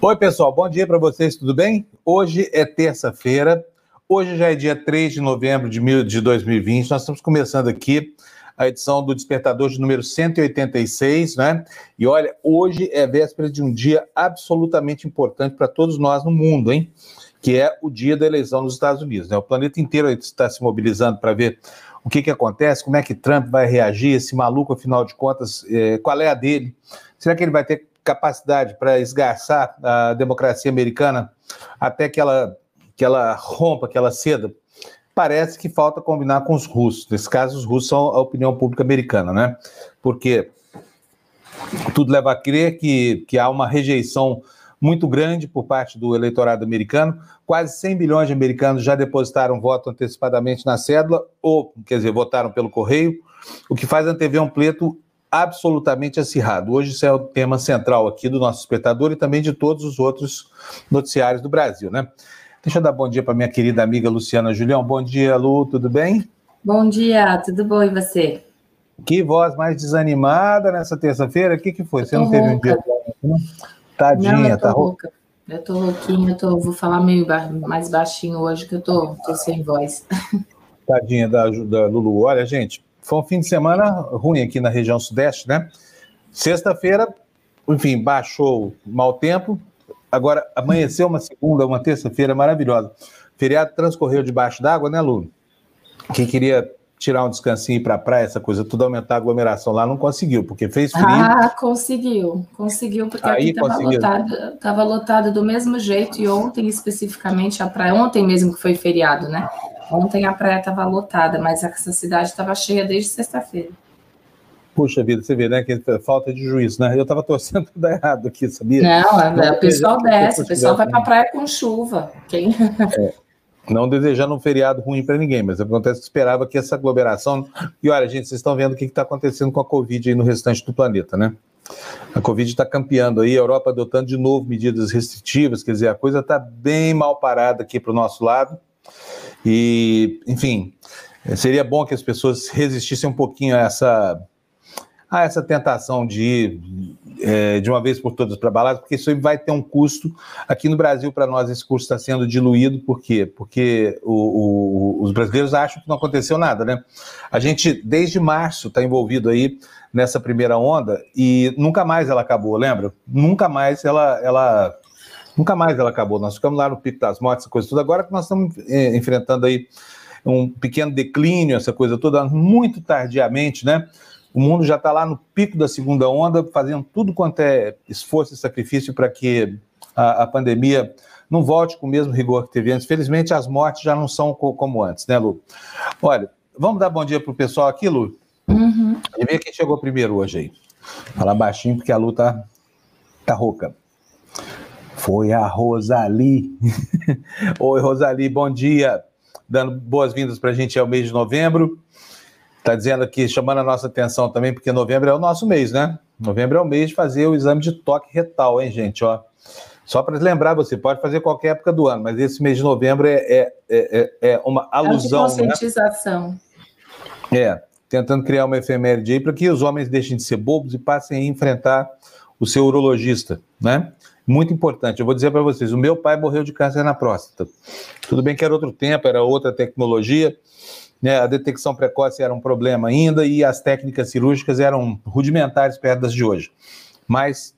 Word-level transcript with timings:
Oi, 0.00 0.14
pessoal, 0.14 0.54
bom 0.54 0.68
dia 0.68 0.86
para 0.86 0.96
vocês, 0.96 1.34
tudo 1.34 1.52
bem? 1.52 1.84
Hoje 2.04 2.48
é 2.52 2.64
terça-feira, 2.64 3.66
hoje 4.08 4.36
já 4.36 4.52
é 4.52 4.54
dia 4.54 4.76
3 4.76 5.14
de 5.14 5.20
novembro 5.20 5.68
de, 5.68 5.80
mil, 5.80 6.04
de 6.04 6.20
2020, 6.20 6.88
nós 6.88 7.02
estamos 7.02 7.20
começando 7.20 7.66
aqui 7.66 8.14
a 8.56 8.68
edição 8.68 9.04
do 9.04 9.12
Despertador 9.12 9.68
de 9.68 9.80
número 9.80 10.04
186, 10.04 11.34
né? 11.34 11.64
E 11.98 12.06
olha, 12.06 12.32
hoje 12.44 12.88
é 12.92 13.08
véspera 13.08 13.50
de 13.50 13.60
um 13.60 13.72
dia 13.72 14.06
absolutamente 14.14 15.04
importante 15.04 15.56
para 15.56 15.66
todos 15.66 15.98
nós 15.98 16.24
no 16.24 16.30
mundo, 16.30 16.72
hein? 16.72 16.92
Que 17.42 17.58
é 17.58 17.76
o 17.82 17.90
dia 17.90 18.16
da 18.16 18.24
eleição 18.24 18.62
nos 18.62 18.74
Estados 18.74 19.02
Unidos, 19.02 19.28
né? 19.28 19.36
O 19.36 19.42
planeta 19.42 19.80
inteiro 19.80 20.08
está 20.10 20.48
se 20.48 20.62
mobilizando 20.62 21.18
para 21.18 21.34
ver 21.34 21.58
o 22.04 22.08
que, 22.08 22.22
que 22.22 22.30
acontece, 22.30 22.84
como 22.84 22.96
é 22.96 23.02
que 23.02 23.16
Trump 23.16 23.48
vai 23.48 23.66
reagir, 23.66 24.14
esse 24.14 24.36
maluco, 24.36 24.72
afinal 24.72 25.04
de 25.04 25.16
contas, 25.16 25.66
é, 25.68 25.98
qual 25.98 26.20
é 26.20 26.28
a 26.28 26.34
dele? 26.34 26.72
Será 27.18 27.34
que 27.34 27.42
ele 27.42 27.50
vai 27.50 27.64
ter 27.64 27.88
capacidade 28.08 28.78
para 28.78 28.98
esgarçar 28.98 29.76
a 29.82 30.14
democracia 30.14 30.70
americana 30.70 31.30
até 31.78 32.08
que 32.08 32.18
ela, 32.18 32.56
que 32.96 33.04
ela 33.04 33.34
rompa, 33.34 33.86
que 33.86 33.98
ela 33.98 34.10
ceda, 34.10 34.50
parece 35.14 35.58
que 35.58 35.68
falta 35.68 36.00
combinar 36.00 36.40
com 36.42 36.54
os 36.54 36.64
russos. 36.64 37.06
Nesse 37.10 37.28
caso, 37.28 37.58
os 37.58 37.66
russos 37.66 37.90
são 37.90 38.08
a 38.08 38.20
opinião 38.20 38.56
pública 38.56 38.82
americana, 38.82 39.32
né? 39.32 39.56
Porque 40.00 40.50
tudo 41.94 42.10
leva 42.10 42.32
a 42.32 42.36
crer 42.36 42.78
que, 42.78 43.26
que 43.28 43.38
há 43.38 43.48
uma 43.50 43.68
rejeição 43.68 44.42
muito 44.80 45.06
grande 45.06 45.46
por 45.46 45.64
parte 45.64 45.98
do 45.98 46.14
eleitorado 46.14 46.64
americano. 46.64 47.20
Quase 47.44 47.78
100 47.78 47.96
bilhões 47.96 48.28
de 48.28 48.32
americanos 48.32 48.82
já 48.82 48.94
depositaram 48.94 49.60
voto 49.60 49.90
antecipadamente 49.90 50.64
na 50.64 50.78
cédula, 50.78 51.26
ou, 51.42 51.74
quer 51.84 51.96
dizer, 51.96 52.12
votaram 52.12 52.50
pelo 52.50 52.70
correio, 52.70 53.18
o 53.68 53.74
que 53.74 53.86
faz 53.86 54.06
antever 54.06 54.40
um 54.40 54.48
pleito 54.48 54.96
absolutamente 55.30 56.18
acirrado. 56.18 56.72
Hoje 56.72 56.92
isso 56.92 57.04
é 57.04 57.12
o 57.12 57.18
tema 57.18 57.58
central 57.58 58.06
aqui 58.06 58.28
do 58.28 58.38
nosso 58.38 58.60
espectador 58.60 59.12
e 59.12 59.16
também 59.16 59.42
de 59.42 59.52
todos 59.52 59.84
os 59.84 59.98
outros 59.98 60.50
noticiários 60.90 61.42
do 61.42 61.48
Brasil, 61.48 61.90
né? 61.90 62.08
Deixa 62.62 62.78
eu 62.78 62.82
dar 62.82 62.92
bom 62.92 63.08
dia 63.08 63.22
para 63.22 63.34
minha 63.34 63.48
querida 63.48 63.82
amiga 63.82 64.10
Luciana 64.10 64.52
Julião. 64.52 64.82
Bom 64.82 65.02
dia, 65.02 65.36
Lu, 65.36 65.66
tudo 65.66 65.88
bem? 65.88 66.28
Bom 66.64 66.88
dia, 66.88 67.40
tudo 67.44 67.64
bom 67.64 67.82
e 67.82 67.88
você? 67.88 68.42
Que 69.06 69.22
voz 69.22 69.54
mais 69.56 69.76
desanimada 69.76 70.72
nessa 70.72 70.96
terça-feira. 70.96 71.54
O 71.54 71.58
que, 71.58 71.72
que 71.72 71.84
foi? 71.84 72.04
Você 72.04 72.16
não 72.16 72.30
teve 72.30 72.48
rouca. 72.48 72.84
um 73.22 73.34
dia. 73.34 73.46
Tadinha, 73.96 74.32
não, 74.32 74.48
eu 74.48 74.58
tá 74.58 74.70
rouca. 74.70 75.12
Eu 75.48 75.62
tô 75.62 75.78
rouquinha, 75.78 76.30
eu 76.32 76.36
tô, 76.36 76.58
vou 76.58 76.72
falar 76.72 77.00
meio 77.00 77.26
ba 77.26 77.48
mais 77.48 77.88
baixinho 77.88 78.38
hoje, 78.38 78.66
que 78.66 78.74
eu 78.74 78.80
tô, 78.80 79.16
tô 79.24 79.34
sem 79.34 79.62
voz. 79.62 80.04
Tadinha 80.86 81.28
da, 81.28 81.48
da 81.48 81.86
Lulu. 81.86 82.22
Olha, 82.22 82.44
gente, 82.44 82.84
foi 83.08 83.18
um 83.18 83.22
fim 83.22 83.40
de 83.40 83.48
semana 83.48 83.88
ruim 84.12 84.42
aqui 84.42 84.60
na 84.60 84.68
região 84.68 85.00
sudeste, 85.00 85.48
né? 85.48 85.70
Sexta-feira, 86.30 87.08
enfim, 87.66 88.02
baixou 88.02 88.74
mau 88.84 89.14
tempo. 89.14 89.58
Agora 90.12 90.46
amanheceu 90.54 91.06
uma 91.06 91.18
segunda, 91.18 91.66
uma 91.66 91.82
terça-feira 91.82 92.34
maravilhosa. 92.34 92.88
O 92.88 93.38
feriado 93.38 93.72
transcorreu 93.74 94.22
debaixo 94.22 94.62
d'água, 94.62 94.90
né, 94.90 95.00
Lu? 95.00 95.30
Quem 96.12 96.26
queria 96.26 96.70
tirar 96.98 97.24
um 97.24 97.30
descansinho 97.30 97.82
para 97.82 97.94
a 97.94 97.98
praia, 97.98 98.24
essa 98.24 98.40
coisa, 98.40 98.64
tudo 98.64 98.84
aumentar 98.84 99.14
a 99.14 99.18
aglomeração 99.18 99.72
lá, 99.72 99.86
não 99.86 99.96
conseguiu, 99.96 100.44
porque 100.44 100.68
fez 100.68 100.90
frio. 100.90 101.06
Ah, 101.06 101.48
conseguiu, 101.48 102.44
conseguiu, 102.56 103.08
porque 103.08 103.26
Aí 103.26 103.34
aqui 103.34 103.50
estava 103.50 103.78
lotado, 103.78 104.56
tava 104.60 104.82
lotado 104.82 105.32
do 105.32 105.44
mesmo 105.44 105.78
jeito, 105.78 106.20
e 106.20 106.28
ontem 106.28 106.66
especificamente 106.66 107.62
a 107.62 107.68
praia, 107.68 107.94
ontem 107.94 108.26
mesmo 108.26 108.54
que 108.54 108.60
foi 108.60 108.74
feriado, 108.74 109.28
né? 109.28 109.48
Ontem 109.90 110.26
a 110.26 110.32
praia 110.32 110.58
estava 110.58 110.84
lotada, 110.84 111.38
mas 111.38 111.64
essa 111.64 111.92
cidade 111.92 112.28
estava 112.28 112.54
cheia 112.54 112.84
desde 112.84 113.10
sexta-feira. 113.10 113.70
Puxa 114.74 115.02
vida, 115.02 115.22
você 115.22 115.34
vê, 115.34 115.48
né? 115.48 115.62
Que 115.64 115.80
falta 115.98 116.32
de 116.32 116.44
juízo, 116.44 116.80
né? 116.80 116.96
Eu 116.96 117.02
estava 117.02 117.22
torcendo 117.22 117.64
para 117.64 117.90
dar 117.90 117.96
errado 117.96 118.28
aqui, 118.28 118.48
sabia? 118.48 118.82
Não, 118.82 119.20
é, 119.20 119.34
não 119.34 119.54
o 119.54 119.60
pessoal 119.60 119.98
desce, 119.98 120.42
o 120.42 120.46
pessoal 120.46 120.76
vai 120.76 120.88
para 120.88 120.98
a 120.98 121.02
praia 121.02 121.30
com 121.32 121.46
chuva. 121.46 122.12
Quem... 122.28 122.54
É, 123.68 123.74
não 123.74 123.86
desejando 123.86 124.34
um 124.34 124.40
feriado 124.40 124.80
ruim 124.80 125.04
para 125.04 125.18
ninguém, 125.18 125.42
mas 125.42 125.60
acontece 125.60 126.00
que 126.00 126.04
esperava 126.04 126.46
que 126.46 126.56
essa 126.56 126.74
aglomeração. 126.74 127.46
E 127.82 127.90
olha, 127.90 128.08
gente, 128.08 128.26
vocês 128.26 128.38
estão 128.38 128.56
vendo 128.56 128.72
o 128.72 128.76
que 128.76 128.86
está 128.86 129.02
acontecendo 129.02 129.52
com 129.52 129.60
a 129.60 129.64
Covid 129.64 130.08
aí 130.08 130.14
no 130.14 130.24
restante 130.24 130.64
do 130.64 130.72
planeta, 130.72 131.18
né? 131.18 131.34
A 132.14 132.20
Covid 132.20 132.48
está 132.48 132.64
campeando 132.64 133.20
aí, 133.20 133.32
a 133.36 133.40
Europa 133.40 133.70
adotando 133.70 134.06
de 134.06 134.16
novo 134.16 134.48
medidas 134.48 134.90
restritivas, 134.90 135.62
quer 135.62 135.72
dizer, 135.72 135.88
a 135.88 135.94
coisa 135.94 136.20
está 136.20 136.38
bem 136.38 136.94
mal 136.94 137.16
parada 137.16 137.62
aqui 137.62 137.78
para 137.78 137.90
o 137.90 137.94
nosso 137.94 138.24
lado. 138.24 138.58
E, 139.50 140.20
enfim, 140.26 140.74
seria 141.34 141.64
bom 141.64 141.86
que 141.86 141.94
as 141.94 142.02
pessoas 142.02 142.48
resistissem 142.48 143.08
um 143.08 143.14
pouquinho 143.14 143.56
a 143.56 143.60
essa, 143.60 144.22
a 145.10 145.22
essa 145.22 145.42
tentação 145.42 146.06
de 146.06 146.22
ir 146.22 146.60
é, 147.22 147.58
de 147.58 147.70
uma 147.70 147.82
vez 147.82 147.98
por 147.98 148.12
todas 148.12 148.36
para 148.36 148.50
balada, 148.50 148.78
porque 148.78 148.96
isso 148.96 149.18
vai 149.20 149.38
ter 149.38 149.50
um 149.50 149.62
custo. 149.62 150.14
Aqui 150.46 150.68
no 150.68 150.76
Brasil, 150.76 151.10
para 151.10 151.26
nós, 151.26 151.48
esse 151.48 151.66
custo 151.66 151.84
está 151.84 151.98
sendo 151.98 152.28
diluído, 152.28 152.80
por 152.80 153.00
quê? 153.00 153.24
Porque 153.24 153.98
o, 154.02 154.98
o, 155.00 155.02
os 155.02 155.12
brasileiros 155.12 155.54
acham 155.54 155.82
que 155.82 155.88
não 155.88 155.96
aconteceu 155.96 156.36
nada, 156.36 156.62
né? 156.62 156.84
A 157.32 157.38
gente, 157.38 157.72
desde 157.72 158.20
março, 158.20 158.68
está 158.68 158.82
envolvido 158.82 159.30
aí 159.30 159.58
nessa 159.94 160.20
primeira 160.20 160.58
onda 160.58 161.02
e 161.16 161.54
nunca 161.56 161.86
mais 161.86 162.10
ela 162.10 162.20
acabou, 162.20 162.54
lembra? 162.58 162.92
Nunca 163.06 163.48
mais 163.48 163.82
ela, 163.82 164.20
ela 164.22 164.78
Nunca 165.38 165.54
mais 165.54 165.78
ela 165.78 165.90
acabou. 165.90 166.18
Nós 166.18 166.34
ficamos 166.34 166.58
lá 166.58 166.68
no 166.68 166.76
pico 166.76 166.98
das 166.98 167.20
mortes, 167.20 167.44
essa 167.44 167.50
coisa 167.50 167.68
toda. 167.68 167.80
Agora 167.80 168.02
que 168.02 168.10
nós 168.10 168.24
estamos 168.24 168.58
é, 168.66 168.96
enfrentando 168.96 169.46
aí 169.46 169.68
um 170.26 170.50
pequeno 170.50 170.92
declínio, 170.92 171.56
essa 171.56 171.72
coisa 171.72 171.96
toda, 171.96 172.24
muito 172.24 172.80
tardiamente, 172.80 173.64
né? 173.64 173.88
O 174.34 174.40
mundo 174.40 174.64
já 174.64 174.74
está 174.74 174.90
lá 174.90 175.06
no 175.06 175.16
pico 175.32 175.56
da 175.56 175.68
segunda 175.68 176.08
onda, 176.08 176.44
fazendo 176.52 176.84
tudo 176.92 177.14
quanto 177.14 177.38
é 177.38 177.76
esforço 177.88 178.34
e 178.34 178.36
sacrifício 178.36 178.92
para 178.92 179.08
que 179.08 179.56
a, 179.94 180.24
a, 180.24 180.26
pandemia 180.26 180.92
não 181.30 181.42
volte 181.42 181.78
com 181.78 181.86
o 181.86 181.90
mesmo 181.90 182.12
rigor 182.12 182.48
que 182.48 182.52
teve 182.52 182.72
antes. 182.72 182.86
Felizmente, 182.86 183.32
as 183.32 183.46
mortes 183.46 183.82
já 183.82 183.94
não 183.94 184.08
são 184.08 184.34
co 184.34 184.52
como 184.54 184.82
antes, 184.82 185.06
né, 185.06 185.18
Lu? 185.18 185.40
Olha, 186.02 186.28
vamos 186.58 186.80
dar 186.80 186.90
bom 186.90 187.04
dia 187.04 187.20
para 187.20 187.30
o 187.30 187.34
pessoal 187.34 187.68
aqui, 187.68 187.88
Lu? 187.88 188.18
Uhum. 188.48 189.00
E 189.16 189.24
ver 189.24 189.38
quem 189.38 189.52
chegou 189.52 189.78
primeiro 189.78 190.16
hoje 190.16 190.38
aí. 190.38 190.52
Fala 191.16 191.32
baixinho, 191.32 191.76
porque 191.76 191.92
a 191.92 191.96
Lu 191.96 192.12
tá, 192.12 192.44
tá 193.24 193.34
rouca. 193.34 193.74
Foi 195.08 195.32
a 195.32 195.46
Rosali. 195.46 196.50
Oi, 197.58 197.80
Rosali, 197.80 198.28
bom 198.28 198.50
dia. 198.50 199.02
Dando 199.48 199.80
boas-vindas 199.80 200.38
para 200.38 200.50
a 200.50 200.52
gente 200.52 200.78
ao 200.78 200.86
mês 200.86 201.06
de 201.06 201.14
novembro. 201.14 201.78
Está 202.58 202.74
dizendo 202.74 203.04
aqui, 203.04 203.26
chamando 203.26 203.56
a 203.56 203.64
nossa 203.64 203.86
atenção 203.86 204.30
também, 204.30 204.52
porque 204.52 204.70
novembro 204.70 205.08
é 205.08 205.14
o 205.14 205.18
nosso 205.18 205.46
mês, 205.46 205.72
né? 205.72 205.98
Novembro 206.20 206.58
é 206.58 206.60
o 206.60 206.64
mês 206.66 206.90
de 206.90 206.94
fazer 206.94 207.26
o 207.26 207.34
exame 207.34 207.62
de 207.62 207.72
toque 207.72 208.10
retal, 208.12 208.60
hein, 208.60 208.70
gente? 208.70 209.02
Ó, 209.02 209.20
só 209.82 210.02
para 210.02 210.18
lembrar, 210.18 210.52
você 210.52 210.76
pode 210.76 211.00
fazer 211.00 211.20
qualquer 211.20 211.52
época 211.52 211.72
do 211.72 211.88
ano, 211.88 212.02
mas 212.02 212.18
esse 212.18 212.42
mês 212.42 212.58
de 212.58 212.62
novembro 212.62 213.06
é, 213.06 213.14
é, 213.14 213.52
é, 213.70 214.12
é 214.20 214.42
uma 214.44 214.68
alusão. 214.70 215.24
É 215.24 215.28
conscientização. 215.30 216.38
Né? 217.32 217.40
É, 217.40 217.62
tentando 217.88 218.24
criar 218.24 218.44
uma 218.44 218.58
efeméride 218.58 219.14
aí 219.14 219.20
para 219.20 219.32
que 219.32 219.48
os 219.48 219.62
homens 219.62 219.88
deixem 219.88 220.18
de 220.18 220.22
ser 220.22 220.36
bobos 220.36 220.74
e 220.74 220.78
passem 220.78 221.16
a 221.16 221.24
enfrentar 221.24 221.88
o 222.38 222.46
seu 222.46 222.66
urologista, 222.66 223.40
né? 223.58 223.92
Muito 224.28 224.52
importante. 224.52 225.00
Eu 225.00 225.06
vou 225.06 225.14
dizer 225.14 225.30
para 225.30 225.40
vocês: 225.40 225.72
o 225.72 225.78
meu 225.78 225.96
pai 225.96 226.20
morreu 226.20 226.44
de 226.44 226.52
câncer 226.52 226.84
na 226.84 226.92
próstata. 226.92 227.50
Tudo 228.06 228.22
bem 228.22 228.36
que 228.36 228.44
era 228.44 228.52
outro 228.52 228.70
tempo, 228.70 229.08
era 229.08 229.22
outra 229.22 229.50
tecnologia, 229.50 230.36
né? 231.00 231.18
a 231.18 231.26
detecção 231.26 231.74
precoce 231.74 232.22
era 232.22 232.32
um 232.32 232.40
problema 232.40 232.88
ainda 232.88 233.26
e 233.26 233.42
as 233.42 233.62
técnicas 233.62 234.10
cirúrgicas 234.10 234.60
eram 234.60 235.00
rudimentares 235.04 235.78
perto 235.78 236.02
das 236.02 236.12
de 236.12 236.22
hoje. 236.22 236.52
Mas 237.06 237.54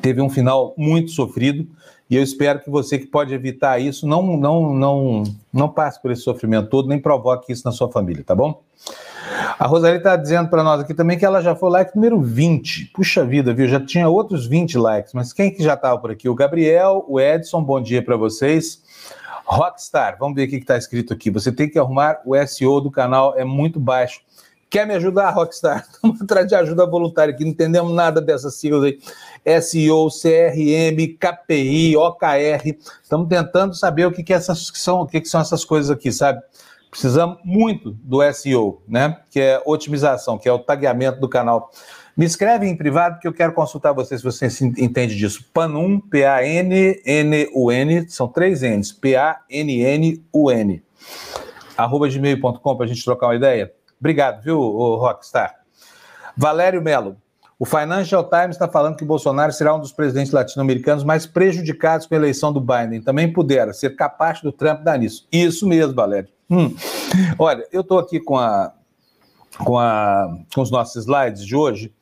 teve 0.00 0.20
um 0.22 0.30
final 0.30 0.72
muito 0.78 1.10
sofrido 1.10 1.66
e 2.10 2.16
eu 2.16 2.22
espero 2.22 2.60
que 2.60 2.68
você 2.68 2.98
que 2.98 3.06
pode 3.06 3.32
evitar 3.32 3.78
isso 3.78 4.06
não 4.06 4.36
não 4.36 4.74
não 4.74 5.22
não 5.52 5.68
passe 5.68 6.02
por 6.02 6.10
esse 6.10 6.22
sofrimento 6.22 6.68
todo 6.68 6.88
nem 6.88 6.98
provoque 6.98 7.52
isso 7.52 7.62
na 7.64 7.70
sua 7.70 7.90
família, 7.90 8.24
tá 8.24 8.34
bom? 8.34 8.60
A 9.58 9.66
Rosalie 9.66 9.98
está 9.98 10.16
dizendo 10.16 10.48
para 10.48 10.64
nós 10.64 10.80
aqui 10.80 10.94
também 10.94 11.18
que 11.18 11.24
ela 11.24 11.40
já 11.40 11.54
foi 11.54 11.70
like 11.70 11.94
número 11.94 12.20
20. 12.20 12.92
Puxa 12.94 13.24
vida, 13.24 13.52
viu? 13.52 13.68
Já 13.68 13.78
tinha 13.78 14.08
outros 14.08 14.46
20 14.46 14.78
likes, 14.78 15.12
mas 15.12 15.32
quem 15.32 15.50
que 15.50 15.62
já 15.62 15.74
estava 15.74 15.98
por 15.98 16.10
aqui? 16.10 16.28
O 16.28 16.34
Gabriel, 16.34 17.04
o 17.06 17.20
Edson, 17.20 17.62
bom 17.62 17.80
dia 17.80 18.02
para 18.02 18.16
vocês. 18.16 18.82
Rockstar, 19.44 20.16
vamos 20.18 20.36
ver 20.36 20.46
o 20.46 20.48
que 20.48 20.56
está 20.56 20.76
escrito 20.76 21.12
aqui. 21.12 21.30
Você 21.30 21.52
tem 21.52 21.68
que 21.68 21.78
arrumar 21.78 22.20
o 22.24 22.34
SEO 22.46 22.80
do 22.80 22.90
canal, 22.90 23.36
é 23.36 23.44
muito 23.44 23.78
baixo. 23.78 24.20
Quer 24.70 24.86
me 24.86 24.94
ajudar, 24.94 25.30
Rockstar? 25.30 25.84
Estamos 25.92 26.22
atrás 26.22 26.46
de 26.46 26.54
ajuda 26.54 26.86
voluntária 26.86 27.34
aqui, 27.34 27.42
não 27.42 27.50
entendemos 27.50 27.92
nada 27.92 28.20
dessas 28.20 28.54
siglas 28.54 28.84
aí. 28.84 29.00
SEO, 29.60 30.06
CRM, 30.08 31.18
KPI, 31.18 31.96
OKR. 31.96 32.78
Estamos 33.02 33.28
tentando 33.28 33.74
saber 33.74 34.06
o 34.06 34.12
que, 34.12 34.22
que, 34.22 34.32
essas, 34.32 34.70
que 34.70 34.78
são, 34.78 35.00
o 35.00 35.06
que, 35.06 35.20
que 35.20 35.28
são 35.28 35.40
essas 35.40 35.64
coisas 35.64 35.90
aqui, 35.90 36.12
sabe? 36.12 36.40
Precisamos 36.88 37.38
muito 37.44 37.90
do 37.90 38.20
SEO, 38.32 38.80
né? 38.86 39.16
Que 39.28 39.40
é 39.40 39.62
otimização, 39.66 40.38
que 40.38 40.48
é 40.48 40.52
o 40.52 40.60
tagueamento 40.60 41.18
do 41.18 41.28
canal. 41.28 41.72
Me 42.16 42.24
escreve 42.24 42.68
em 42.68 42.76
privado 42.76 43.18
que 43.18 43.26
eu 43.26 43.32
quero 43.32 43.52
consultar 43.52 43.92
você 43.92 44.16
se 44.16 44.22
você 44.22 44.46
entende 44.78 45.16
disso. 45.16 45.44
Panum, 45.52 45.98
P-A-N-N-U-N, 45.98 48.08
são 48.08 48.28
três 48.28 48.62
N's, 48.62 48.92
P-A-N-N-U-N. 48.92 50.82
Arroba 51.76 52.08
gmail.com 52.08 52.76
para 52.76 52.84
a 52.84 52.88
gente 52.88 53.04
trocar 53.04 53.28
uma 53.28 53.34
ideia. 53.34 53.72
Obrigado, 54.00 54.42
viu, 54.42 54.58
Rockstar? 54.58 55.60
Valério 56.36 56.82
Melo. 56.82 57.16
O 57.58 57.66
Financial 57.66 58.24
Times 58.24 58.56
está 58.56 58.66
falando 58.66 58.96
que 58.96 59.04
Bolsonaro 59.04 59.52
será 59.52 59.74
um 59.74 59.78
dos 59.78 59.92
presidentes 59.92 60.32
latino-americanos 60.32 61.04
mais 61.04 61.26
prejudicados 61.26 62.06
com 62.06 62.14
a 62.14 62.16
eleição 62.16 62.50
do 62.50 62.58
Biden. 62.58 63.02
Também 63.02 63.30
pudera 63.30 63.74
ser 63.74 63.94
capaz 63.94 64.40
do 64.40 64.50
Trump 64.50 64.80
dar 64.80 64.98
nisso. 64.98 65.28
Isso 65.30 65.68
mesmo, 65.68 65.94
Valério. 65.94 66.30
Hum. 66.50 66.74
Olha, 67.38 67.66
eu 67.70 67.82
estou 67.82 67.98
aqui 67.98 68.18
com, 68.18 68.38
a, 68.38 68.72
com, 69.58 69.78
a, 69.78 70.38
com 70.54 70.62
os 70.62 70.70
nossos 70.70 71.04
slides 71.04 71.44
de 71.44 71.54
hoje. 71.54 71.92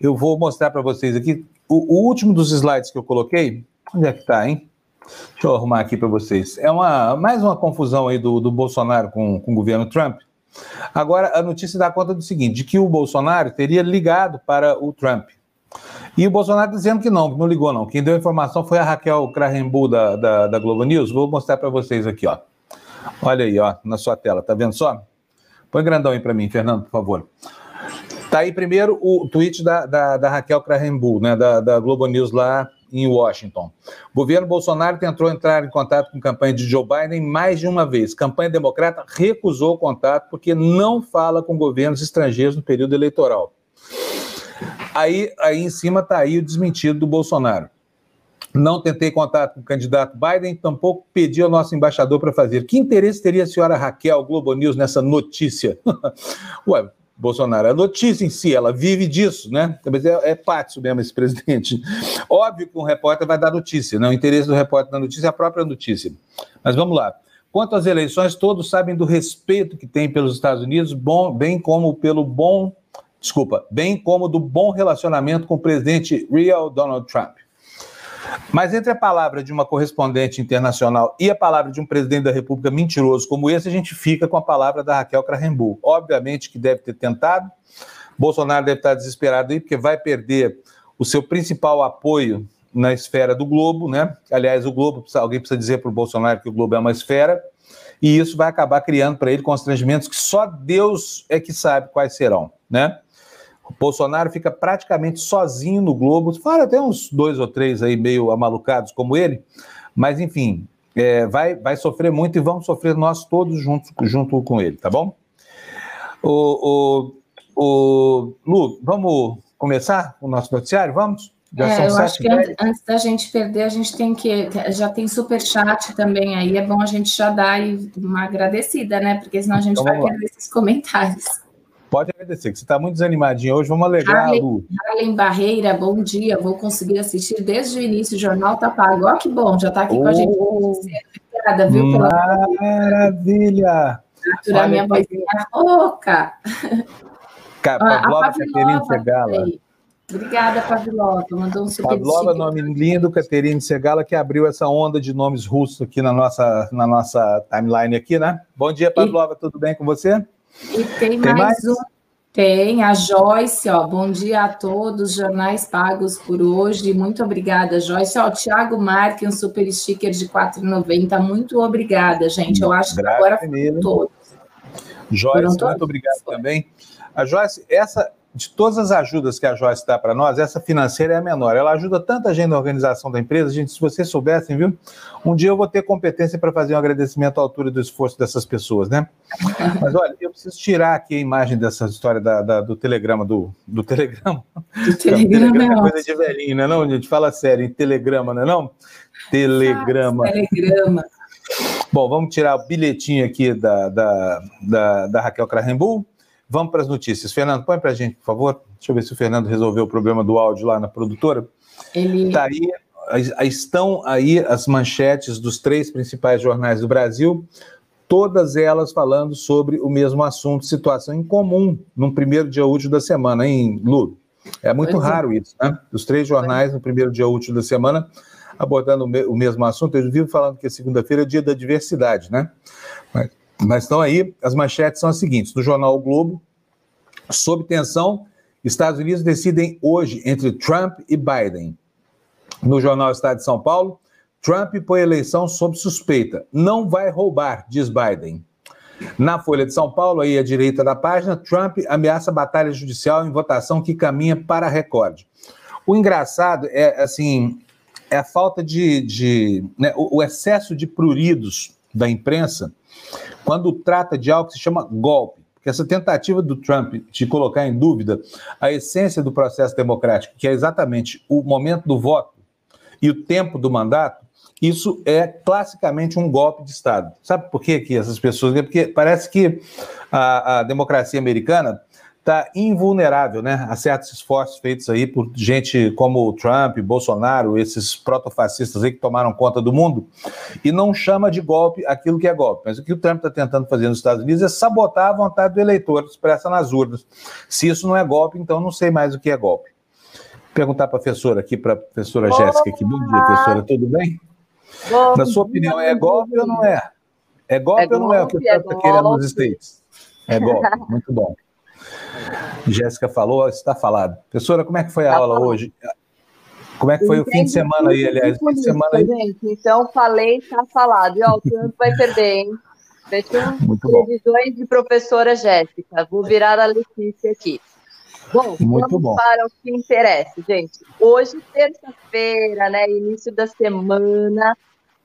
Eu 0.00 0.16
vou 0.16 0.38
mostrar 0.38 0.70
para 0.70 0.80
vocês 0.80 1.14
aqui 1.14 1.44
o, 1.68 1.94
o, 1.94 2.06
último 2.06 2.32
dos 2.32 2.50
slides 2.50 2.90
que 2.90 2.96
eu 2.96 3.02
coloquei. 3.02 3.66
Onde 3.94 4.06
é 4.06 4.12
que 4.14 4.20
está, 4.20 4.48
hein? 4.48 4.66
Deixa 5.34 5.46
eu 5.46 5.54
arrumar 5.54 5.80
aqui 5.80 5.94
para 5.94 6.08
vocês. 6.08 6.56
É 6.56 6.70
uma, 6.70 7.16
mais 7.16 7.42
uma 7.42 7.54
confusão 7.54 8.08
aí 8.08 8.18
do, 8.18 8.40
do 8.40 8.50
Bolsonaro 8.50 9.10
com, 9.10 9.38
com 9.38 9.52
o 9.52 9.54
governo 9.54 9.84
Trump. 9.84 10.20
Agora, 10.94 11.32
a 11.34 11.42
notícia 11.42 11.78
dá 11.78 11.90
conta 11.90 12.14
do 12.14 12.22
seguinte: 12.22 12.54
de 12.54 12.64
que 12.64 12.78
o 12.78 12.88
Bolsonaro 12.88 13.50
teria 13.50 13.82
ligado 13.82 14.40
para 14.46 14.78
o 14.82 14.92
Trump. 14.92 15.28
E 16.16 16.26
o 16.26 16.30
Bolsonaro 16.30 16.70
dizendo 16.70 17.00
que 17.00 17.08
não, 17.08 17.32
que 17.32 17.38
não 17.38 17.46
ligou, 17.46 17.72
não. 17.72 17.86
Quem 17.86 18.02
deu 18.02 18.14
a 18.14 18.18
informação 18.18 18.64
foi 18.64 18.78
a 18.78 18.84
Raquel 18.84 19.32
Krahenbu 19.32 19.88
da, 19.88 20.16
da, 20.16 20.46
da 20.46 20.58
Globo 20.58 20.84
News. 20.84 21.10
Vou 21.10 21.30
mostrar 21.30 21.56
para 21.56 21.70
vocês 21.70 22.06
aqui, 22.06 22.26
ó. 22.26 22.38
Olha 23.22 23.44
aí, 23.44 23.58
ó, 23.58 23.74
na 23.84 23.96
sua 23.96 24.16
tela, 24.16 24.42
tá 24.42 24.54
vendo 24.54 24.74
só? 24.74 25.02
Põe 25.70 25.82
grandão 25.82 26.12
aí 26.12 26.20
para 26.20 26.34
mim, 26.34 26.48
Fernando, 26.50 26.82
por 26.82 26.90
favor. 26.90 27.28
Tá 28.30 28.40
aí 28.40 28.52
primeiro 28.52 28.98
o 29.02 29.28
tweet 29.30 29.62
da, 29.64 29.86
da, 29.86 30.16
da 30.16 30.30
Raquel 30.30 30.60
Krahenbu, 30.62 31.20
né, 31.20 31.34
da, 31.34 31.60
da 31.60 31.80
Globo 31.80 32.06
News 32.06 32.32
lá 32.32 32.68
em 32.92 33.06
Washington. 33.06 33.72
O 34.12 34.16
governo 34.16 34.46
Bolsonaro 34.46 34.98
tentou 34.98 35.28
entrar 35.30 35.64
em 35.64 35.70
contato 35.70 36.10
com 36.10 36.18
a 36.18 36.20
campanha 36.20 36.52
de 36.52 36.64
Joe 36.64 36.86
Biden 36.86 37.22
mais 37.22 37.58
de 37.58 37.66
uma 37.66 37.86
vez. 37.86 38.12
A 38.12 38.16
campanha 38.16 38.50
democrata 38.50 39.04
recusou 39.08 39.74
o 39.74 39.78
contato 39.78 40.28
porque 40.30 40.54
não 40.54 41.02
fala 41.02 41.42
com 41.42 41.56
governos 41.56 42.02
estrangeiros 42.02 42.54
no 42.54 42.62
período 42.62 42.94
eleitoral. 42.94 43.54
Aí, 44.94 45.32
aí 45.38 45.62
em 45.62 45.70
cima 45.70 46.00
está 46.00 46.18
aí 46.18 46.38
o 46.38 46.42
desmentido 46.42 46.98
do 46.98 47.06
Bolsonaro. 47.06 47.70
Não 48.54 48.82
tentei 48.82 49.10
contato 49.10 49.54
com 49.54 49.60
o 49.60 49.64
candidato 49.64 50.18
Biden, 50.18 50.54
tampouco 50.54 51.06
pedi 51.12 51.40
ao 51.40 51.48
nosso 51.48 51.74
embaixador 51.74 52.20
para 52.20 52.32
fazer. 52.32 52.66
Que 52.66 52.78
interesse 52.78 53.22
teria 53.22 53.44
a 53.44 53.46
senhora 53.46 53.76
Raquel 53.76 54.22
Globo 54.24 54.52
News 54.52 54.76
nessa 54.76 55.00
notícia? 55.00 55.78
Ué, 56.68 56.90
Bolsonaro. 57.22 57.68
A 57.68 57.74
notícia 57.74 58.24
em 58.24 58.28
si, 58.28 58.52
ela 58.52 58.72
vive 58.72 59.06
disso, 59.06 59.48
né? 59.48 59.78
Talvez 59.84 60.04
é, 60.04 60.30
é 60.30 60.34
pátio 60.34 60.82
mesmo 60.82 61.00
esse 61.00 61.14
presidente. 61.14 61.80
Óbvio 62.28 62.66
que 62.66 62.76
um 62.76 62.82
repórter 62.82 63.26
vai 63.26 63.38
dar 63.38 63.52
notícia, 63.52 63.96
né? 64.00 64.08
O 64.08 64.12
interesse 64.12 64.48
do 64.48 64.54
repórter 64.54 64.92
na 64.92 64.98
notícia 64.98 65.26
é 65.26 65.28
a 65.28 65.32
própria 65.32 65.64
notícia. 65.64 66.12
Mas 66.64 66.74
vamos 66.74 66.96
lá. 66.96 67.14
Quanto 67.52 67.76
às 67.76 67.86
eleições, 67.86 68.34
todos 68.34 68.68
sabem 68.68 68.96
do 68.96 69.04
respeito 69.04 69.76
que 69.76 69.86
tem 69.86 70.10
pelos 70.12 70.34
Estados 70.34 70.64
Unidos, 70.64 70.92
bom, 70.94 71.32
bem 71.32 71.60
como 71.60 71.94
pelo 71.94 72.24
bom, 72.24 72.74
desculpa, 73.20 73.64
bem 73.70 73.96
como 73.96 74.26
do 74.26 74.40
bom 74.40 74.72
relacionamento 74.72 75.46
com 75.46 75.54
o 75.54 75.58
presidente 75.58 76.26
real 76.28 76.68
Donald 76.68 77.06
Trump. 77.06 77.36
Mas 78.52 78.74
entre 78.74 78.90
a 78.90 78.94
palavra 78.94 79.42
de 79.42 79.52
uma 79.52 79.64
correspondente 79.64 80.40
internacional 80.40 81.16
e 81.18 81.30
a 81.30 81.34
palavra 81.34 81.72
de 81.72 81.80
um 81.80 81.86
presidente 81.86 82.24
da 82.24 82.32
República 82.32 82.70
mentiroso 82.70 83.28
como 83.28 83.50
esse, 83.50 83.68
a 83.68 83.70
gente 83.70 83.94
fica 83.94 84.28
com 84.28 84.36
a 84.36 84.42
palavra 84.42 84.84
da 84.84 84.96
Raquel 84.96 85.22
Krahenbull. 85.22 85.78
Obviamente 85.82 86.50
que 86.50 86.58
deve 86.58 86.82
ter 86.82 86.94
tentado, 86.94 87.50
Bolsonaro 88.18 88.64
deve 88.64 88.78
estar 88.78 88.94
desesperado 88.94 89.52
aí, 89.52 89.60
porque 89.60 89.76
vai 89.76 89.96
perder 89.96 90.58
o 90.98 91.04
seu 91.04 91.22
principal 91.22 91.82
apoio 91.82 92.46
na 92.72 92.92
esfera 92.92 93.34
do 93.34 93.44
Globo, 93.44 93.90
né? 93.90 94.16
Aliás, 94.30 94.64
o 94.64 94.72
Globo, 94.72 95.04
alguém 95.14 95.40
precisa 95.40 95.58
dizer 95.58 95.78
para 95.78 95.88
o 95.88 95.92
Bolsonaro 95.92 96.40
que 96.40 96.48
o 96.48 96.52
Globo 96.52 96.74
é 96.74 96.78
uma 96.78 96.90
esfera, 96.90 97.42
e 98.00 98.18
isso 98.18 98.36
vai 98.36 98.48
acabar 98.48 98.80
criando 98.80 99.18
para 99.18 99.30
ele 99.30 99.42
constrangimentos 99.42 100.08
que 100.08 100.16
só 100.16 100.46
Deus 100.46 101.24
é 101.28 101.38
que 101.38 101.52
sabe 101.52 101.90
quais 101.92 102.16
serão, 102.16 102.52
né? 102.68 102.98
Bolsonaro 103.78 104.30
fica 104.30 104.50
praticamente 104.50 105.20
sozinho 105.20 105.82
no 105.82 105.94
Globo, 105.94 106.32
fala 106.40 106.64
até 106.64 106.80
uns 106.80 107.10
dois 107.10 107.38
ou 107.38 107.46
três 107.46 107.82
aí 107.82 107.96
meio 107.96 108.30
amalucados 108.30 108.92
como 108.92 109.16
ele, 109.16 109.42
mas 109.94 110.20
enfim, 110.20 110.66
é, 110.94 111.26
vai, 111.26 111.54
vai 111.54 111.76
sofrer 111.76 112.10
muito 112.10 112.36
e 112.38 112.40
vamos 112.40 112.66
sofrer 112.66 112.94
nós 112.96 113.24
todos 113.24 113.60
juntos, 113.60 113.92
junto 114.02 114.40
com 114.42 114.60
ele, 114.60 114.76
tá 114.76 114.90
bom? 114.90 115.14
O, 116.22 117.12
o, 117.56 117.62
o 117.62 118.32
Lu, 118.46 118.78
vamos 118.82 119.38
começar 119.58 120.16
o 120.20 120.28
nosso 120.28 120.54
noticiário? 120.54 120.94
Vamos? 120.94 121.32
Já 121.54 121.68
é, 121.68 121.88
eu 121.88 121.96
acho 121.98 122.18
que 122.18 122.30
antes, 122.30 122.54
antes, 122.58 122.82
da 122.82 122.96
gente 122.96 123.30
perder, 123.30 123.62
a 123.64 123.68
gente 123.68 123.94
tem 123.94 124.14
que. 124.14 124.48
Já 124.70 124.88
tem 124.88 125.06
super 125.06 125.40
chat 125.40 125.94
também 125.94 126.34
aí, 126.34 126.56
é 126.56 126.64
bom 126.64 126.80
a 126.80 126.86
gente 126.86 127.14
já 127.14 127.28
dar 127.28 127.60
uma 127.96 128.24
agradecida, 128.24 128.98
né? 129.00 129.16
Porque 129.16 129.42
senão 129.42 129.56
a 129.56 129.60
gente 129.60 129.78
então, 129.78 129.84
vai 129.84 130.00
perder 130.00 130.24
esses 130.24 130.50
comentários. 130.50 131.24
Pode 131.92 132.10
agradecer, 132.10 132.50
que 132.50 132.58
você 132.58 132.64
está 132.64 132.78
muito 132.78 132.94
desanimadinho 132.94 133.54
hoje. 133.54 133.68
Vamos 133.68 133.84
alegrar 133.84 134.24
Harley, 134.24 134.40
a 134.40 134.42
Lu. 134.42 134.64
Harley 134.88 135.14
Barreira, 135.14 135.74
bom 135.74 136.02
dia. 136.02 136.38
Vou 136.38 136.56
conseguir 136.56 136.98
assistir 136.98 137.42
desde 137.42 137.78
o 137.78 137.82
início. 137.82 138.16
O 138.16 138.18
jornal 138.18 138.56
tá 138.56 138.70
pago. 138.70 139.06
Ó, 139.06 139.18
que 139.18 139.28
bom, 139.28 139.58
já 139.58 139.68
está 139.68 139.82
aqui 139.82 139.96
oh, 139.96 140.00
com 140.00 140.08
a 140.08 140.12
gente. 140.14 140.34
Obrigada, 140.34 141.70
viu? 141.70 141.84
Maravilha! 141.98 144.00
Aturar 144.38 144.70
minha 144.70 144.86
vozinha 144.86 145.26
rouca. 145.52 146.32
Pavlova 147.62 148.32
Caterine 148.32 148.86
Segala. 148.86 149.44
Obrigada, 150.10 150.62
Pavlova. 150.62 151.26
Mandou 151.30 151.64
um 151.64 151.68
super 151.68 151.88
Pavlova, 151.88 152.32
nome 152.32 152.62
lindo, 152.62 153.10
Caterine 153.10 153.60
Segala, 153.60 154.02
que 154.02 154.14
abriu 154.14 154.46
essa 154.46 154.66
onda 154.66 154.98
de 154.98 155.12
nomes 155.12 155.44
russos 155.44 155.82
aqui 155.82 156.00
na 156.00 156.14
nossa, 156.14 156.70
na 156.72 156.86
nossa 156.86 157.44
timeline 157.50 157.94
aqui, 157.94 158.18
né? 158.18 158.40
Bom 158.56 158.72
dia, 158.72 158.90
Pavlova, 158.90 159.34
e... 159.34 159.36
tudo 159.36 159.58
bem 159.58 159.74
com 159.74 159.84
você? 159.84 160.24
E 160.72 160.84
tem, 160.84 161.10
tem 161.10 161.18
mais, 161.18 161.36
mais, 161.36 161.64
um. 161.64 161.74
Tem 162.32 162.82
a 162.82 162.94
Joyce, 162.94 163.68
ó. 163.68 163.86
Bom 163.86 164.10
dia 164.10 164.44
a 164.44 164.48
todos, 164.48 165.14
jornais 165.14 165.66
pagos 165.66 166.16
por 166.18 166.40
hoje. 166.40 166.94
Muito 166.94 167.22
obrigada, 167.22 167.78
Joyce. 167.78 168.18
Ó, 168.18 168.28
o 168.28 168.30
Thiago 168.30 168.78
Marque, 168.78 169.26
um 169.26 169.30
super 169.30 169.70
sticker 169.70 170.10
de 170.10 170.24
R$ 170.24 170.30
4,90. 170.32 171.20
Muito 171.20 171.60
obrigada, 171.60 172.28
gente. 172.30 172.62
Eu 172.62 172.72
acho 172.72 172.96
Graças 172.96 173.18
que 173.18 173.24
agora 173.24 173.38
foram 173.38 173.80
todos. 173.80 174.12
Joyce, 175.10 175.58
foram 175.58 175.68
muito 175.68 175.84
obrigado 175.84 176.22
também. 176.24 176.66
A 177.14 177.26
Joyce, 177.26 177.66
essa 177.68 178.10
de 178.34 178.48
todas 178.50 178.78
as 178.78 178.90
ajudas 178.90 179.38
que 179.38 179.44
a 179.44 179.54
Joyce 179.54 179.86
dá 179.86 179.98
para 179.98 180.14
nós, 180.14 180.38
essa 180.38 180.58
financeira 180.58 181.14
é 181.14 181.16
a 181.18 181.20
menor. 181.20 181.54
Ela 181.54 181.72
ajuda 181.72 182.00
tanta 182.00 182.32
gente 182.32 182.48
na 182.48 182.56
organização 182.56 183.10
da 183.10 183.20
empresa, 183.20 183.52
gente, 183.52 183.70
se 183.70 183.80
vocês 183.80 184.08
soubessem, 184.08 184.56
viu? 184.56 184.76
Um 185.24 185.36
dia 185.36 185.50
eu 185.50 185.56
vou 185.56 185.68
ter 185.68 185.82
competência 185.82 186.38
para 186.38 186.50
fazer 186.50 186.74
um 186.74 186.78
agradecimento 186.78 187.38
à 187.38 187.42
altura 187.42 187.70
do 187.70 187.80
esforço 187.80 188.18
dessas 188.18 188.46
pessoas, 188.46 188.88
né? 188.88 189.06
Mas 189.80 189.94
olha, 189.94 190.16
eu 190.18 190.30
preciso 190.30 190.56
tirar 190.56 190.94
aqui 190.94 191.16
a 191.16 191.20
imagem 191.20 191.58
dessa 191.58 191.84
história 191.84 192.20
da, 192.20 192.40
da 192.40 192.60
do 192.62 192.74
telegrama, 192.74 193.24
do, 193.24 193.52
do 193.66 193.84
telegrama. 193.84 194.42
Do 194.54 194.96
telegrama, 194.96 195.52
telegrama 195.52 195.88
é 195.88 195.90
coisa 195.90 196.02
de 196.02 196.14
velhinho, 196.16 196.56
não 196.56 196.64
é 196.64 196.66
não? 196.66 196.90
Gente 196.90 197.08
fala 197.08 197.30
sério, 197.30 197.64
em 197.64 197.70
telegrama, 197.70 198.32
não 198.32 198.42
é 198.42 198.46
não? 198.46 198.70
Telegrama. 199.30 200.26
Ah, 200.26 200.32
telegrama. 200.32 201.04
Bom, 201.92 202.08
vamos 202.08 202.34
tirar 202.34 202.56
o 202.56 202.66
bilhetinho 202.66 203.26
aqui 203.26 203.52
da, 203.52 203.90
da, 203.90 204.42
da, 204.62 205.06
da 205.08 205.20
Raquel 205.20 205.46
Krahenbull. 205.46 206.06
Vamos 206.52 206.70
para 206.70 206.82
as 206.82 206.88
notícias. 206.88 207.32
Fernando, 207.32 207.64
põe 207.64 207.78
para 207.78 207.92
a 207.92 207.94
gente, 207.94 208.16
por 208.16 208.26
favor. 208.26 208.60
Deixa 208.78 208.92
eu 208.92 208.94
ver 208.94 209.02
se 209.02 209.14
o 209.14 209.16
Fernando 209.16 209.46
resolveu 209.46 209.84
o 209.84 209.86
problema 209.86 210.22
do 210.22 210.38
áudio 210.38 210.66
lá 210.66 210.78
na 210.78 210.86
produtora. 210.86 211.48
Ele. 211.94 212.30
Tá 212.30 212.44
aí, 212.44 212.60
estão 213.40 214.02
aí 214.04 214.38
as 214.40 214.66
manchetes 214.66 215.38
dos 215.38 215.58
três 215.58 215.90
principais 215.90 216.42
jornais 216.42 216.82
do 216.82 216.86
Brasil, 216.88 217.48
todas 218.06 218.54
elas 218.54 218.92
falando 218.92 219.34
sobre 219.34 219.80
o 219.80 219.88
mesmo 219.88 220.22
assunto, 220.22 220.66
situação 220.66 221.14
em 221.14 221.24
comum, 221.24 221.78
no 221.96 222.12
primeiro 222.12 222.50
dia 222.50 222.66
útil 222.66 222.90
da 222.90 223.00
semana, 223.00 223.46
hein, 223.46 223.80
Lu? 223.82 224.18
É 224.62 224.74
muito 224.74 224.92
pois 224.92 225.04
é. 225.04 225.08
raro 225.08 225.32
é. 225.32 225.38
isso, 225.38 225.56
né? 225.58 225.78
Os 225.90 226.04
três 226.04 226.28
jornais 226.28 226.70
no 226.70 226.80
primeiro 226.82 227.10
dia 227.10 227.26
útil 227.26 227.54
da 227.54 227.62
semana 227.62 228.06
abordando 228.58 229.04
o 229.04 229.36
mesmo 229.36 229.64
assunto. 229.64 229.96
Eu 229.96 230.10
vivo 230.10 230.28
falando 230.28 230.58
que 230.58 230.68
segunda-feira 230.68 231.22
é 231.22 231.24
dia 231.24 231.40
da 231.40 231.54
diversidade, 231.54 232.30
né? 232.30 232.50
Mas 233.14 233.30
mas 233.60 233.84
estão 233.84 234.00
aí, 234.00 234.34
as 234.42 234.54
manchetes 234.54 235.00
são 235.00 235.10
as 235.10 235.18
seguintes: 235.18 235.54
no 235.54 235.62
jornal 235.62 235.94
o 235.94 236.00
Globo, 236.00 236.42
sob 237.30 237.64
tensão, 237.64 238.26
Estados 238.64 239.00
Unidos 239.00 239.22
decidem 239.22 239.78
hoje 239.82 240.22
entre 240.24 240.52
Trump 240.52 241.00
e 241.08 241.16
Biden. 241.16 241.76
No 242.62 242.80
jornal 242.80 243.10
Estado 243.10 243.38
de 243.38 243.44
São 243.44 243.60
Paulo, 243.60 243.98
Trump 244.40 244.74
põe 244.86 245.00
eleição 245.00 245.48
sob 245.48 245.76
suspeita. 245.76 246.46
Não 246.52 246.88
vai 246.88 247.10
roubar, 247.10 247.66
diz 247.68 247.88
Biden. 247.88 248.44
Na 249.18 249.40
Folha 249.40 249.66
de 249.66 249.74
São 249.74 249.90
Paulo, 249.90 250.20
aí 250.20 250.38
à 250.38 250.44
direita 250.44 250.84
da 250.84 250.94
página, 250.94 251.36
Trump 251.36 251.78
ameaça 251.88 252.30
batalha 252.30 252.70
judicial 252.70 253.26
em 253.26 253.32
votação 253.32 253.82
que 253.82 253.94
caminha 253.94 254.36
para 254.36 254.68
recorde. 254.68 255.26
O 255.84 255.96
engraçado 255.96 256.68
é, 256.70 257.02
assim, 257.02 257.58
é 258.08 258.18
a 258.18 258.24
falta 258.24 258.62
de... 258.62 259.00
de 259.00 259.64
né, 259.76 259.92
o 259.96 260.22
excesso 260.22 260.76
de 260.76 260.86
pruridos 260.86 261.76
da 261.92 262.08
imprensa 262.08 262.72
quando 263.44 263.72
trata 263.72 264.16
de 264.16 264.30
algo 264.30 264.48
que 264.48 264.54
se 264.54 264.60
chama 264.60 264.86
golpe. 264.90 265.40
Porque 265.54 265.70
essa 265.70 265.86
tentativa 265.86 266.42
do 266.42 266.56
Trump 266.56 266.94
de 267.10 267.26
colocar 267.26 267.66
em 267.66 267.78
dúvida 267.78 268.20
a 268.60 268.72
essência 268.72 269.22
do 269.22 269.30
processo 269.30 269.76
democrático, 269.76 270.34
que 270.36 270.48
é 270.48 270.50
exatamente 270.50 271.24
o 271.28 271.42
momento 271.42 271.86
do 271.86 272.00
voto 272.00 272.34
e 273.00 273.08
o 273.08 273.22
tempo 273.22 273.58
do 273.58 273.70
mandato, 273.70 274.26
isso 274.60 275.02
é 275.04 275.26
classicamente 275.26 276.18
um 276.18 276.30
golpe 276.30 276.64
de 276.64 276.70
Estado. 276.70 277.12
Sabe 277.22 277.50
por 277.50 277.60
que, 277.60 277.80
que 277.80 277.96
essas 277.96 278.18
pessoas. 278.18 278.54
Porque 278.54 278.86
parece 278.86 279.28
que 279.28 279.60
a, 280.10 280.60
a 280.60 280.62
democracia 280.62 281.18
americana 281.18 281.80
está 282.22 282.48
invulnerável 282.54 283.42
né, 283.42 283.66
a 283.68 283.74
certos 283.74 284.12
esforços 284.12 284.60
feitos 284.60 284.88
aí 284.88 285.08
por 285.08 285.28
gente 285.34 285.90
como 285.90 286.32
Trump, 286.34 286.78
Bolsonaro, 286.78 287.58
esses 287.58 287.96
protofascistas 287.96 288.84
aí 288.84 288.92
que 288.92 289.00
tomaram 289.00 289.32
conta 289.32 289.60
do 289.60 289.72
mundo, 289.72 290.06
e 290.64 290.70
não 290.70 290.94
chama 290.94 291.32
de 291.32 291.40
golpe 291.40 291.84
aquilo 291.84 292.20
que 292.20 292.28
é 292.28 292.32
golpe. 292.32 292.62
Mas 292.64 292.78
o 292.78 292.84
que 292.84 292.92
o 292.92 292.96
Trump 292.96 293.16
está 293.16 293.28
tentando 293.28 293.66
fazer 293.66 293.88
nos 293.88 293.98
Estados 293.98 294.22
Unidos 294.22 294.40
é 294.40 294.48
sabotar 294.48 295.10
a 295.10 295.12
vontade 295.12 295.54
do 295.54 295.60
eleitor 295.60 296.04
expressa 296.04 296.48
nas 296.48 296.72
urnas. 296.72 297.04
Se 297.48 297.68
isso 297.68 297.88
não 297.88 297.96
é 297.96 298.04
golpe, 298.04 298.38
então 298.38 298.60
não 298.60 298.70
sei 298.70 298.88
mais 298.88 299.16
o 299.16 299.20
que 299.20 299.28
é 299.28 299.36
golpe. 299.36 299.70
Vou 300.22 300.54
perguntar 300.54 300.86
para 300.86 300.98
a 300.98 301.02
professora 301.02 301.40
aqui, 301.40 301.56
para 301.56 301.72
a 301.72 301.76
professora 301.76 302.30
Jéssica 302.30 302.70
aqui. 302.70 302.84
Bom 302.84 303.00
dia, 303.00 303.20
professora, 303.24 303.62
tudo 303.64 303.86
bem? 303.88 304.20
Bom 304.88 305.16
Na 305.16 305.26
sua 305.26 305.42
opinião, 305.42 305.80
é 305.80 305.92
golpe 305.92 306.38
ou 306.38 306.46
não 306.46 306.64
é? 306.64 306.80
É 307.48 307.58
golpe, 307.58 307.82
é 307.82 307.94
ou 307.96 308.00
não 308.00 308.14
é 308.14 308.22
o 308.22 308.28
que 308.28 308.36
o 308.36 308.40
Trump 308.40 308.60
está 308.60 308.74
é 308.74 308.78
querendo 308.78 309.16
nos 309.16 309.24
States? 309.24 309.82
É 310.28 310.38
golpe, 310.38 310.68
muito 310.88 311.12
bom. 311.12 311.34
Jéssica 312.66 313.08
falou, 313.08 313.48
está 313.48 313.74
falado. 313.74 314.16
Professora, 314.30 314.64
como 314.64 314.78
é 314.78 314.84
que 314.84 314.92
foi 314.92 315.06
a 315.06 315.12
tá 315.12 315.16
aula 315.18 315.34
falando. 315.34 315.48
hoje? 315.50 315.72
Como 316.78 316.90
é 316.90 316.98
que 316.98 317.06
foi 317.06 317.18
Entendi 317.18 317.30
o 317.30 317.32
fim 317.32 317.44
de 317.44 317.50
semana 317.50 317.90
aí, 317.90 318.06
aliás? 318.06 318.38
Fim 318.38 318.54
de 318.54 318.62
semana 318.62 318.90
aí. 318.94 319.06
Gente, 319.06 319.38
então 319.42 319.88
falei, 319.92 320.38
está 320.38 320.64
falado. 320.66 321.16
E 321.18 321.22
ó, 321.24 321.36
o 321.36 321.40
Trump 321.40 321.74
vai 321.78 321.94
perder, 321.94 322.34
hein? 322.34 322.58
Fechou? 323.08 323.40
Muito 323.60 323.88
Previsões 323.88 324.56
de 324.56 324.66
professora 324.66 325.36
Jéssica. 325.36 326.06
Vou 326.10 326.24
virar 326.24 326.58
a 326.58 326.66
Letícia 326.66 327.32
aqui. 327.32 327.60
Bom, 328.32 328.56
Muito 328.58 328.88
vamos 328.88 329.02
bom. 329.02 329.14
para 329.14 329.46
o 329.46 329.50
que 329.62 329.70
interessa, 329.70 330.42
gente. 330.48 330.80
Hoje, 330.98 331.38
terça-feira, 331.52 332.70
né? 332.70 332.88
Início 332.88 333.30
da 333.32 333.46
semana. 333.46 334.56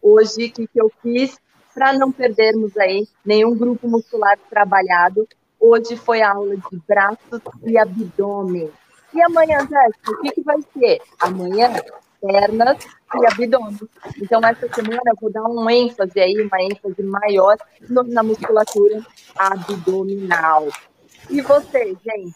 Hoje, 0.02 0.48
o 0.48 0.52
que, 0.52 0.68
que 0.68 0.82
eu 0.82 0.90
fiz? 1.02 1.38
Para 1.76 1.94
não 1.94 2.12
perdermos 2.12 2.76
aí 2.78 3.06
nenhum 3.26 3.56
grupo 3.56 3.88
muscular 3.88 4.38
trabalhado, 4.50 5.28
Hoje 5.60 5.96
foi 5.96 6.22
aula 6.22 6.56
de 6.56 6.82
braços 6.88 7.42
e 7.64 7.78
abdômen. 7.78 8.70
E 9.14 9.22
amanhã, 9.22 9.60
Jéssica, 9.60 10.12
o 10.12 10.22
que, 10.22 10.32
que 10.32 10.42
vai 10.42 10.58
ser? 10.74 11.02
Amanhã, 11.20 11.74
pernas 12.22 12.78
e 13.16 13.26
abdômen. 13.26 13.80
Então, 14.22 14.42
essa 14.44 14.68
semana 14.74 15.02
eu 15.08 15.16
vou 15.20 15.32
dar 15.32 15.44
um 15.44 15.70
ênfase 15.70 16.20
aí, 16.20 16.40
uma 16.42 16.62
ênfase 16.62 17.02
maior 17.04 17.58
na 17.90 18.24
musculatura 18.24 19.02
abdominal. 19.36 20.68
E 21.30 21.42
você, 21.42 21.98
gente? 22.06 22.36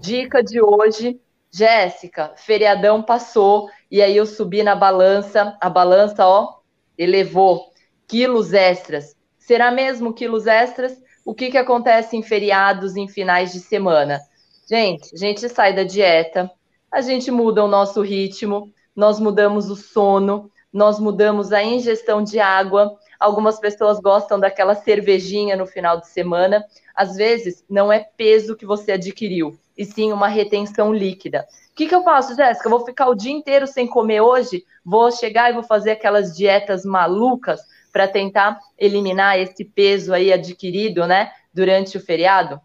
Dica 0.00 0.42
de 0.42 0.62
hoje, 0.62 1.20
Jéssica, 1.50 2.32
feriadão 2.36 3.02
passou 3.02 3.68
e 3.90 4.00
aí 4.00 4.16
eu 4.16 4.24
subi 4.24 4.62
na 4.62 4.76
balança, 4.76 5.56
a 5.60 5.68
balança, 5.68 6.26
ó, 6.26 6.60
elevou 6.96 7.72
quilos 8.06 8.54
extras. 8.54 9.16
Será 9.36 9.70
mesmo 9.70 10.14
quilos 10.14 10.46
extras? 10.46 10.96
O 11.30 11.34
que, 11.34 11.48
que 11.48 11.56
acontece 11.56 12.16
em 12.16 12.22
feriados, 12.24 12.96
em 12.96 13.06
finais 13.06 13.52
de 13.52 13.60
semana? 13.60 14.20
Gente, 14.68 15.14
a 15.14 15.16
gente 15.16 15.48
sai 15.48 15.72
da 15.72 15.84
dieta, 15.84 16.50
a 16.90 17.00
gente 17.00 17.30
muda 17.30 17.64
o 17.64 17.68
nosso 17.68 18.02
ritmo, 18.02 18.68
nós 18.96 19.20
mudamos 19.20 19.70
o 19.70 19.76
sono, 19.76 20.50
nós 20.72 20.98
mudamos 20.98 21.52
a 21.52 21.62
ingestão 21.62 22.20
de 22.20 22.40
água. 22.40 22.98
Algumas 23.20 23.60
pessoas 23.60 24.00
gostam 24.00 24.40
daquela 24.40 24.74
cervejinha 24.74 25.54
no 25.54 25.68
final 25.68 26.00
de 26.00 26.08
semana. 26.08 26.64
Às 26.96 27.14
vezes, 27.14 27.64
não 27.70 27.92
é 27.92 28.00
peso 28.00 28.56
que 28.56 28.66
você 28.66 28.92
adquiriu, 28.92 29.56
e 29.78 29.84
sim 29.84 30.10
uma 30.10 30.26
retenção 30.26 30.92
líquida. 30.92 31.46
O 31.70 31.76
que, 31.76 31.86
que 31.86 31.94
eu 31.94 32.02
faço, 32.02 32.34
Jéssica? 32.34 32.68
vou 32.68 32.84
ficar 32.84 33.08
o 33.08 33.14
dia 33.14 33.30
inteiro 33.30 33.68
sem 33.68 33.86
comer 33.86 34.20
hoje? 34.20 34.64
Vou 34.84 35.12
chegar 35.12 35.48
e 35.48 35.54
vou 35.54 35.62
fazer 35.62 35.92
aquelas 35.92 36.36
dietas 36.36 36.84
malucas? 36.84 37.60
Para 37.92 38.08
tentar 38.08 38.58
eliminar 38.78 39.38
esse 39.38 39.64
peso 39.64 40.12
aí 40.12 40.32
adquirido, 40.32 41.06
né, 41.06 41.32
durante 41.52 41.96
o 41.96 42.00
feriado? 42.00 42.60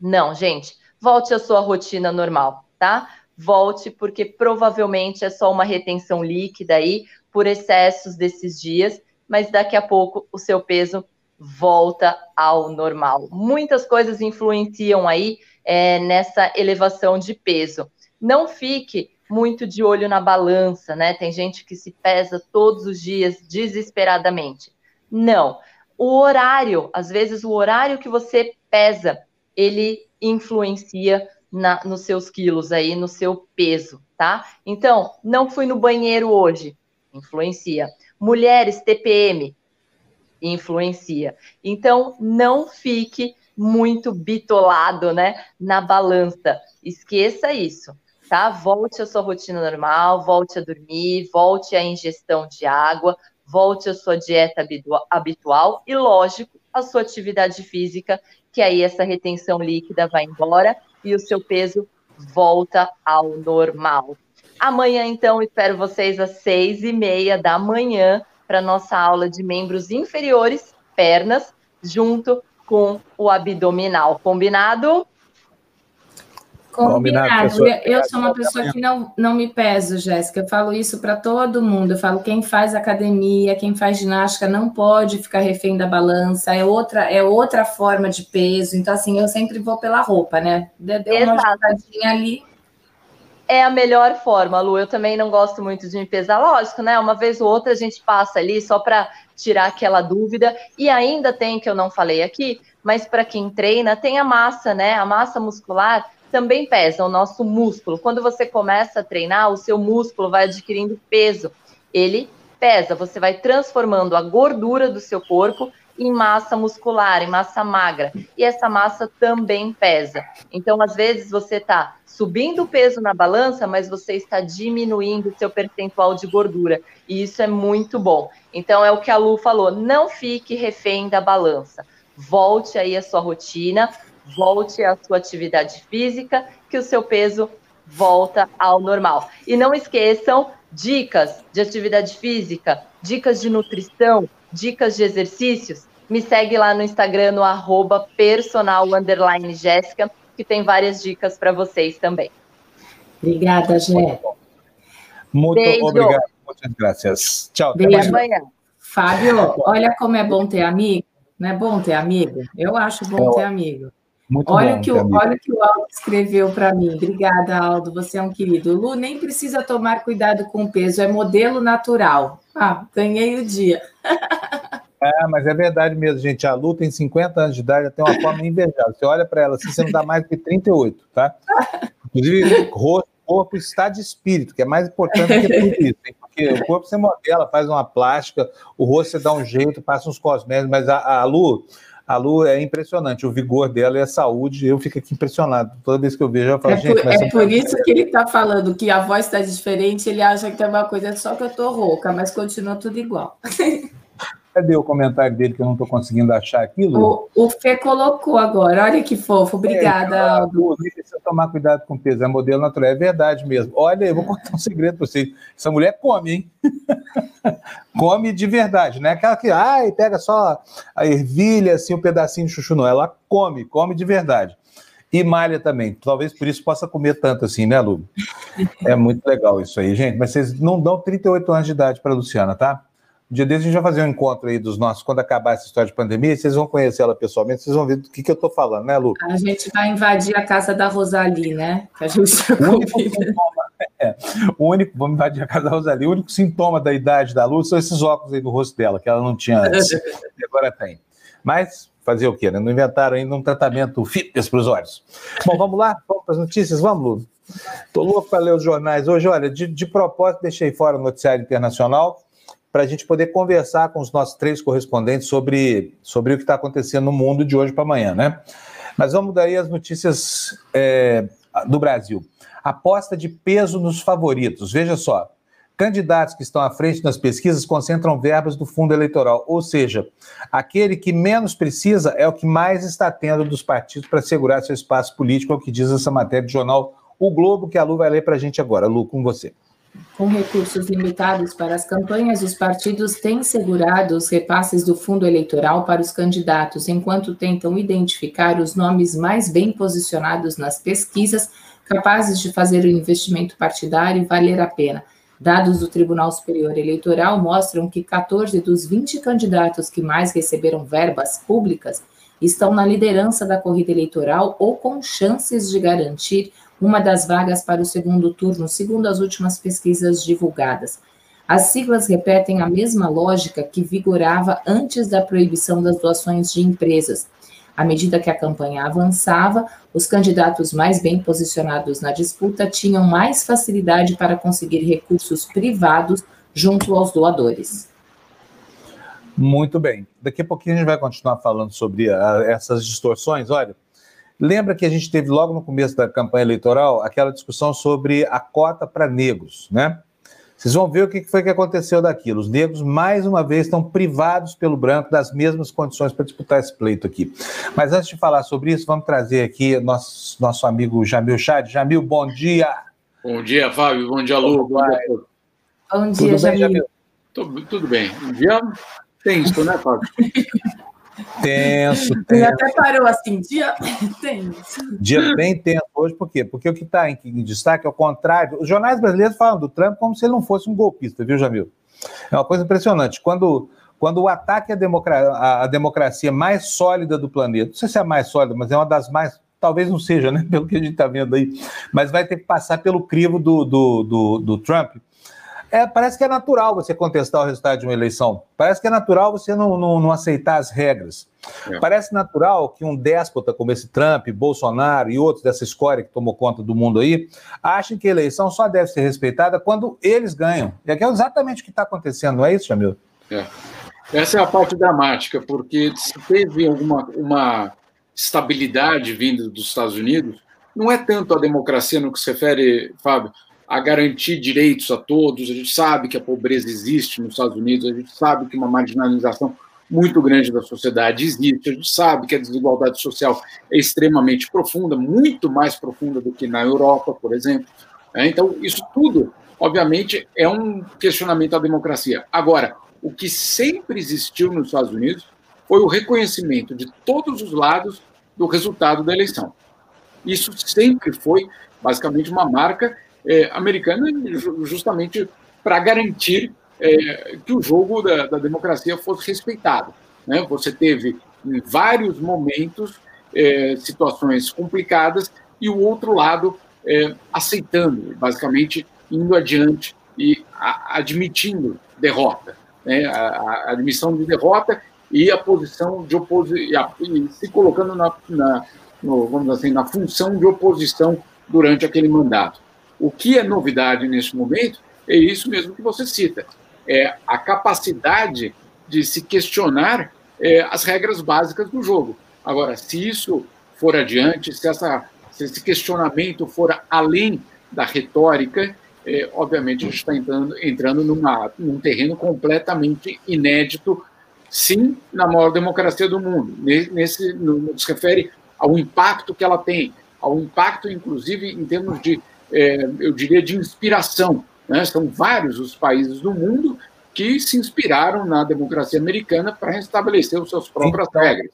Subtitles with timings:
[0.00, 3.08] Não, gente, volte à sua rotina normal, tá?
[3.36, 9.74] Volte, porque provavelmente é só uma retenção líquida aí por excessos desses dias, mas daqui
[9.74, 11.04] a pouco o seu peso
[11.38, 13.28] volta ao normal.
[13.32, 17.90] Muitas coisas influenciam aí é, nessa elevação de peso.
[18.20, 21.14] Não fique muito de olho na balança, né?
[21.14, 24.70] Tem gente que se pesa todos os dias desesperadamente.
[25.10, 25.58] Não.
[25.96, 29.18] O horário, às vezes o horário que você pesa,
[29.56, 34.44] ele influencia na, nos seus quilos aí, no seu peso, tá?
[34.66, 36.76] Então, não fui no banheiro hoje,
[37.14, 37.88] influencia.
[38.20, 39.56] Mulheres, TPM,
[40.42, 41.34] influencia.
[41.64, 46.60] Então, não fique muito bitolado, né, na balança.
[46.82, 47.96] Esqueça isso
[48.32, 48.48] tá?
[48.48, 53.14] Volte à sua rotina normal, volte a dormir, volte à ingestão de água,
[53.46, 54.66] volte à sua dieta
[55.10, 58.18] habitual e, lógico, à sua atividade física,
[58.50, 60.74] que aí essa retenção líquida vai embora
[61.04, 61.86] e o seu peso
[62.16, 64.16] volta ao normal.
[64.58, 69.90] Amanhã, então, espero vocês às seis e meia da manhã para nossa aula de membros
[69.90, 74.18] inferiores, pernas, junto com o abdominal.
[74.24, 75.06] Combinado?
[76.72, 77.66] Combinado.
[77.84, 80.40] Eu sou uma pessoa que não, não me peso, Jéssica.
[80.40, 81.92] Eu falo isso para todo mundo.
[81.92, 86.54] Eu falo quem faz academia, quem faz ginástica não pode ficar refém da balança.
[86.54, 88.74] É outra, é outra forma de peso.
[88.76, 90.70] Então, assim, eu sempre vou pela roupa, né?
[90.78, 92.42] Deu uma ajustadinha ali.
[93.46, 94.78] É a melhor forma, Lu.
[94.78, 96.38] Eu também não gosto muito de me pesar.
[96.38, 96.98] Lógico, né?
[96.98, 100.56] Uma vez ou outra a gente passa ali só para tirar aquela dúvida.
[100.78, 104.72] E ainda tem, que eu não falei aqui, mas para quem treina, tem a massa,
[104.72, 104.94] né?
[104.94, 107.98] A massa muscular também pesa o nosso músculo.
[107.98, 111.52] Quando você começa a treinar, o seu músculo vai adquirindo peso.
[111.92, 117.62] Ele pesa, você vai transformando a gordura do seu corpo em massa muscular, em massa
[117.62, 118.12] magra.
[118.36, 120.24] E essa massa também pesa.
[120.50, 125.38] Então, às vezes, você está subindo o peso na balança, mas você está diminuindo o
[125.38, 126.80] seu percentual de gordura.
[127.06, 128.30] E isso é muito bom.
[128.54, 131.84] Então, é o que a Lu falou: não fique refém da balança.
[132.16, 133.90] Volte aí à sua rotina,
[134.36, 137.50] volte à sua atividade física, que o seu peso
[137.86, 139.28] volta ao normal.
[139.46, 145.86] E não esqueçam dicas de atividade física, dicas de nutrição, dicas de exercícios.
[146.08, 148.86] Me segue lá no Instagram no arroba personal
[149.54, 152.30] Jéssica, que tem várias dicas para vocês também.
[153.22, 154.20] Obrigada, Gé.
[155.32, 155.86] Muito Beijo.
[155.86, 156.22] obrigado.
[156.44, 157.50] Muitas graças.
[157.54, 157.74] Tchau.
[157.74, 158.08] Beijo.
[158.08, 158.40] amanhã.
[158.78, 161.06] Fábio, olha como é bom ter amigo.
[161.38, 162.42] Não é bom ter amigo?
[162.56, 163.90] Eu acho bom é ter amigo.
[164.32, 166.94] Muito olha, bom, que o, olha o que o Aldo escreveu para mim.
[166.94, 167.92] Obrigada, Aldo.
[167.92, 168.72] Você é um querido.
[168.72, 172.40] Lu, nem precisa tomar cuidado com o peso, é modelo natural.
[172.54, 173.82] Ah, ganhei o dia.
[175.04, 176.46] É, mas é verdade mesmo, gente.
[176.46, 178.94] A Lu tem 50 anos de idade, ela tem uma forma invejável.
[178.94, 181.34] Você olha para ela assim, você não dá mais do que 38, tá?
[182.06, 185.98] Inclusive, rosto, corpo está de espírito, que é mais importante do que tudo isso.
[186.06, 186.14] Hein?
[186.20, 190.08] Porque o corpo você modela, faz uma plástica, o rosto você dá um jeito, passa
[190.08, 191.66] uns cosméticos, mas a, a Lu
[192.12, 195.72] a Lu é impressionante, o vigor dela e a saúde, eu fico aqui impressionado.
[195.82, 197.02] Toda vez que eu vejo, eu falo, é gente.
[197.02, 200.50] Por, é por isso que ele está falando que a voz está diferente, ele acha
[200.50, 203.38] que é uma coisa só que eu estou rouca, mas continua tudo igual.
[204.54, 207.28] Cadê o comentário dele que eu não estou conseguindo achar aquilo?
[207.34, 210.76] O, o Fê colocou agora, olha que fofo, obrigada, é, Aldo.
[210.76, 213.72] Precisa tomar cuidado com o peso, é modelo natural, é verdade mesmo.
[213.74, 215.28] Olha, eu vou contar um segredo para vocês.
[215.56, 216.50] Essa mulher come, hein?
[217.98, 220.62] come de verdade, não é aquela que, ai, pega só
[220.94, 222.86] a ervilha, assim, um pedacinho de chuchu, não.
[222.86, 224.54] Ela come, come de verdade.
[225.12, 225.94] E malha também.
[225.94, 228.08] Talvez por isso possa comer tanto assim, né, Lu?
[228.84, 230.16] É muito legal isso aí, gente.
[230.16, 232.82] Mas vocês não dão 38 anos de idade para Luciana, tá?
[233.32, 235.88] Dia desses a gente vai fazer um encontro aí dos nossos, quando acabar essa história
[235.88, 238.50] de pandemia, vocês vão conhecer ela pessoalmente, vocês vão ver do que, que eu estou
[238.50, 239.14] falando, né, Lu?
[239.22, 241.88] A gente vai invadir a casa da Rosali, né?
[241.96, 242.20] Que a gente
[242.52, 243.64] o único sintoma,
[243.98, 244.16] é,
[244.58, 247.64] o único, vamos invadir a casa da Rosali, o único sintoma da idade da Lu
[247.64, 249.98] são esses óculos aí no rosto dela, que ela não tinha antes, e
[250.44, 251.00] agora tem.
[251.42, 252.60] Mas fazer o quê, né?
[252.60, 255.02] Não inventaram ainda um tratamento fitness para os olhos.
[255.46, 255.96] Bom, vamos lá?
[256.06, 256.80] Vamos para as notícias?
[256.80, 257.26] Vamos, Lu?
[257.86, 259.26] Estou louco para ler os jornais hoje.
[259.26, 262.20] Olha, de, de propósito, deixei fora o noticiário internacional,
[262.72, 266.54] para a gente poder conversar com os nossos três correspondentes sobre, sobre o que está
[266.54, 268.40] acontecendo no mundo de hoje para amanhã, né?
[268.96, 271.28] Mas vamos daí às notícias é,
[271.66, 272.24] do Brasil.
[272.64, 274.72] Aposta de peso nos favoritos.
[274.72, 275.30] Veja só,
[275.76, 280.06] candidatos que estão à frente nas pesquisas concentram verbas do fundo eleitoral, ou seja,
[280.50, 284.74] aquele que menos precisa é o que mais está tendo dos partidos para segurar seu
[284.74, 287.98] espaço político, é o que diz essa matéria do jornal O Globo, que a Lu
[287.98, 288.86] vai ler para a gente agora.
[288.86, 289.52] Lu, com você.
[290.16, 295.84] Com recursos limitados para as campanhas, os partidos têm segurado os repasses do fundo eleitoral
[295.84, 301.50] para os candidatos, enquanto tentam identificar os nomes mais bem posicionados nas pesquisas,
[301.84, 305.04] capazes de fazer o investimento partidário valer a pena.
[305.38, 311.38] Dados do Tribunal Superior Eleitoral mostram que 14 dos 20 candidatos que mais receberam verbas
[311.46, 312.02] públicas
[312.40, 317.80] estão na liderança da corrida eleitoral ou com chances de garantir uma das vagas para
[317.80, 320.98] o segundo turno, segundo as últimas pesquisas divulgadas.
[321.46, 327.28] As siglas repetem a mesma lógica que vigorava antes da proibição das doações de empresas.
[327.76, 329.64] À medida que a campanha avançava,
[329.94, 336.94] os candidatos mais bem posicionados na disputa tinham mais facilidade para conseguir recursos privados junto
[336.94, 337.88] aos doadores.
[339.36, 340.06] Muito bem.
[340.20, 343.50] Daqui a pouquinho a gente vai continuar falando sobre a, ah, essas distorções.
[343.50, 343.74] Olha,
[344.40, 348.40] Lembra que a gente teve logo no começo da campanha eleitoral aquela discussão sobre a
[348.40, 350.00] cota para negros, né?
[350.56, 352.38] Vocês vão ver o que foi que aconteceu daquilo.
[352.38, 356.72] Os negros, mais uma vez, estão privados pelo branco das mesmas condições para disputar esse
[356.76, 357.32] pleito aqui.
[357.76, 361.68] Mas antes de falar sobre isso, vamos trazer aqui nosso, nosso amigo Jamil Chad.
[361.68, 362.72] Jamil, bom dia!
[363.24, 364.06] Bom dia, Fábio.
[364.06, 364.68] Bom dia, Lu.
[364.68, 364.98] Bom dia,
[365.92, 366.40] bom dia tudo Jamil.
[366.40, 366.84] Bem, Jamil?
[367.34, 368.10] Tudo, tudo bem.
[368.22, 368.60] Um dia
[369.24, 370.08] tenso, né, Fábio?
[371.42, 372.24] Tenso, tenso.
[372.30, 373.74] Ele até parou assim, dia
[374.20, 374.98] tenso.
[375.00, 376.44] Dia bem tenso hoje, por quê?
[376.44, 378.60] Porque o que está em, em, destaque é o contrário.
[378.60, 381.70] Os jornais brasileiros falam do Trump como se ele não fosse um golpista, viu, Jamil?
[382.30, 383.20] É uma coisa impressionante.
[383.20, 387.98] Quando, quando o ataque à, democracia, à democracia mais sólida do planeta, não sei se
[387.98, 390.44] é a mais sólida, mas é uma das mais talvez não seja, né?
[390.50, 391.52] Pelo que a gente está vendo aí,
[391.92, 394.96] mas vai ter que passar pelo crivo do, do, do, do Trump
[395.72, 398.42] é, parece que é natural você contestar o resultado de uma eleição.
[398.58, 401.26] Parece que é natural você não, não, não aceitar as regras.
[401.68, 401.78] É.
[401.80, 406.34] Parece natural que um déspota como esse Trump, Bolsonaro e outros dessa escória que tomou
[406.34, 407.26] conta do mundo aí,
[407.62, 410.74] achem que a eleição só deve ser respeitada quando eles ganham.
[410.84, 412.94] E aqui é exatamente o que está acontecendo, não é isso, Jamil?
[413.30, 413.46] É.
[414.12, 417.72] Essa é a parte dramática, porque se teve alguma uma
[418.14, 420.38] estabilidade vinda dos Estados Unidos,
[420.76, 423.32] não é tanto a democracia no que se refere, Fábio,
[423.72, 425.48] a garantir direitos a todos.
[425.48, 428.68] A gente sabe que a pobreza existe nos Estados Unidos, a gente sabe que uma
[428.68, 429.56] marginalização
[429.90, 433.40] muito grande da sociedade existe, a gente sabe que a desigualdade social
[433.72, 437.66] é extremamente profunda, muito mais profunda do que na Europa, por exemplo.
[438.14, 442.26] É, então, isso tudo, obviamente, é um questionamento à democracia.
[442.30, 445.26] Agora, o que sempre existiu nos Estados Unidos
[445.66, 448.02] foi o reconhecimento de todos os lados
[448.36, 449.54] do resultado da eleição.
[450.26, 451.48] Isso sempre foi,
[451.80, 452.94] basicamente, uma marca
[453.26, 454.06] é, americana
[454.64, 455.28] justamente
[455.62, 459.94] para garantir é, que o jogo da, da, democracia fosse respeitado.
[460.26, 460.44] Né?
[460.48, 463.00] Você teve, em vários momentos,
[463.34, 465.30] é, situações complicadas
[465.60, 472.56] e o outro lado é, aceitando, basicamente indo adiante e a, admitindo derrota.
[472.84, 473.04] Né?
[473.04, 476.94] A, a, admissão de derrota e a posição de oposição,
[477.30, 478.66] se colocando na, na
[479.02, 482.60] no, vamos assim, na função de oposição durante aquele mandato.
[483.02, 486.46] O que é novidade neste momento é isso mesmo que você cita,
[486.86, 488.54] é a capacidade
[488.86, 492.16] de se questionar é, as regras básicas do jogo.
[492.44, 493.44] Agora, se isso
[493.76, 498.72] for adiante, se, essa, se esse questionamento for além da retórica,
[499.04, 504.00] é, obviamente a gente está entrando, entrando numa, num terreno completamente inédito,
[504.48, 506.54] sim, na maior democracia do mundo.
[506.62, 511.64] Nesse, no, no que se refere ao impacto que ela tem, ao impacto, inclusive, em
[511.64, 514.44] termos de, é, eu diria, de inspiração.
[514.68, 514.84] Né?
[514.84, 516.78] São vários os países do mundo
[517.14, 521.50] que se inspiraram na democracia americana para restabelecer as suas próprias então, regras.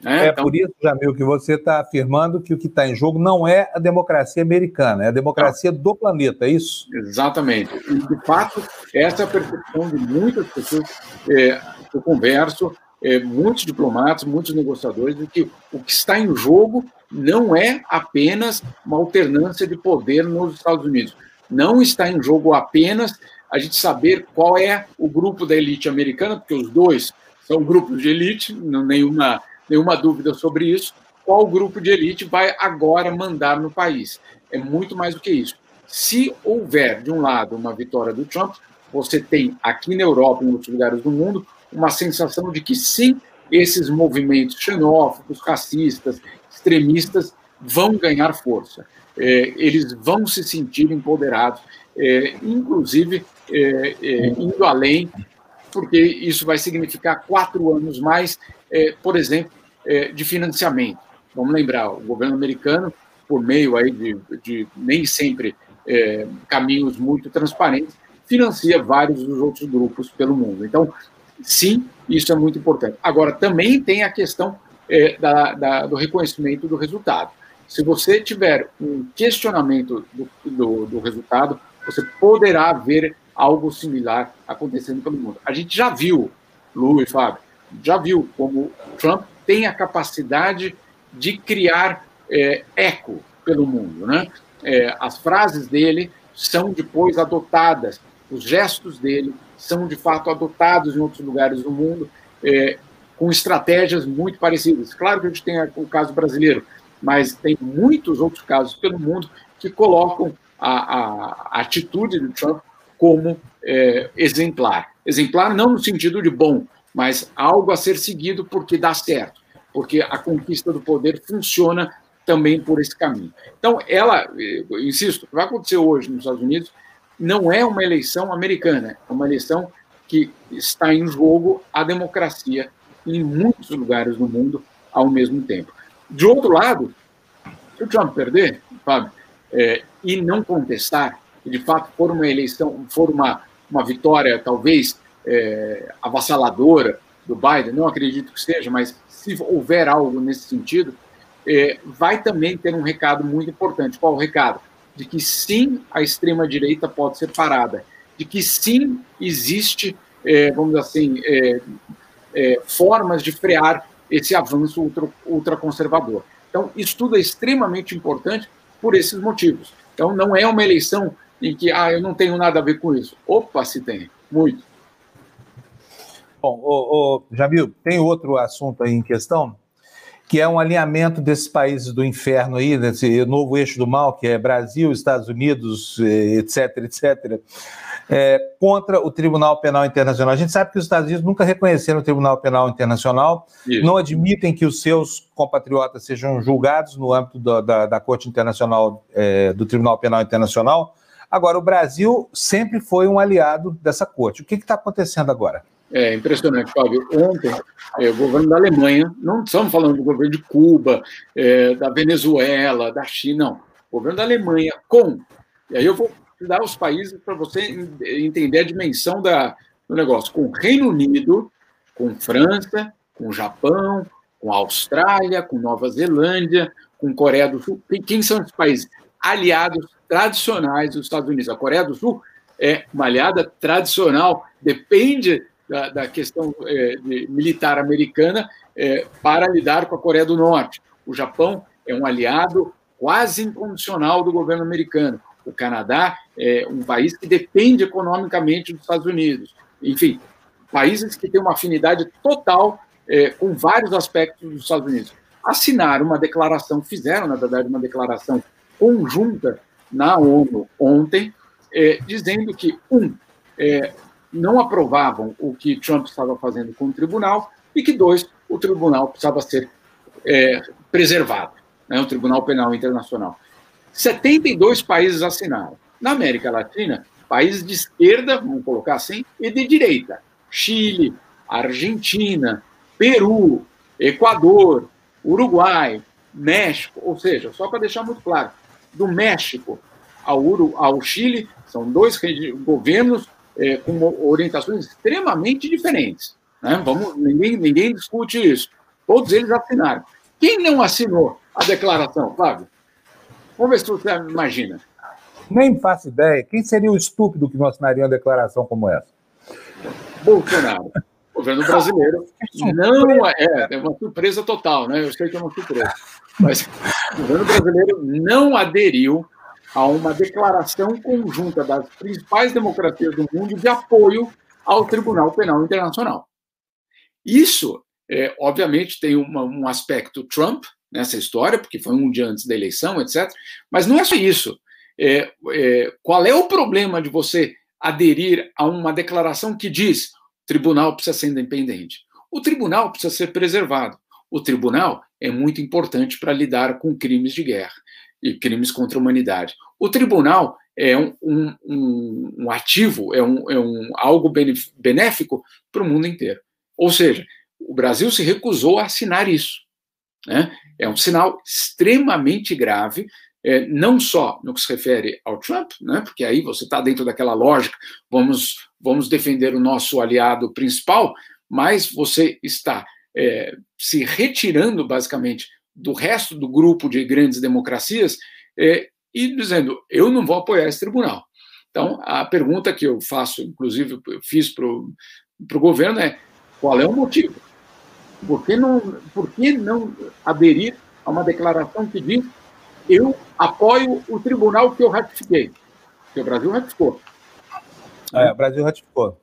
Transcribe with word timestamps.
Né? 0.00 0.26
É 0.26 0.28
então, 0.28 0.44
por 0.44 0.54
isso, 0.54 0.72
Jamil, 0.82 1.14
que 1.14 1.24
você 1.24 1.54
está 1.54 1.80
afirmando 1.80 2.40
que 2.40 2.52
o 2.52 2.58
que 2.58 2.66
está 2.66 2.86
em 2.86 2.94
jogo 2.94 3.18
não 3.18 3.46
é 3.46 3.70
a 3.74 3.78
democracia 3.78 4.42
americana, 4.42 5.04
é 5.04 5.08
a 5.08 5.12
democracia 5.12 5.72
do 5.72 5.94
planeta, 5.94 6.46
é 6.46 6.50
isso? 6.50 6.86
Exatamente. 6.94 7.74
E, 7.90 7.94
de 7.98 8.26
fato, 8.26 8.62
essa 8.94 9.22
é 9.22 9.24
a 9.24 9.28
percepção 9.28 9.88
de 9.88 9.96
muitas 9.96 10.46
pessoas 10.48 10.88
é, 11.30 11.60
que 11.90 11.96
eu 11.96 12.02
converso, 12.02 12.74
é, 13.02 13.18
muitos 13.18 13.64
diplomatas, 13.64 14.24
muitos 14.24 14.54
negociadores, 14.54 15.16
de 15.16 15.26
que 15.26 15.50
o 15.72 15.78
que 15.78 15.92
está 15.92 16.18
em 16.18 16.34
jogo 16.34 16.84
não 17.14 17.54
é 17.56 17.82
apenas 17.88 18.62
uma 18.84 18.96
alternância 18.96 19.66
de 19.66 19.76
poder 19.76 20.24
nos 20.24 20.54
Estados 20.54 20.84
Unidos. 20.84 21.16
Não 21.48 21.80
está 21.80 22.10
em 22.10 22.20
jogo 22.22 22.52
apenas 22.52 23.18
a 23.50 23.58
gente 23.58 23.76
saber 23.76 24.26
qual 24.34 24.58
é 24.58 24.86
o 24.98 25.08
grupo 25.08 25.46
da 25.46 25.54
elite 25.54 25.88
americana, 25.88 26.36
porque 26.36 26.54
os 26.54 26.68
dois 26.70 27.12
são 27.46 27.62
grupos 27.62 28.02
de 28.02 28.08
elite, 28.08 28.52
não 28.52 28.84
nenhuma, 28.84 29.40
nenhuma 29.68 29.96
dúvida 29.96 30.34
sobre 30.34 30.66
isso. 30.66 30.92
Qual 31.24 31.46
grupo 31.46 31.80
de 31.80 31.90
elite 31.90 32.24
vai 32.24 32.54
agora 32.58 33.14
mandar 33.14 33.60
no 33.60 33.70
país? 33.70 34.20
É 34.50 34.58
muito 34.58 34.96
mais 34.96 35.14
do 35.14 35.20
que 35.20 35.30
isso. 35.30 35.56
Se 35.86 36.34
houver, 36.42 37.02
de 37.02 37.12
um 37.12 37.20
lado, 37.20 37.54
uma 37.54 37.72
vitória 37.72 38.12
do 38.12 38.24
Trump, 38.24 38.56
você 38.92 39.20
tem 39.20 39.56
aqui 39.62 39.94
na 39.94 40.02
Europa 40.02 40.42
e 40.42 40.48
em 40.48 40.52
outros 40.52 40.72
lugares 40.72 41.02
do 41.02 41.10
mundo 41.10 41.46
uma 41.72 41.90
sensação 41.90 42.50
de 42.50 42.60
que 42.60 42.74
sim, 42.74 43.20
esses 43.50 43.88
movimentos 43.90 44.56
xenófobos, 44.58 45.40
racistas, 45.40 46.20
extremistas 46.64 47.34
vão 47.60 47.96
ganhar 47.96 48.32
força. 48.32 48.86
É, 49.16 49.52
eles 49.56 49.92
vão 49.92 50.26
se 50.26 50.42
sentir 50.42 50.90
empoderados, 50.90 51.60
é, 51.96 52.34
inclusive 52.42 53.24
é, 53.52 53.96
é, 54.02 54.26
indo 54.28 54.64
além, 54.64 55.10
porque 55.70 56.00
isso 56.00 56.46
vai 56.46 56.56
significar 56.58 57.24
quatro 57.26 57.76
anos 57.76 58.00
mais, 58.00 58.38
é, 58.70 58.94
por 59.02 59.16
exemplo, 59.16 59.52
é, 59.86 60.08
de 60.08 60.24
financiamento. 60.24 60.98
Vamos 61.34 61.52
lembrar, 61.52 61.90
o 61.90 62.00
governo 62.00 62.34
americano, 62.34 62.92
por 63.28 63.42
meio 63.42 63.76
aí 63.76 63.90
de, 63.90 64.16
de 64.42 64.66
nem 64.76 65.04
sempre 65.04 65.54
caminhos 66.48 66.96
muito 66.96 67.28
transparentes, 67.28 67.94
financia 68.24 68.82
vários 68.82 69.22
dos 69.22 69.38
outros 69.38 69.68
grupos 69.68 70.08
pelo 70.08 70.34
mundo. 70.34 70.64
Então, 70.64 70.90
sim, 71.42 71.84
isso 72.08 72.32
é 72.32 72.34
muito 72.34 72.58
importante. 72.58 72.96
Agora, 73.02 73.32
também 73.32 73.82
tem 73.82 74.02
a 74.02 74.10
questão 74.10 74.58
é, 74.88 75.16
da, 75.18 75.54
da, 75.54 75.86
do 75.86 75.96
reconhecimento 75.96 76.68
do 76.68 76.76
resultado. 76.76 77.30
Se 77.68 77.82
você 77.82 78.20
tiver 78.20 78.68
um 78.80 79.06
questionamento 79.14 80.04
do, 80.12 80.28
do, 80.44 80.86
do 80.86 81.00
resultado, 81.00 81.58
você 81.84 82.02
poderá 82.20 82.72
ver 82.72 83.16
algo 83.34 83.70
similar 83.72 84.34
acontecendo 84.46 85.02
pelo 85.02 85.16
mundo. 85.16 85.38
A 85.44 85.52
gente 85.52 85.76
já 85.76 85.90
viu, 85.90 86.30
Lu 86.74 87.02
e 87.02 87.06
Fábio, 87.06 87.40
já 87.82 87.96
viu 87.96 88.28
como 88.36 88.70
Trump 88.98 89.22
tem 89.46 89.66
a 89.66 89.74
capacidade 89.74 90.74
de 91.12 91.36
criar 91.36 92.06
é, 92.30 92.64
eco 92.76 93.22
pelo 93.44 93.66
mundo. 93.66 94.06
Né? 94.06 94.28
É, 94.62 94.96
as 95.00 95.18
frases 95.18 95.66
dele 95.66 96.10
são 96.34 96.72
depois 96.72 97.18
adotadas, 97.18 98.00
os 98.30 98.42
gestos 98.42 98.98
dele 98.98 99.34
são 99.56 99.86
de 99.86 99.96
fato 99.96 100.30
adotados 100.30 100.96
em 100.96 100.98
outros 100.98 101.24
lugares 101.24 101.62
do 101.62 101.70
mundo, 101.70 102.10
é, 102.42 102.78
com 103.16 103.30
estratégias 103.30 104.04
muito 104.04 104.38
parecidas. 104.38 104.94
Claro 104.94 105.20
que 105.20 105.26
a 105.26 105.30
gente 105.30 105.42
tem 105.42 105.60
o 105.76 105.86
caso 105.86 106.12
brasileiro, 106.12 106.64
mas 107.02 107.34
tem 107.34 107.56
muitos 107.60 108.20
outros 108.20 108.42
casos 108.42 108.74
pelo 108.74 108.98
mundo 108.98 109.30
que 109.58 109.70
colocam 109.70 110.36
a, 110.58 111.58
a 111.58 111.60
atitude 111.60 112.18
do 112.18 112.32
Trump 112.32 112.62
como 112.98 113.38
é, 113.62 114.10
exemplar. 114.16 114.90
Exemplar 115.04 115.54
não 115.54 115.70
no 115.70 115.78
sentido 115.78 116.22
de 116.22 116.30
bom, 116.30 116.66
mas 116.94 117.30
algo 117.34 117.70
a 117.72 117.76
ser 117.76 117.98
seguido 117.98 118.44
porque 118.44 118.78
dá 118.78 118.94
certo, 118.94 119.40
porque 119.72 120.00
a 120.00 120.16
conquista 120.16 120.72
do 120.72 120.80
poder 120.80 121.22
funciona 121.26 121.92
também 122.24 122.60
por 122.60 122.80
esse 122.80 122.96
caminho. 122.96 123.32
Então, 123.58 123.78
ela, 123.86 124.26
insisto, 124.80 125.24
o 125.24 125.26
que 125.26 125.34
vai 125.34 125.44
acontecer 125.44 125.76
hoje 125.76 126.08
nos 126.08 126.20
Estados 126.20 126.40
Unidos 126.40 126.72
não 127.18 127.52
é 127.52 127.64
uma 127.64 127.82
eleição 127.82 128.32
americana, 128.32 128.96
é 129.08 129.12
uma 129.12 129.26
eleição 129.26 129.70
que 130.08 130.30
está 130.50 130.94
em 130.94 131.06
jogo 131.06 131.62
a 131.72 131.84
democracia 131.84 132.70
em 133.06 133.22
muitos 133.22 133.70
lugares 133.70 134.16
do 134.16 134.28
mundo 134.28 134.62
ao 134.92 135.08
mesmo 135.08 135.42
tempo. 135.42 135.72
De 136.08 136.24
outro 136.24 136.52
lado, 136.52 136.94
se 137.76 137.82
o 137.82 137.86
Trump 137.86 138.14
perder, 138.14 138.60
Fábio, 138.84 139.10
é, 139.52 139.82
e 140.02 140.20
não 140.20 140.42
contestar, 140.42 141.18
e 141.44 141.50
de 141.50 141.58
fato 141.58 141.90
for 141.96 142.10
uma 142.10 142.28
eleição, 142.28 142.86
for 142.88 143.10
uma, 143.10 143.42
uma 143.70 143.84
vitória 143.84 144.38
talvez 144.38 144.98
é, 145.26 145.92
avassaladora 146.02 147.00
do 147.26 147.34
Biden, 147.34 147.72
não 147.72 147.86
acredito 147.86 148.32
que 148.32 148.40
seja, 148.40 148.70
mas 148.70 148.94
se 149.08 149.36
houver 149.40 149.88
algo 149.88 150.20
nesse 150.20 150.48
sentido, 150.48 150.94
é, 151.46 151.78
vai 151.84 152.22
também 152.22 152.56
ter 152.56 152.74
um 152.74 152.82
recado 152.82 153.24
muito 153.24 153.50
importante. 153.50 153.98
Qual 153.98 154.14
o 154.14 154.18
recado? 154.18 154.60
De 154.94 155.04
que 155.04 155.20
sim, 155.20 155.80
a 155.90 156.02
extrema-direita 156.02 156.88
pode 156.88 157.18
ser 157.18 157.30
parada, 157.30 157.84
de 158.16 158.24
que 158.24 158.42
sim, 158.42 159.00
existe, 159.20 159.96
é, 160.24 160.52
vamos 160.52 160.70
dizer 160.70 160.80
assim, 160.80 161.20
é, 162.34 162.60
formas 162.66 163.22
de 163.22 163.32
frear 163.32 163.88
esse 164.10 164.34
avanço 164.34 164.82
ultra, 164.82 165.08
ultraconservador. 165.26 166.22
Então, 166.50 166.70
isso 166.76 166.96
tudo 166.96 167.16
é 167.16 167.20
extremamente 167.20 167.96
importante 167.96 168.48
por 168.80 168.94
esses 168.94 169.18
motivos. 169.18 169.72
Então, 169.94 170.14
não 170.14 170.36
é 170.36 170.46
uma 170.46 170.62
eleição 170.62 171.14
em 171.40 171.54
que, 171.54 171.70
ah, 171.72 171.92
eu 171.92 172.00
não 172.00 172.14
tenho 172.14 172.36
nada 172.36 172.60
a 172.60 172.62
ver 172.62 172.78
com 172.80 172.94
isso. 172.94 173.16
Opa, 173.26 173.64
se 173.64 173.80
tem, 173.80 174.10
muito. 174.30 174.62
Bom, 176.40 176.60
o, 176.62 177.16
o, 177.16 177.22
Jamil, 177.32 177.74
tem 177.82 177.98
outro 177.98 178.36
assunto 178.36 178.84
aí 178.84 178.92
em 178.92 179.02
questão, 179.02 179.56
que 180.26 180.40
é 180.40 180.48
um 180.48 180.58
alinhamento 180.58 181.20
desses 181.20 181.46
países 181.46 181.92
do 181.92 182.04
inferno 182.04 182.56
aí, 182.56 182.78
desse 182.78 183.24
novo 183.26 183.56
eixo 183.56 183.78
do 183.78 183.86
mal, 183.86 184.14
que 184.14 184.26
é 184.26 184.38
Brasil, 184.38 184.90
Estados 184.90 185.28
Unidos, 185.28 185.98
etc, 185.98 186.56
eh, 186.58 186.80
etc, 186.84 187.40
é, 188.08 188.40
contra 188.58 189.00
o 189.00 189.10
Tribunal 189.10 189.60
Penal 189.60 189.84
Internacional. 189.84 190.32
A 190.32 190.36
gente 190.36 190.52
sabe 190.52 190.72
que 190.72 190.78
os 190.78 190.84
Estados 190.84 191.06
Unidos 191.06 191.24
nunca 191.24 191.44
reconheceram 191.44 192.00
o 192.00 192.02
Tribunal 192.02 192.38
Penal 192.38 192.68
Internacional, 192.68 193.46
Isso. 193.66 193.84
não 193.84 193.96
admitem 193.96 194.54
que 194.54 194.64
os 194.64 194.80
seus 194.80 195.30
compatriotas 195.34 196.04
sejam 196.04 196.40
julgados 196.40 196.96
no 196.96 197.12
âmbito 197.12 197.38
da, 197.38 197.60
da, 197.60 197.86
da 197.86 198.00
Corte 198.00 198.28
Internacional, 198.28 199.04
é, 199.12 199.52
do 199.52 199.66
Tribunal 199.66 199.98
Penal 199.98 200.22
Internacional. 200.22 200.94
Agora, 201.30 201.58
o 201.58 201.62
Brasil 201.62 202.28
sempre 202.32 202.80
foi 202.80 203.08
um 203.08 203.18
aliado 203.18 203.76
dessa 203.82 204.06
corte. 204.06 204.42
O 204.42 204.44
que 204.44 204.54
está 204.54 204.74
acontecendo 204.74 205.30
agora? 205.30 205.62
É 205.94 206.12
impressionante, 206.12 206.72
Fábio. 206.72 207.06
Ontem, 207.12 207.54
é, 208.00 208.10
o 208.10 208.16
governo 208.16 208.48
da 208.48 208.56
Alemanha, 208.56 209.14
não 209.16 209.44
estamos 209.44 209.70
falando 209.70 209.96
do 209.96 210.02
governo 210.02 210.32
de 210.32 210.42
Cuba, 210.42 211.04
é, 211.36 211.76
da 211.76 211.88
Venezuela, 211.88 212.92
da 212.92 213.04
China, 213.04 213.44
não. 213.44 213.60
O 213.92 213.98
governo 213.98 214.16
da 214.16 214.24
Alemanha, 214.24 214.72
com. 214.88 215.20
E 215.70 215.76
aí 215.76 215.84
eu 215.84 215.94
vou 215.94 216.10
dar 216.40 216.60
os 216.60 216.74
países 216.74 217.16
para 217.24 217.36
você 217.36 217.88
entender 218.02 218.58
a 218.58 218.64
dimensão 218.64 219.22
da, 219.22 219.56
do 219.88 219.94
negócio. 219.94 220.32
Com 220.32 220.46
o 220.46 220.50
Reino 220.50 220.88
Unido, 220.88 221.48
com 221.94 222.12
França, 222.16 222.92
com 223.14 223.30
Japão, 223.30 224.04
com 224.40 224.52
Austrália, 224.52 225.42
com 225.42 225.60
Nova 225.60 225.88
Zelândia, 225.90 226.72
com 226.98 227.14
Coreia 227.14 227.48
do 227.48 227.62
Sul. 227.62 227.80
Quem 228.04 228.20
são 228.20 228.40
os 228.40 228.50
países 228.50 228.90
aliados 229.20 229.86
tradicionais 230.08 230.90
dos 230.90 231.06
Estados 231.06 231.28
Unidos? 231.28 231.48
A 231.48 231.56
Coreia 231.56 231.84
do 231.84 231.94
Sul 231.94 232.20
é 232.58 232.84
uma 232.92 233.04
aliada 233.04 233.44
tradicional, 233.60 234.44
depende 234.60 235.46
da, 235.68 235.88
da 235.88 236.08
questão 236.08 236.54
é, 236.66 236.96
militar 237.28 237.78
americana 237.78 238.48
é, 238.76 239.06
para 239.22 239.48
lidar 239.48 239.86
com 239.86 239.94
a 239.94 239.98
Coreia 239.98 240.24
do 240.24 240.36
Norte. 240.36 240.82
O 241.06 241.14
Japão 241.14 241.64
é 241.86 241.94
um 241.94 242.06
aliado 242.06 242.72
quase 242.98 243.42
incondicional 243.42 244.22
do 244.22 244.32
governo 244.32 244.62
americano. 244.62 245.20
O 245.44 245.52
Canadá 245.52 246.18
é 246.38 246.66
um 246.68 246.82
país 246.82 247.16
que 247.16 247.26
depende 247.26 247.84
economicamente 247.84 248.72
dos 248.72 248.82
Estados 248.82 249.06
Unidos. 249.06 249.54
Enfim, 249.82 250.18
países 250.72 251.14
que 251.14 251.28
têm 251.28 251.40
uma 251.40 251.52
afinidade 251.52 252.10
total 252.22 252.82
é, 253.08 253.30
com 253.30 253.54
vários 253.54 253.92
aspectos 253.92 254.50
dos 254.50 254.62
Estados 254.62 254.90
Unidos. 254.90 255.12
Assinaram 255.44 256.06
uma 256.06 256.18
declaração, 256.18 256.82
fizeram, 256.82 257.26
na 257.26 257.36
verdade, 257.36 257.68
uma 257.68 257.78
declaração 257.78 258.42
conjunta 258.78 259.60
na 259.92 260.16
ONU 260.18 260.68
ontem, 260.80 261.32
é, 261.72 261.98
dizendo 262.06 262.54
que, 262.54 262.78
um, 262.90 263.14
é, 263.58 263.92
não 264.34 264.60
aprovavam 264.60 265.34
o 265.38 265.54
que 265.54 265.76
Trump 265.80 266.06
estava 266.06 266.36
fazendo 266.36 266.74
com 266.74 266.86
o 266.86 266.92
tribunal, 266.92 267.50
e 267.74 267.82
que, 267.82 267.92
dois, 267.92 268.28
o 268.48 268.58
tribunal 268.58 269.08
precisava 269.08 269.40
ser 269.40 269.70
é, 270.26 270.62
preservado, 270.90 271.52
né, 271.88 272.00
o 272.00 272.06
Tribunal 272.06 272.42
Penal 272.42 272.74
Internacional. 272.74 273.38
72 273.92 274.82
países 274.82 275.22
assinaram. 275.22 275.76
Na 276.00 276.10
América 276.10 276.50
Latina, 276.50 277.06
países 277.28 277.64
de 277.64 277.74
esquerda, 277.74 278.38
vamos 278.38 278.64
colocar 278.64 278.94
assim, 278.94 279.24
e 279.40 279.50
de 279.50 279.66
direita. 279.66 280.20
Chile, 280.50 281.14
Argentina, 281.48 282.62
Peru, 282.98 283.64
Equador, 283.98 284.88
Uruguai, 285.24 286.02
México, 286.32 287.00
ou 287.02 287.18
seja, 287.18 287.52
só 287.52 287.68
para 287.68 287.80
deixar 287.80 288.02
muito 288.02 288.20
claro, 288.20 288.50
do 288.92 289.06
México 289.06 289.78
ao, 290.24 290.42
Uru, 290.42 290.74
ao 290.76 291.00
Chile, 291.00 291.48
são 291.66 291.90
dois 291.90 292.20
governos 292.64 293.28
é, 293.58 293.76
com 293.78 293.98
orientações 294.26 294.86
extremamente 294.86 295.68
diferentes. 295.68 296.36
Né? 296.62 296.80
Vamos, 296.84 297.16
ninguém, 297.16 297.56
ninguém 297.56 297.94
discute 297.94 298.38
isso. 298.38 298.70
Todos 299.06 299.32
eles 299.32 299.50
assinaram. 299.50 300.02
Quem 300.40 300.58
não 300.58 300.82
assinou 300.82 301.38
a 301.54 301.64
declaração, 301.64 302.34
Flávio? 302.34 302.66
Vamos 303.56 303.70
ver 303.70 303.78
se 303.84 303.90
você 303.90 304.10
imagina. 304.28 304.80
Nem 305.50 305.78
faço 305.78 306.08
ideia. 306.08 306.42
Quem 306.42 306.62
seria 306.62 306.90
o 306.90 306.96
estúpido 306.96 307.48
que 307.48 307.56
não 307.56 307.66
assinaria 307.66 308.02
uma 308.02 308.08
declaração 308.08 308.64
como 308.64 308.88
essa? 308.88 309.06
Bolsonaro. 310.22 310.90
O 311.34 311.38
governo 311.38 311.64
brasileiro 311.66 312.26
não 312.74 313.26
é, 313.26 313.68
é 313.70 313.76
uma 313.76 313.96
surpresa 313.98 314.42
total, 314.42 314.88
né? 314.88 315.02
Eu 315.02 315.12
sei 315.12 315.28
que 315.28 315.36
é 315.36 315.40
uma 315.40 315.52
surpresa. 315.52 315.92
Mas 316.40 316.68
o 317.12 317.16
governo 317.22 317.44
brasileiro 317.44 318.00
não 318.02 318.56
aderiu 318.56 319.26
a 319.74 319.86
uma 319.86 320.14
declaração 320.14 321.00
conjunta 321.02 321.64
das 321.64 321.88
principais 321.96 322.52
democracias 322.52 323.14
do 323.16 323.26
mundo 323.32 323.56
de 323.56 323.66
apoio 323.66 324.32
ao 324.64 324.86
Tribunal 324.86 325.32
Penal 325.32 325.64
Internacional. 325.64 326.28
Isso, 327.24 327.82
é, 328.08 328.34
obviamente, 328.38 329.00
tem 329.00 329.16
uma, 329.16 329.42
um 329.42 329.66
aspecto 329.66 330.24
Trump 330.24 330.64
nessa 330.92 331.16
história, 331.16 331.58
porque 331.58 331.80
foi 331.80 331.94
um 331.94 332.10
dia 332.10 332.26
antes 332.26 332.46
da 332.46 332.54
eleição, 332.54 333.00
etc. 333.00 333.28
Mas 333.70 333.86
não 333.86 333.98
é 333.98 334.04
só 334.04 334.14
isso. 334.14 334.58
É, 334.98 335.32
é, 335.50 335.92
qual 336.02 336.24
é 336.24 336.32
o 336.32 336.46
problema 336.46 337.02
de 337.02 337.08
você 337.08 337.54
aderir 337.80 338.52
a 338.56 338.64
uma 338.64 338.92
declaração 338.92 339.56
que 339.56 339.68
diz 339.68 340.10
o 340.10 340.46
tribunal 340.46 340.94
precisa 340.94 341.18
ser 341.18 341.26
independente? 341.28 341.98
O 342.30 342.40
tribunal 342.40 342.92
precisa 342.92 343.12
ser 343.12 343.32
preservado. 343.32 343.98
O 344.30 344.40
tribunal 344.40 345.02
é 345.20 345.30
muito 345.30 345.60
importante 345.60 346.18
para 346.18 346.32
lidar 346.32 346.78
com 346.78 346.96
crimes 346.96 347.32
de 347.32 347.42
guerra 347.42 347.74
e 348.24 348.34
crimes 348.34 348.72
contra 348.72 348.98
a 348.98 349.00
humanidade. 349.00 349.54
O 349.78 349.90
tribunal 349.90 350.56
é 350.76 350.96
um, 350.96 351.14
um, 351.22 352.34
um 352.38 352.50
ativo, 352.50 353.14
é, 353.14 353.22
um, 353.22 353.50
é 353.50 353.58
um, 353.58 353.90
algo 353.96 354.32
benéfico 354.76 355.44
para 355.70 355.82
o 355.82 355.86
mundo 355.88 356.06
inteiro. 356.06 356.40
Ou 356.76 356.90
seja, 356.90 357.24
o 357.60 357.74
Brasil 357.74 358.10
se 358.10 358.22
recusou 358.22 358.78
a 358.78 358.86
assinar 358.86 359.28
isso. 359.28 359.60
Né? 360.26 360.56
É 360.78 360.88
um 360.88 360.96
sinal 360.96 361.40
extremamente 361.44 362.54
grave, 362.54 363.06
é, 363.44 363.66
não 363.66 364.00
só 364.00 364.40
no 364.42 364.54
que 364.54 364.60
se 364.60 364.72
refere 364.72 365.20
ao 365.22 365.38
Trump, 365.38 365.72
né? 365.82 366.00
porque 366.00 366.24
aí 366.24 366.40
você 366.40 366.64
está 366.64 366.80
dentro 366.80 367.04
daquela 367.04 367.34
lógica, 367.34 367.76
vamos, 368.10 368.56
vamos 368.80 369.06
defender 369.06 369.54
o 369.54 369.60
nosso 369.60 370.00
aliado 370.00 370.52
principal, 370.54 371.14
mas 371.48 371.92
você 371.92 372.38
está 372.42 372.86
é, 373.14 373.54
se 373.78 374.02
retirando, 374.02 374.88
basicamente, 374.88 375.46
do 375.74 375.92
resto 375.92 376.34
do 376.34 376.48
grupo 376.48 376.88
de 376.88 377.04
grandes 377.04 377.40
democracias 377.40 378.16
é, 378.58 378.88
e 379.12 379.34
dizendo: 379.34 379.78
eu 379.90 380.10
não 380.10 380.24
vou 380.24 380.36
apoiar 380.36 380.68
esse 380.68 380.80
tribunal. 380.80 381.24
Então, 381.70 381.98
a 382.02 382.24
pergunta 382.24 382.72
que 382.72 382.86
eu 382.86 383.00
faço, 383.00 383.42
inclusive, 383.42 384.00
eu 384.06 384.20
fiz 384.22 384.48
para 384.48 384.64
o 384.66 384.94
governo 385.54 385.98
é: 385.98 386.18
qual 386.60 386.80
é 386.80 386.86
o 386.86 386.92
motivo? 386.92 387.34
Por 388.26 388.44
que, 388.44 388.56
não, 388.56 388.80
por 389.12 389.30
que 389.30 389.52
não 389.52 389.94
aderir 390.24 390.76
a 391.04 391.10
uma 391.10 391.24
declaração 391.24 391.86
que 391.86 392.00
diz 392.00 392.24
eu 392.88 393.16
apoio 393.38 394.02
o 394.08 394.20
tribunal 394.20 394.74
que 394.74 394.82
eu 394.82 394.88
ratifiquei? 394.88 395.50
Porque 396.06 396.20
o 396.20 396.24
Brasil 396.24 396.50
ratificou. 396.50 397.00
É, 398.14 398.30
o 398.30 398.34
Brasil 398.34 398.62
ratificou. 398.62 399.18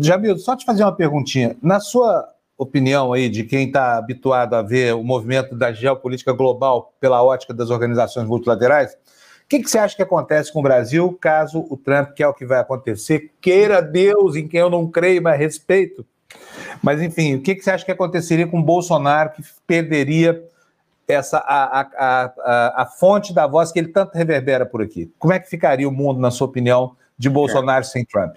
Jamil, 0.00 0.36
só 0.38 0.56
te 0.56 0.64
fazer 0.64 0.82
uma 0.82 0.94
perguntinha. 0.94 1.56
Na 1.62 1.80
sua 1.80 2.33
opinião 2.56 3.12
aí 3.12 3.28
de 3.28 3.44
quem 3.44 3.66
está 3.66 3.96
habituado 3.96 4.54
a 4.54 4.62
ver 4.62 4.94
o 4.94 5.02
movimento 5.02 5.54
da 5.54 5.72
geopolítica 5.72 6.32
global 6.32 6.94
pela 7.00 7.22
ótica 7.22 7.52
das 7.52 7.70
organizações 7.70 8.26
multilaterais, 8.26 8.92
o 8.92 9.46
que, 9.48 9.60
que, 9.60 9.68
você 9.68 9.78
acha 9.78 9.94
que 9.94 10.02
acontece 10.02 10.52
com 10.52 10.60
o 10.60 10.62
Brasil 10.62 11.16
caso 11.20 11.66
o 11.68 11.76
Trump, 11.76 12.12
que 12.12 12.22
é 12.22 12.28
o 12.28 12.32
que 12.32 12.46
vai 12.46 12.60
acontecer, 12.60 13.30
queira 13.40 13.82
Deus 13.82 14.36
em 14.36 14.48
quem 14.48 14.60
eu 14.60 14.70
não 14.70 14.90
creio, 14.90 15.22
mas 15.22 15.38
respeito? 15.38 16.06
Mas, 16.82 17.00
enfim, 17.00 17.36
o 17.36 17.42
que, 17.42 17.54
que 17.54 17.62
você 17.62 17.70
acha 17.70 17.84
que 17.84 17.92
aconteceria 17.92 18.46
com 18.46 18.58
o 18.58 18.62
Bolsonaro, 18.62 19.30
que 19.30 19.42
perderia 19.66 20.42
essa 21.06 21.38
a, 21.38 21.80
a, 21.80 21.86
a, 21.98 22.82
a, 22.82 22.86
fonte 22.86 23.34
da 23.34 23.46
voz 23.46 23.70
que 23.70 23.78
ele 23.78 23.88
tanto 23.88 24.14
reverbera 24.14 24.64
por 24.64 24.82
aqui? 24.82 25.12
Como 25.18 25.32
é 25.32 25.38
que 25.38 25.48
ficaria 25.48 25.88
o 25.88 25.92
mundo, 25.92 26.18
na 26.20 26.30
sua 26.30 26.46
opinião, 26.46 26.96
de 27.16 27.28
Bolsonaro 27.28 27.84
sem 27.84 28.04
Trump? 28.04 28.36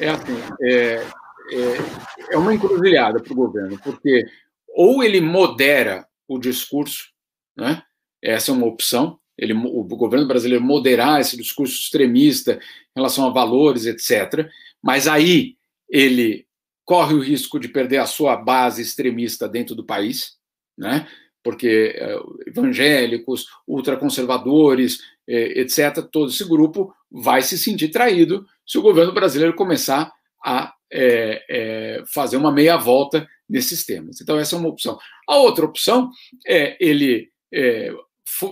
É 0.00 0.08
assim, 0.08 0.38
é, 0.62 1.04
é, 1.50 2.34
é 2.34 2.38
uma 2.38 2.54
encruzilhada 2.54 3.20
para 3.20 3.32
o 3.32 3.36
governo, 3.36 3.78
porque 3.82 4.24
ou 4.68 5.02
ele 5.02 5.20
modera 5.20 6.06
o 6.26 6.38
discurso, 6.38 7.10
né? 7.56 7.82
essa 8.22 8.50
é 8.50 8.54
uma 8.54 8.66
opção, 8.66 9.18
ele, 9.36 9.52
o 9.52 9.84
governo 9.84 10.26
brasileiro 10.26 10.62
moderar 10.64 11.20
esse 11.20 11.36
discurso 11.36 11.74
extremista 11.74 12.54
em 12.54 13.00
relação 13.00 13.26
a 13.26 13.32
valores, 13.32 13.86
etc. 13.86 14.48
Mas 14.82 15.08
aí 15.08 15.56
ele 15.88 16.46
corre 16.84 17.14
o 17.14 17.20
risco 17.20 17.58
de 17.58 17.68
perder 17.68 17.98
a 17.98 18.06
sua 18.06 18.36
base 18.36 18.82
extremista 18.82 19.48
dentro 19.48 19.74
do 19.74 19.84
país, 19.84 20.36
né? 20.76 21.08
porque 21.42 21.94
é, 21.96 22.16
evangélicos, 22.46 23.46
ultraconservadores, 23.66 25.00
é, 25.26 25.60
etc., 25.60 26.02
todo 26.10 26.30
esse 26.30 26.44
grupo 26.44 26.94
vai 27.10 27.42
se 27.42 27.58
sentir 27.58 27.88
traído 27.88 28.46
se 28.66 28.78
o 28.78 28.82
governo 28.82 29.12
brasileiro 29.12 29.54
começar 29.54 30.12
a 30.44 30.72
é, 30.92 31.44
é, 31.48 32.02
fazer 32.06 32.36
uma 32.36 32.52
meia 32.52 32.76
volta 32.76 33.26
nesses 33.48 33.84
temas. 33.84 34.20
Então, 34.20 34.38
essa 34.38 34.54
é 34.54 34.58
uma 34.58 34.68
opção. 34.68 34.98
A 35.28 35.36
outra 35.36 35.64
opção 35.64 36.10
é 36.46 36.76
ele, 36.78 37.30
é, 37.52 37.90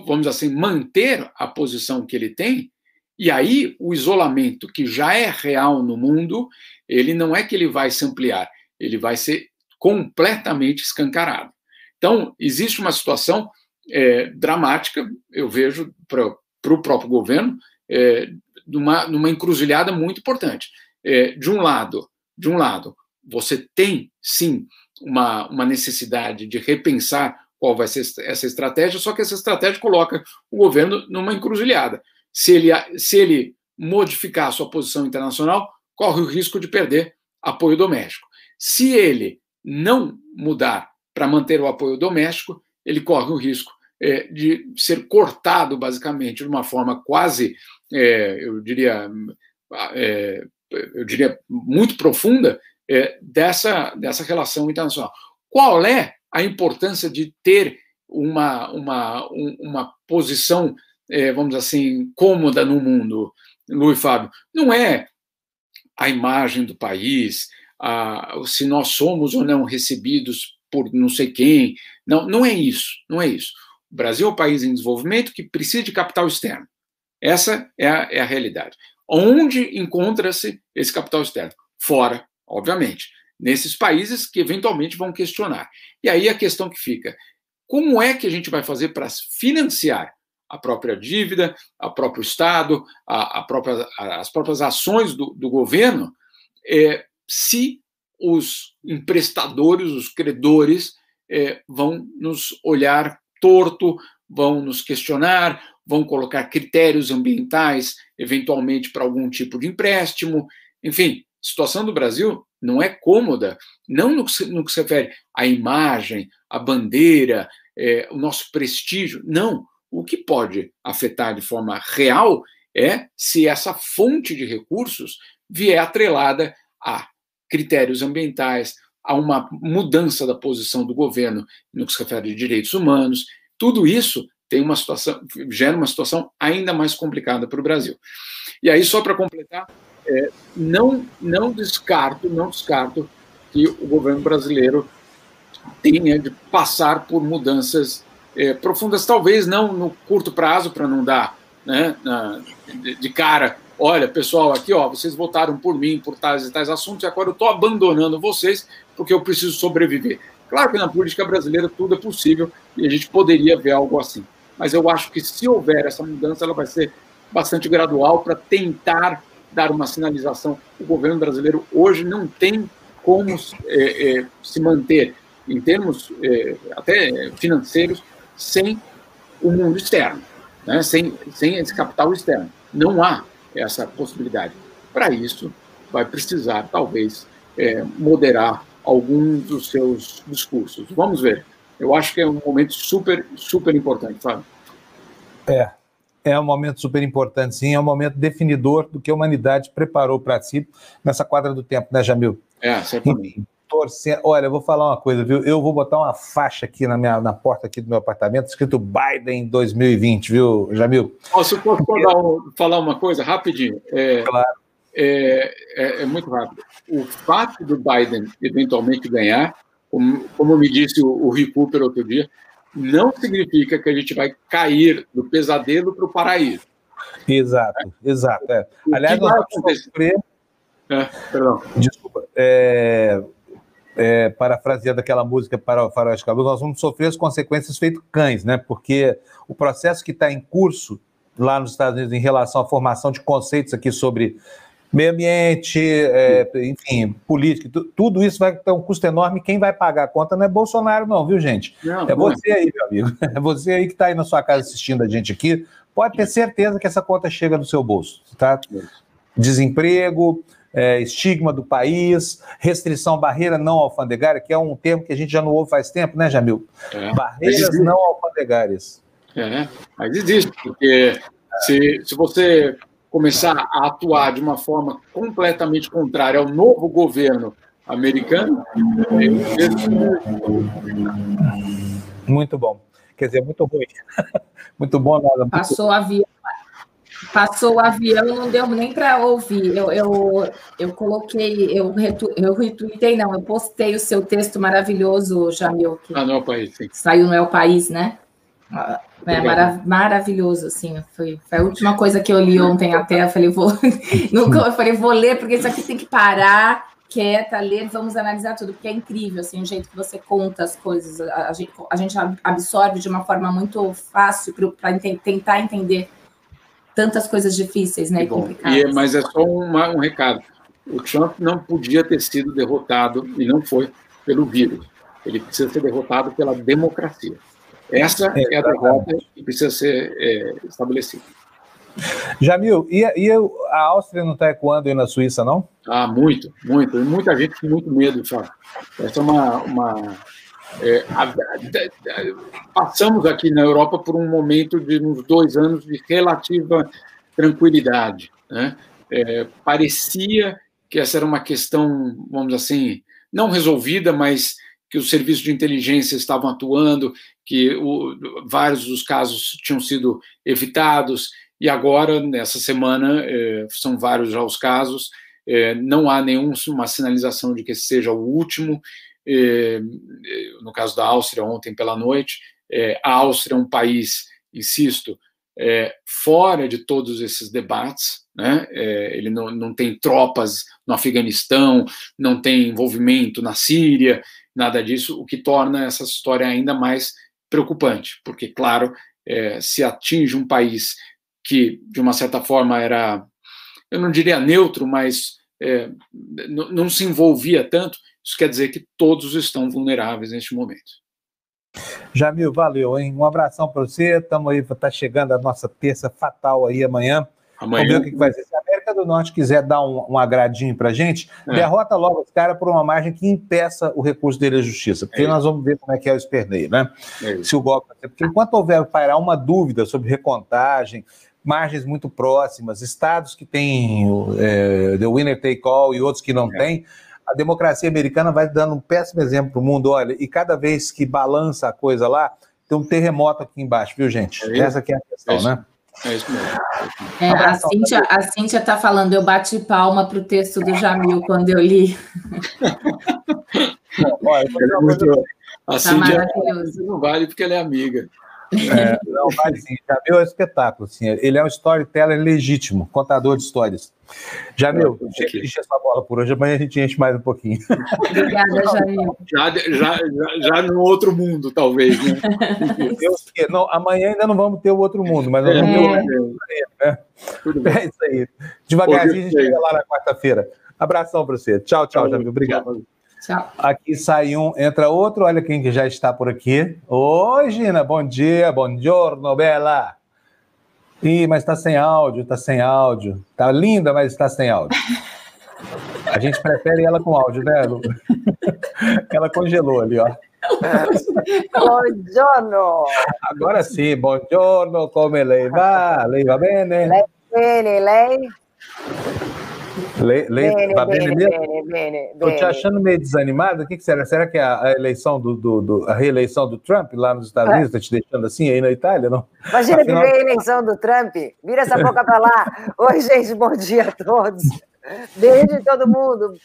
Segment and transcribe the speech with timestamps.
[0.05, 2.71] vamos assim, manter a posição que ele tem,
[3.17, 6.49] e aí o isolamento que já é real no mundo,
[6.89, 8.49] ele não é que ele vai se ampliar,
[8.79, 11.51] ele vai ser completamente escancarado.
[11.97, 13.49] Então, existe uma situação
[13.91, 17.57] é, dramática, eu vejo, para o próprio governo,
[17.89, 18.29] é,
[18.65, 20.69] numa, numa encruzilhada muito importante.
[21.03, 22.07] É, de um lado,
[22.41, 24.65] de um lado, você tem sim
[24.99, 30.23] uma, uma necessidade de repensar qual vai ser essa estratégia, só que essa estratégia coloca
[30.49, 32.01] o governo numa encruzilhada.
[32.33, 37.77] Se ele, se ele modificar a sua posição internacional, corre o risco de perder apoio
[37.77, 38.27] doméstico.
[38.57, 44.65] Se ele não mudar para manter o apoio doméstico, ele corre o risco é, de
[44.75, 47.55] ser cortado, basicamente, de uma forma quase,
[47.93, 49.07] é, eu diria,
[49.93, 55.11] é, eu diria, muito profunda é, dessa, dessa relação internacional.
[55.49, 59.27] Qual é a importância de ter uma, uma,
[59.59, 60.75] uma posição,
[61.09, 63.33] é, vamos dizer assim, cômoda no mundo,
[63.69, 64.29] Luiz Fábio?
[64.53, 65.07] Não é
[65.97, 67.47] a imagem do país,
[67.79, 71.75] a, se nós somos ou não recebidos por não sei quem.
[72.07, 73.51] Não, não é isso, não é isso.
[73.91, 76.65] O Brasil é um país em desenvolvimento que precisa de capital externo.
[77.21, 78.77] Essa é a, é a realidade.
[79.11, 81.53] Onde encontra-se esse capital externo?
[81.77, 83.09] Fora, obviamente.
[83.37, 85.67] nesses países que eventualmente vão questionar.
[86.03, 87.17] E aí a questão que fica:
[87.67, 90.13] como é que a gente vai fazer para financiar
[90.47, 96.13] a própria dívida, a próprio Estado, a, a própria, as próprias ações do, do governo,
[96.67, 97.79] é, se
[98.19, 100.93] os emprestadores, os credores,
[101.29, 103.97] é, vão nos olhar torto,
[104.29, 110.47] vão nos questionar, vão colocar critérios ambientais, eventualmente, para algum tipo de empréstimo.
[110.81, 113.57] Enfim, a situação do Brasil não é cômoda,
[113.89, 118.49] não no que se, no que se refere à imagem, à bandeira, é, o nosso
[118.53, 119.21] prestígio.
[119.25, 119.65] Não.
[119.91, 122.41] O que pode afetar de forma real
[122.73, 125.17] é se essa fonte de recursos
[125.49, 127.05] vier atrelada a
[127.49, 132.73] critérios ambientais, a uma mudança da posição do governo no que se refere a direitos
[132.73, 133.25] humanos.
[133.57, 137.95] Tudo isso tem uma situação, gera uma situação ainda mais complicada para o Brasil.
[138.61, 139.65] E aí, só para completar,
[140.05, 143.09] é, não, não descarto, não descarto
[143.53, 144.85] que o governo brasileiro
[145.81, 148.03] tenha de passar por mudanças
[148.35, 153.57] é, profundas, talvez não no curto prazo, para não dar né, na, de, de, cara,
[153.79, 157.29] olha, pessoal, aqui, ó, vocês votaram por mim por tais e tais assuntos, e agora
[157.29, 160.19] eu estou abandonando vocês porque eu preciso sobreviver.
[160.49, 164.25] Claro que na política brasileira tudo é possível e a gente poderia ver algo assim.
[164.61, 166.93] Mas eu acho que se houver essa mudança, ela vai ser
[167.31, 170.55] bastante gradual para tentar dar uma sinalização.
[170.79, 172.69] O governo brasileiro hoje não tem
[173.01, 173.31] como
[173.65, 175.15] é, é, se manter,
[175.49, 178.03] em termos é, até financeiros,
[178.37, 178.79] sem
[179.41, 180.21] o mundo externo,
[180.67, 180.83] né?
[180.83, 182.47] sem, sem esse capital externo.
[182.71, 183.23] Não há
[183.55, 184.53] essa possibilidade.
[184.93, 185.51] Para isso,
[185.91, 187.25] vai precisar, talvez,
[187.57, 190.85] é, moderar alguns dos seus discursos.
[190.91, 191.47] Vamos ver.
[191.81, 194.45] Eu acho que é um momento super, super importante, Fábio.
[195.47, 195.71] É,
[196.23, 200.19] é um momento super importante, sim, é um momento definidor do que a humanidade preparou
[200.19, 200.67] para si
[201.03, 202.39] nessa quadra do tempo, né, Jamil?
[202.61, 203.41] É, certamente.
[203.67, 204.19] Torcendo.
[204.23, 205.43] Olha, eu vou falar uma coisa, viu?
[205.43, 208.77] Eu vou botar uma faixa aqui na, minha, na porta aqui do meu apartamento, escrito
[208.77, 211.17] Biden 2020, viu, Jamil?
[211.31, 212.13] Posso, posso falar,
[212.55, 213.81] falar uma coisa rapidinho?
[213.91, 214.61] É, claro.
[214.93, 216.61] É, é, é, muito rápido.
[216.89, 219.55] O fato do Biden eventualmente ganhar,
[219.91, 222.29] como, como me disse o, o Rick Cooper outro dia,
[222.73, 226.65] não significa que a gente vai cair do pesadelo para o paraíso.
[227.27, 228.51] Exato, exato.
[228.51, 228.65] É.
[228.93, 230.15] Aliás, nós vamos sofrer.
[230.89, 231.61] É, perdão.
[231.75, 232.23] Desculpa.
[232.35, 233.21] É,
[233.95, 238.43] é, parafraseando aquela música para o Faroeste Cabelo, nós vamos sofrer as consequências feito cães,
[238.43, 238.57] né?
[238.57, 240.99] Porque o processo que está em curso
[241.37, 244.37] lá nos Estados Unidos em relação à formação de conceitos aqui sobre
[244.91, 249.41] meio ambiente, é, enfim, política, tudo isso vai ter um custo enorme.
[249.41, 251.75] Quem vai pagar a conta não é Bolsonaro, não, viu, gente?
[251.83, 253.17] Não, é você aí, meu amigo.
[253.21, 255.65] É você aí que está aí na sua casa assistindo a gente aqui.
[255.95, 258.59] Pode ter certeza que essa conta chega no seu bolso, tá?
[259.35, 265.15] Desemprego, é, estigma do país, restrição, barreira não alfandegária, que é um termo que a
[265.15, 266.67] gente já não ouve faz tempo, né, Jamil?
[266.93, 269.01] É, Barreiras não alfandegárias.
[269.35, 271.19] É, mas existe, porque
[271.65, 272.77] se, se você
[273.11, 277.53] começar a atuar de uma forma completamente contrária ao novo governo
[277.85, 278.63] americano.
[282.25, 282.79] Muito bom.
[283.17, 283.85] Quer dizer, muito ruim.
[284.79, 285.37] Muito bom, nada.
[285.37, 285.51] Muito...
[285.51, 286.25] Passou o avião.
[287.31, 289.77] Passou o avião, não deu nem para ouvir.
[289.77, 295.51] Eu, eu, eu coloquei, eu, retu, eu retuitei, não, eu postei o seu texto maravilhoso,
[295.51, 295.99] Jamil.
[296.03, 296.89] Que ah, no El País, sim.
[296.91, 298.17] Saiu no El País, né?
[299.25, 301.03] É marav maravilhoso, assim.
[301.15, 303.23] Foi, foi, a última coisa que eu li ontem até.
[303.23, 303.71] Eu falei, vou.
[304.31, 308.55] Nunca, eu falei, vou ler, porque isso aqui tem que parar, quieta, ler, vamos analisar
[308.55, 311.19] tudo, porque é incrível, assim, o jeito que você conta as coisas.
[311.21, 316.09] A, a, gente, a gente, absorve de uma forma muito fácil para tentar entender
[316.95, 318.23] tantas coisas difíceis, né?
[318.23, 318.77] E complicadas.
[318.77, 320.41] E, mas é só uma, um recado.
[320.87, 323.91] O Trump não podia ter sido derrotado, e não foi,
[324.25, 324.85] pelo vírus.
[325.25, 327.37] Ele precisa ser derrotado pela democracia.
[327.91, 331.23] Essa é, a derrota que precisa ser é, estabelecida.
[332.39, 335.67] Jamil, e, e a Áustria não está ecoando aí na Suíça, não?
[335.87, 336.97] Ah, muito, muito.
[336.97, 338.49] E muita gente com muito medo, sabe?
[338.99, 339.57] Essa é uma.
[339.63, 340.17] uma
[340.81, 345.85] é, a, a, a, passamos aqui na Europa por um momento de uns dois anos
[345.85, 346.89] de relativa
[347.35, 348.31] tranquilidade.
[348.49, 348.77] Né?
[349.11, 350.57] É, parecia
[350.89, 354.55] que essa era uma questão, vamos assim, não resolvida, mas
[354.89, 357.13] que os serviços de inteligência estavam atuando,
[357.45, 358.17] que o,
[358.47, 361.29] vários dos casos tinham sido evitados,
[361.61, 365.11] e agora, nessa semana, é, são vários já os casos,
[365.47, 368.81] é, não há nenhuma sinalização de que esse seja o último.
[369.27, 369.79] É,
[370.63, 372.39] no caso da Áustria, ontem pela noite,
[373.03, 375.19] a Áustria é um país, insisto,
[376.03, 378.65] fora de todos esses debates, né?
[378.71, 381.85] Ele não, não tem tropas no Afeganistão,
[382.17, 384.23] não tem envolvimento na Síria,
[384.55, 387.13] nada disso, o que torna essa história ainda mais
[387.51, 388.93] preocupante, porque, claro,
[389.27, 390.95] é, se atinge um país
[391.43, 393.23] que, de uma certa forma, era,
[393.91, 395.91] eu não diria neutro, mas é,
[396.47, 401.01] não se envolvia tanto, isso quer dizer que todos estão vulneráveis neste momento.
[402.13, 403.13] Jamil, valeu, hein?
[403.13, 404.17] Um abração para você.
[404.17, 407.27] Estamos aí, tá chegando a nossa terça fatal aí amanhã.
[407.57, 407.87] Amanhã.
[407.87, 408.45] Vamos ver o que vai ser.
[408.91, 411.55] América do Norte quiser dar um, um agradinho para gente, é.
[411.55, 415.07] derrota logo os caras por uma margem que impeça o recurso dele à justiça.
[415.07, 416.89] Porque é nós vamos ver como é que é o esperneio, né?
[417.23, 417.87] É Se o golpe.
[418.01, 421.05] Porque enquanto houver pairar uma dúvida sobre recontagem,
[421.43, 426.53] margens muito próximas, estados que têm é, the winner take all e outros que não
[426.53, 426.57] é.
[426.57, 426.85] têm
[427.27, 429.91] a democracia americana vai dando um péssimo exemplo para o mundo.
[429.91, 432.31] Olha, e cada vez que balança a coisa lá,
[432.67, 434.43] tem um terremoto aqui embaixo, viu, gente?
[434.51, 435.65] É Essa aqui é a questão, é né?
[436.05, 436.47] É isso mesmo.
[437.19, 441.21] É, a, Cíntia, a Cíntia está falando, eu bati palma para o texto do Jamil
[441.21, 441.97] quando eu li.
[444.25, 444.49] Olha,
[445.67, 446.27] a tá Cíntia
[446.77, 448.09] não vale porque ela é amiga.
[448.53, 450.87] É, não, mas sim, Jamil é um espetáculo.
[450.87, 451.07] Sim.
[451.21, 453.93] Ele é um storyteller legítimo, contador de histórias.
[454.57, 457.59] Jamil, chega de encher sua bola por hoje, amanhã a gente enche mais um pouquinho.
[458.09, 459.17] Obrigada, Jamil.
[459.31, 461.97] Já, já, já, já no outro mundo, talvez.
[462.03, 462.19] Né?
[462.99, 465.89] Deus, não, amanhã ainda não vamos ter o outro mundo, mas nós vamos ter o
[465.89, 466.37] outro mundo.
[466.81, 466.97] Né?
[467.81, 468.27] É isso aí.
[468.67, 470.49] Devagarzinho a gente chega lá na quarta-feira.
[470.77, 471.59] Abração para você.
[471.59, 472.29] Tchau, tchau, Jamil.
[472.29, 472.63] Obrigado.
[472.63, 472.81] Tchau.
[473.57, 475.25] Aqui sai um, entra outro.
[475.25, 476.77] Olha quem que já está por aqui.
[476.87, 479.95] Oi, Gina, bom dia, bom giorno, bela.
[481.03, 483.23] Ih, mas está sem áudio, está sem áudio.
[483.35, 484.77] Tá linda, mas está sem áudio.
[486.11, 487.81] A gente prefere ela com áudio, né, Lu?
[489.13, 490.07] Ela congelou ali, ó.
[491.53, 492.85] Buongiorno.
[493.21, 496.05] Agora sim, buongiorno, come lei va?
[496.07, 496.87] Lei va bene?
[496.87, 498.29] Lei bene, lei?
[499.99, 503.63] Le, le, bene, tá bene, bene, bene, Estou te achando meio desanimado.
[503.63, 504.05] O que, que será?
[504.05, 507.51] Será que é a, eleição do, do, do, a reeleição do Trump lá nos Estados
[507.53, 509.09] Unidos está te deixando assim aí na Itália?
[509.09, 509.25] Não?
[509.47, 510.03] Imagina Afinal...
[510.03, 511.15] vem a eleição do Trump.
[511.43, 512.73] Vira essa boca para lá.
[512.77, 514.43] Oi, gente, bom dia a todos.
[515.15, 516.35] Beijo em todo mundo.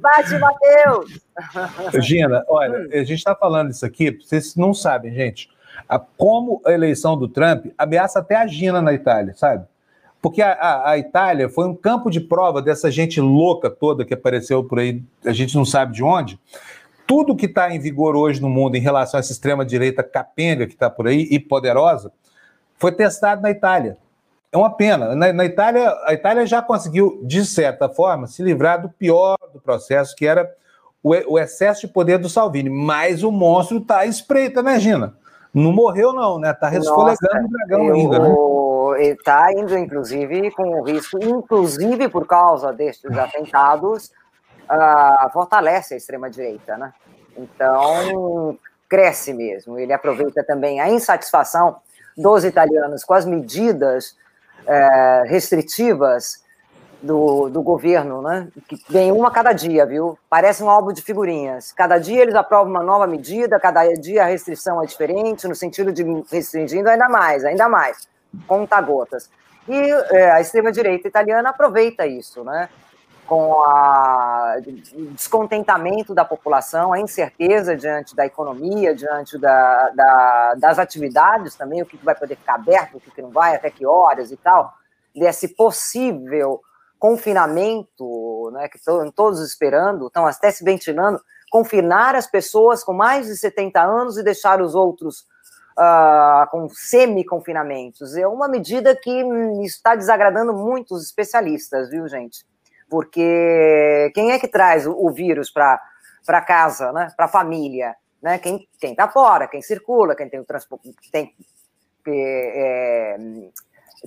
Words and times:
Bate, 0.00 0.36
Matheus. 0.38 1.20
Gina, 2.02 2.44
olha, 2.48 2.88
a 2.92 3.04
gente 3.04 3.14
está 3.14 3.34
falando 3.34 3.70
isso 3.70 3.84
aqui, 3.86 4.10
vocês 4.10 4.56
não 4.56 4.74
sabem, 4.74 5.12
gente. 5.12 5.50
A, 5.88 5.98
como 5.98 6.60
a 6.64 6.72
eleição 6.72 7.16
do 7.16 7.28
Trump 7.28 7.66
ameaça 7.76 8.18
até 8.18 8.34
a 8.34 8.46
Gina 8.46 8.80
na 8.80 8.92
Itália, 8.92 9.34
sabe? 9.36 9.66
Porque 10.26 10.42
a, 10.42 10.54
a, 10.54 10.90
a, 10.90 10.98
Itália 10.98 11.48
foi 11.48 11.68
um 11.68 11.74
campo 11.76 12.10
de 12.10 12.18
prova 12.20 12.60
dessa 12.60 12.90
gente 12.90 13.20
louca 13.20 13.70
toda 13.70 14.04
que 14.04 14.12
apareceu 14.12 14.64
por 14.64 14.80
aí, 14.80 15.00
a 15.24 15.32
gente 15.32 15.54
não 15.54 15.64
sabe 15.64 15.92
de 15.92 16.02
onde. 16.02 16.36
Tudo 17.06 17.36
que 17.36 17.46
está 17.46 17.72
em 17.72 17.78
vigor 17.78 18.16
hoje 18.16 18.42
no 18.42 18.48
mundo 18.48 18.74
em 18.74 18.80
relação 18.80 19.18
a 19.18 19.20
essa 19.20 19.30
extrema-direita 19.30 20.02
capenga 20.02 20.66
que 20.66 20.72
está 20.72 20.90
por 20.90 21.06
aí 21.06 21.28
e 21.30 21.38
poderosa 21.38 22.10
foi 22.76 22.90
testado 22.90 23.40
na 23.40 23.52
Itália. 23.52 23.98
É 24.50 24.56
uma 24.56 24.68
pena. 24.68 25.14
Na, 25.14 25.32
na, 25.32 25.44
Itália, 25.44 25.96
a 26.04 26.12
Itália 26.12 26.44
já 26.44 26.60
conseguiu, 26.60 27.20
de 27.22 27.44
certa 27.44 27.88
forma, 27.88 28.26
se 28.26 28.42
livrar 28.42 28.82
do 28.82 28.88
pior 28.88 29.36
do 29.54 29.60
processo, 29.60 30.16
que 30.16 30.26
era 30.26 30.52
o, 31.04 31.34
o 31.34 31.38
excesso 31.38 31.82
de 31.82 31.92
poder 31.92 32.18
do 32.18 32.28
Salvini. 32.28 32.68
Mas 32.68 33.22
o 33.22 33.30
monstro 33.30 33.78
está 33.78 34.04
espreita, 34.04 34.60
né, 34.60 34.80
Gina? 34.80 35.14
Não 35.54 35.70
morreu, 35.70 36.12
não, 36.12 36.36
né? 36.40 36.50
Está 36.50 36.68
resfolegando 36.68 37.46
o 37.46 37.48
dragão 37.48 37.92
ainda, 37.94 38.18
né? 38.18 38.34
Está 38.98 39.52
indo, 39.52 39.76
inclusive, 39.76 40.50
com 40.50 40.80
o 40.80 40.82
risco, 40.82 41.18
inclusive 41.22 42.08
por 42.08 42.26
causa 42.26 42.72
destes 42.72 43.16
atentados, 43.16 44.10
uh, 44.70 45.30
fortalece 45.32 45.94
a 45.94 45.96
extrema-direita, 45.96 46.76
né? 46.76 46.92
Então, 47.36 48.58
cresce 48.88 49.32
mesmo. 49.32 49.78
Ele 49.78 49.92
aproveita 49.92 50.44
também 50.44 50.80
a 50.80 50.88
insatisfação 50.88 51.76
dos 52.16 52.44
italianos 52.44 53.04
com 53.04 53.14
as 53.14 53.24
medidas 53.24 54.16
uh, 54.62 55.28
restritivas 55.28 56.44
do, 57.02 57.48
do 57.48 57.62
governo, 57.62 58.22
né? 58.22 58.48
Que 58.66 58.80
vem 58.88 59.12
uma 59.12 59.30
cada 59.30 59.52
dia, 59.52 59.84
viu? 59.84 60.18
Parece 60.28 60.62
um 60.62 60.70
álbum 60.70 60.92
de 60.92 61.02
figurinhas. 61.02 61.72
Cada 61.72 61.98
dia 61.98 62.22
eles 62.22 62.34
aprovam 62.34 62.70
uma 62.70 62.82
nova 62.82 63.06
medida, 63.06 63.60
cada 63.60 63.84
dia 63.94 64.22
a 64.22 64.26
restrição 64.26 64.82
é 64.82 64.86
diferente, 64.86 65.46
no 65.46 65.54
sentido 65.54 65.92
de 65.92 66.02
restringindo 66.30 66.88
ainda 66.88 67.08
mais, 67.08 67.44
ainda 67.44 67.68
mais 67.68 68.08
conta-gotas. 68.46 69.30
E 69.68 69.74
é, 69.74 70.30
a 70.30 70.40
extrema-direita 70.40 71.08
italiana 71.08 71.50
aproveita 71.50 72.06
isso, 72.06 72.44
né? 72.44 72.68
com 73.26 73.50
o 73.50 75.12
descontentamento 75.12 76.14
da 76.14 76.24
população, 76.24 76.92
a 76.92 77.00
incerteza 77.00 77.76
diante 77.76 78.14
da 78.14 78.24
economia, 78.24 78.94
diante 78.94 79.36
da, 79.36 79.90
da, 79.90 80.54
das 80.56 80.78
atividades 80.78 81.56
também, 81.56 81.82
o 81.82 81.86
que 81.86 81.96
vai 81.96 82.14
poder 82.14 82.36
ficar 82.36 82.54
aberto, 82.54 82.96
o 82.96 83.00
que 83.00 83.20
não 83.20 83.30
vai, 83.30 83.56
até 83.56 83.68
que 83.68 83.84
horas 83.84 84.30
e 84.30 84.36
tal, 84.36 84.72
desse 85.14 85.48
possível 85.48 86.60
confinamento, 86.98 88.50
né, 88.52 88.68
que 88.68 88.78
estão 88.78 89.10
todos 89.10 89.40
esperando, 89.40 90.06
estão 90.06 90.26
até 90.26 90.50
se 90.50 90.64
ventilando, 90.64 91.20
confinar 91.50 92.14
as 92.14 92.26
pessoas 92.26 92.82
com 92.82 92.92
mais 92.92 93.26
de 93.26 93.36
70 93.36 93.80
anos 93.82 94.16
e 94.16 94.22
deixar 94.22 94.62
os 94.62 94.74
outros 94.74 95.26
uh, 95.78 96.48
com 96.50 96.68
semi-confinamentos. 96.68 98.16
É 98.16 98.26
uma 98.26 98.48
medida 98.48 98.96
que 98.96 99.10
está 99.62 99.94
desagradando 99.94 100.52
muitos 100.52 101.04
especialistas, 101.04 101.90
viu, 101.90 102.08
gente? 102.08 102.44
Porque 102.88 104.10
quem 104.14 104.32
é 104.32 104.38
que 104.38 104.48
traz 104.48 104.86
o, 104.86 105.10
vírus 105.10 105.50
para 105.50 106.40
casa, 106.46 106.92
né? 106.92 107.08
para 107.16 107.26
a 107.26 107.28
família? 107.28 107.94
Né? 108.22 108.38
Quem 108.38 108.66
está 108.80 109.08
fora, 109.08 109.48
quem 109.48 109.60
circula, 109.60 110.14
quem 110.14 110.28
tem 110.28 110.40
o 110.40 110.44
transporte, 110.44 110.94
tem 111.10 111.34
é, 112.08 113.16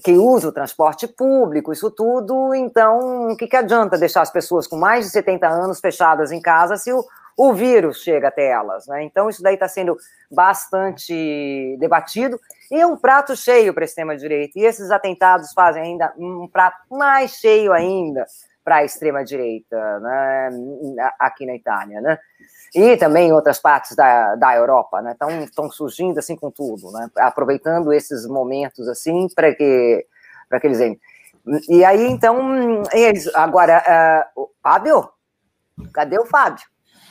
quem 0.03 0.17
usa 0.17 0.47
o 0.47 0.51
transporte 0.51 1.07
público, 1.07 1.74
isso 1.74 1.91
tudo. 1.91 2.53
Então, 2.53 3.30
o 3.32 3.36
que, 3.36 3.47
que 3.47 3.57
adianta 3.57 3.97
deixar 3.97 4.22
as 4.22 4.32
pessoas 4.32 4.67
com 4.67 4.78
mais 4.78 5.05
de 5.05 5.11
70 5.11 5.47
anos 5.47 5.80
fechadas 5.80 6.32
em 6.32 6.41
casa 6.41 6.78
se 6.78 6.93
o, 6.93 7.03
o 7.39 7.53
vírus 7.53 8.03
chega 8.03 8.27
até 8.27 8.47
elas. 8.47 8.85
Né? 8.87 9.03
Então, 9.03 9.29
isso 9.29 9.41
daí 9.41 9.53
está 9.53 9.65
sendo 9.65 9.95
bastante 10.29 11.77
debatido 11.79 12.37
e 12.69 12.81
é 12.81 12.85
um 12.85 12.97
prato 12.97 13.33
cheio 13.33 13.73
para 13.73 13.85
a 13.85 13.85
extrema-direita. 13.85 14.59
E 14.59 14.65
esses 14.65 14.91
atentados 14.91 15.53
fazem 15.53 15.81
ainda 15.81 16.13
um 16.17 16.49
prato 16.51 16.77
mais 16.91 17.31
cheio 17.31 17.71
ainda 17.71 18.25
para 18.61 18.77
a 18.77 18.83
extrema-direita 18.83 19.99
né? 20.01 20.49
aqui 21.17 21.45
na 21.45 21.55
Itália. 21.55 22.01
Né? 22.01 22.19
E 22.75 22.97
também 22.97 23.29
em 23.29 23.33
outras 23.33 23.57
partes 23.57 23.95
da, 23.95 24.35
da 24.35 24.53
Europa. 24.57 25.01
Né? 25.01 25.15
Estão 25.45 25.71
surgindo 25.71 26.19
assim 26.19 26.35
com 26.35 26.51
tudo, 26.51 26.91
né? 26.91 27.09
aproveitando 27.19 27.93
esses 27.93 28.27
momentos 28.27 28.85
assim 28.89 29.29
para 29.33 29.55
que, 29.55 30.05
que 30.59 30.67
eles 30.67 30.79
venham. 30.79 30.97
E 31.69 31.85
aí, 31.85 32.05
então, 32.05 32.83
é 32.91 33.13
agora, 33.33 34.27
uh, 34.35 34.49
Fábio? 34.61 35.09
Cadê 35.93 36.19
o 36.19 36.25
Fábio? 36.25 36.67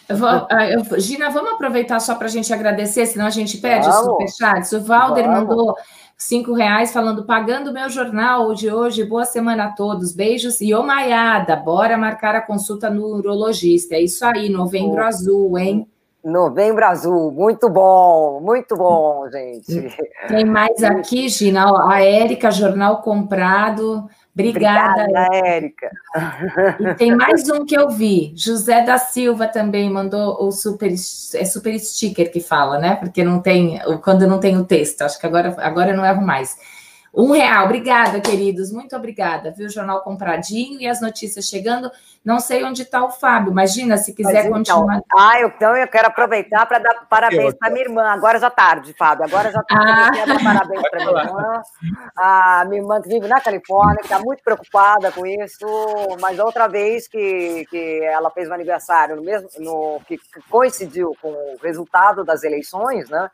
Ah, 0.08 0.98
Gina, 0.98 1.28
vamos 1.30 1.52
aproveitar 1.52 2.00
só 2.00 2.14
para 2.14 2.26
a 2.26 2.30
gente 2.30 2.52
agradecer, 2.52 3.06
senão 3.06 3.26
a 3.26 3.30
gente 3.30 3.58
pede 3.58 3.88
os 3.88 3.94
superchats. 3.94 4.72
O 4.72 4.80
Valder 4.80 5.28
mandou 5.28 5.74
cinco 6.16 6.54
reais 6.54 6.92
falando, 6.92 7.24
pagando 7.24 7.72
meu 7.72 7.88
jornal 7.90 8.54
de 8.54 8.70
hoje, 8.70 9.04
boa 9.04 9.24
semana 9.24 9.66
a 9.66 9.72
todos, 9.72 10.12
beijos. 10.12 10.60
E 10.60 10.74
Omaiada, 10.74 11.56
bora 11.56 11.98
marcar 11.98 12.34
a 12.34 12.40
consulta 12.40 12.88
no 12.88 13.06
urologista. 13.06 13.96
É 13.96 14.02
isso 14.02 14.24
aí, 14.24 14.48
novembro 14.48 15.02
oh. 15.02 15.06
azul, 15.06 15.58
hein? 15.58 15.86
Novembro 16.24 16.84
Azul, 16.84 17.30
muito 17.30 17.70
bom, 17.70 18.40
muito 18.40 18.76
bom, 18.76 19.28
gente. 19.30 19.88
Tem 20.26 20.44
mais 20.44 20.82
aqui, 20.82 21.28
Gina, 21.28 21.70
a 21.88 22.02
Érica, 22.02 22.50
Jornal 22.50 23.02
Comprado. 23.02 24.08
Obrigada, 24.38 25.02
Obrigada 25.02 25.36
Érica. 25.36 25.90
E 26.78 26.94
tem 26.94 27.14
mais 27.14 27.48
um 27.48 27.64
que 27.64 27.76
eu 27.76 27.90
vi. 27.90 28.32
José 28.36 28.82
da 28.84 28.96
Silva 28.96 29.48
também 29.48 29.90
mandou 29.90 30.46
o 30.46 30.52
super, 30.52 30.92
é 30.92 31.44
super 31.44 31.78
sticker 31.78 32.30
que 32.30 32.40
fala, 32.40 32.78
né? 32.78 32.94
Porque 32.96 33.24
não 33.24 33.40
tem, 33.40 33.80
quando 34.02 34.26
não 34.26 34.38
tem 34.38 34.56
o 34.56 34.64
texto. 34.64 35.02
Acho 35.02 35.18
que 35.18 35.26
agora, 35.26 35.56
agora 35.58 35.90
eu 35.90 35.96
não 35.96 36.06
erro 36.06 36.22
mais. 36.22 36.56
Um 37.14 37.32
real, 37.32 37.64
obrigada, 37.64 38.20
queridos, 38.20 38.70
muito 38.70 38.94
obrigada. 38.94 39.50
Viu 39.50 39.66
o 39.66 39.70
jornal 39.70 40.02
compradinho 40.02 40.80
e 40.80 40.86
as 40.86 41.00
notícias 41.00 41.46
chegando. 41.46 41.90
Não 42.24 42.38
sei 42.38 42.62
onde 42.62 42.82
está 42.82 43.02
o 43.02 43.10
Fábio. 43.10 43.50
Imagina, 43.50 43.96
se 43.96 44.12
quiser 44.12 44.46
então, 44.46 44.52
continuar. 44.52 45.00
Ah, 45.16 45.40
então 45.40 45.74
eu 45.74 45.88
quero 45.88 46.08
aproveitar 46.08 46.66
para 46.66 46.78
dar 46.78 47.06
parabéns 47.08 47.54
para 47.54 47.70
minha 47.70 47.84
irmã. 47.84 48.04
Agora 48.08 48.38
já 48.38 48.50
tarde, 48.50 48.94
Fábio. 48.98 49.24
Agora 49.24 49.50
já 49.50 49.62
tarde. 49.62 49.90
Ah. 49.90 50.10
Eu 50.20 50.26
dar 50.26 50.44
parabéns 50.44 50.82
para 50.90 51.04
minha 51.06 51.22
irmã. 51.22 51.62
A 52.16 52.64
minha 52.66 52.82
irmã 52.82 53.00
que 53.00 53.08
vive 53.08 53.26
na 53.26 53.40
Califórnia, 53.40 53.96
que 53.96 54.04
está 54.04 54.18
muito 54.18 54.42
preocupada 54.42 55.10
com 55.10 55.24
isso. 55.24 55.66
Mas 56.20 56.38
outra 56.38 56.68
vez 56.68 57.08
que, 57.08 57.64
que 57.70 58.04
ela 58.04 58.30
fez 58.30 58.50
um 58.50 58.54
aniversário, 58.54 59.16
no 59.16 59.22
mesmo, 59.22 59.48
no, 59.58 60.00
que 60.06 60.18
coincidiu 60.50 61.16
com 61.22 61.30
o 61.30 61.56
resultado 61.62 62.24
das 62.24 62.42
eleições, 62.44 63.08
né? 63.08 63.30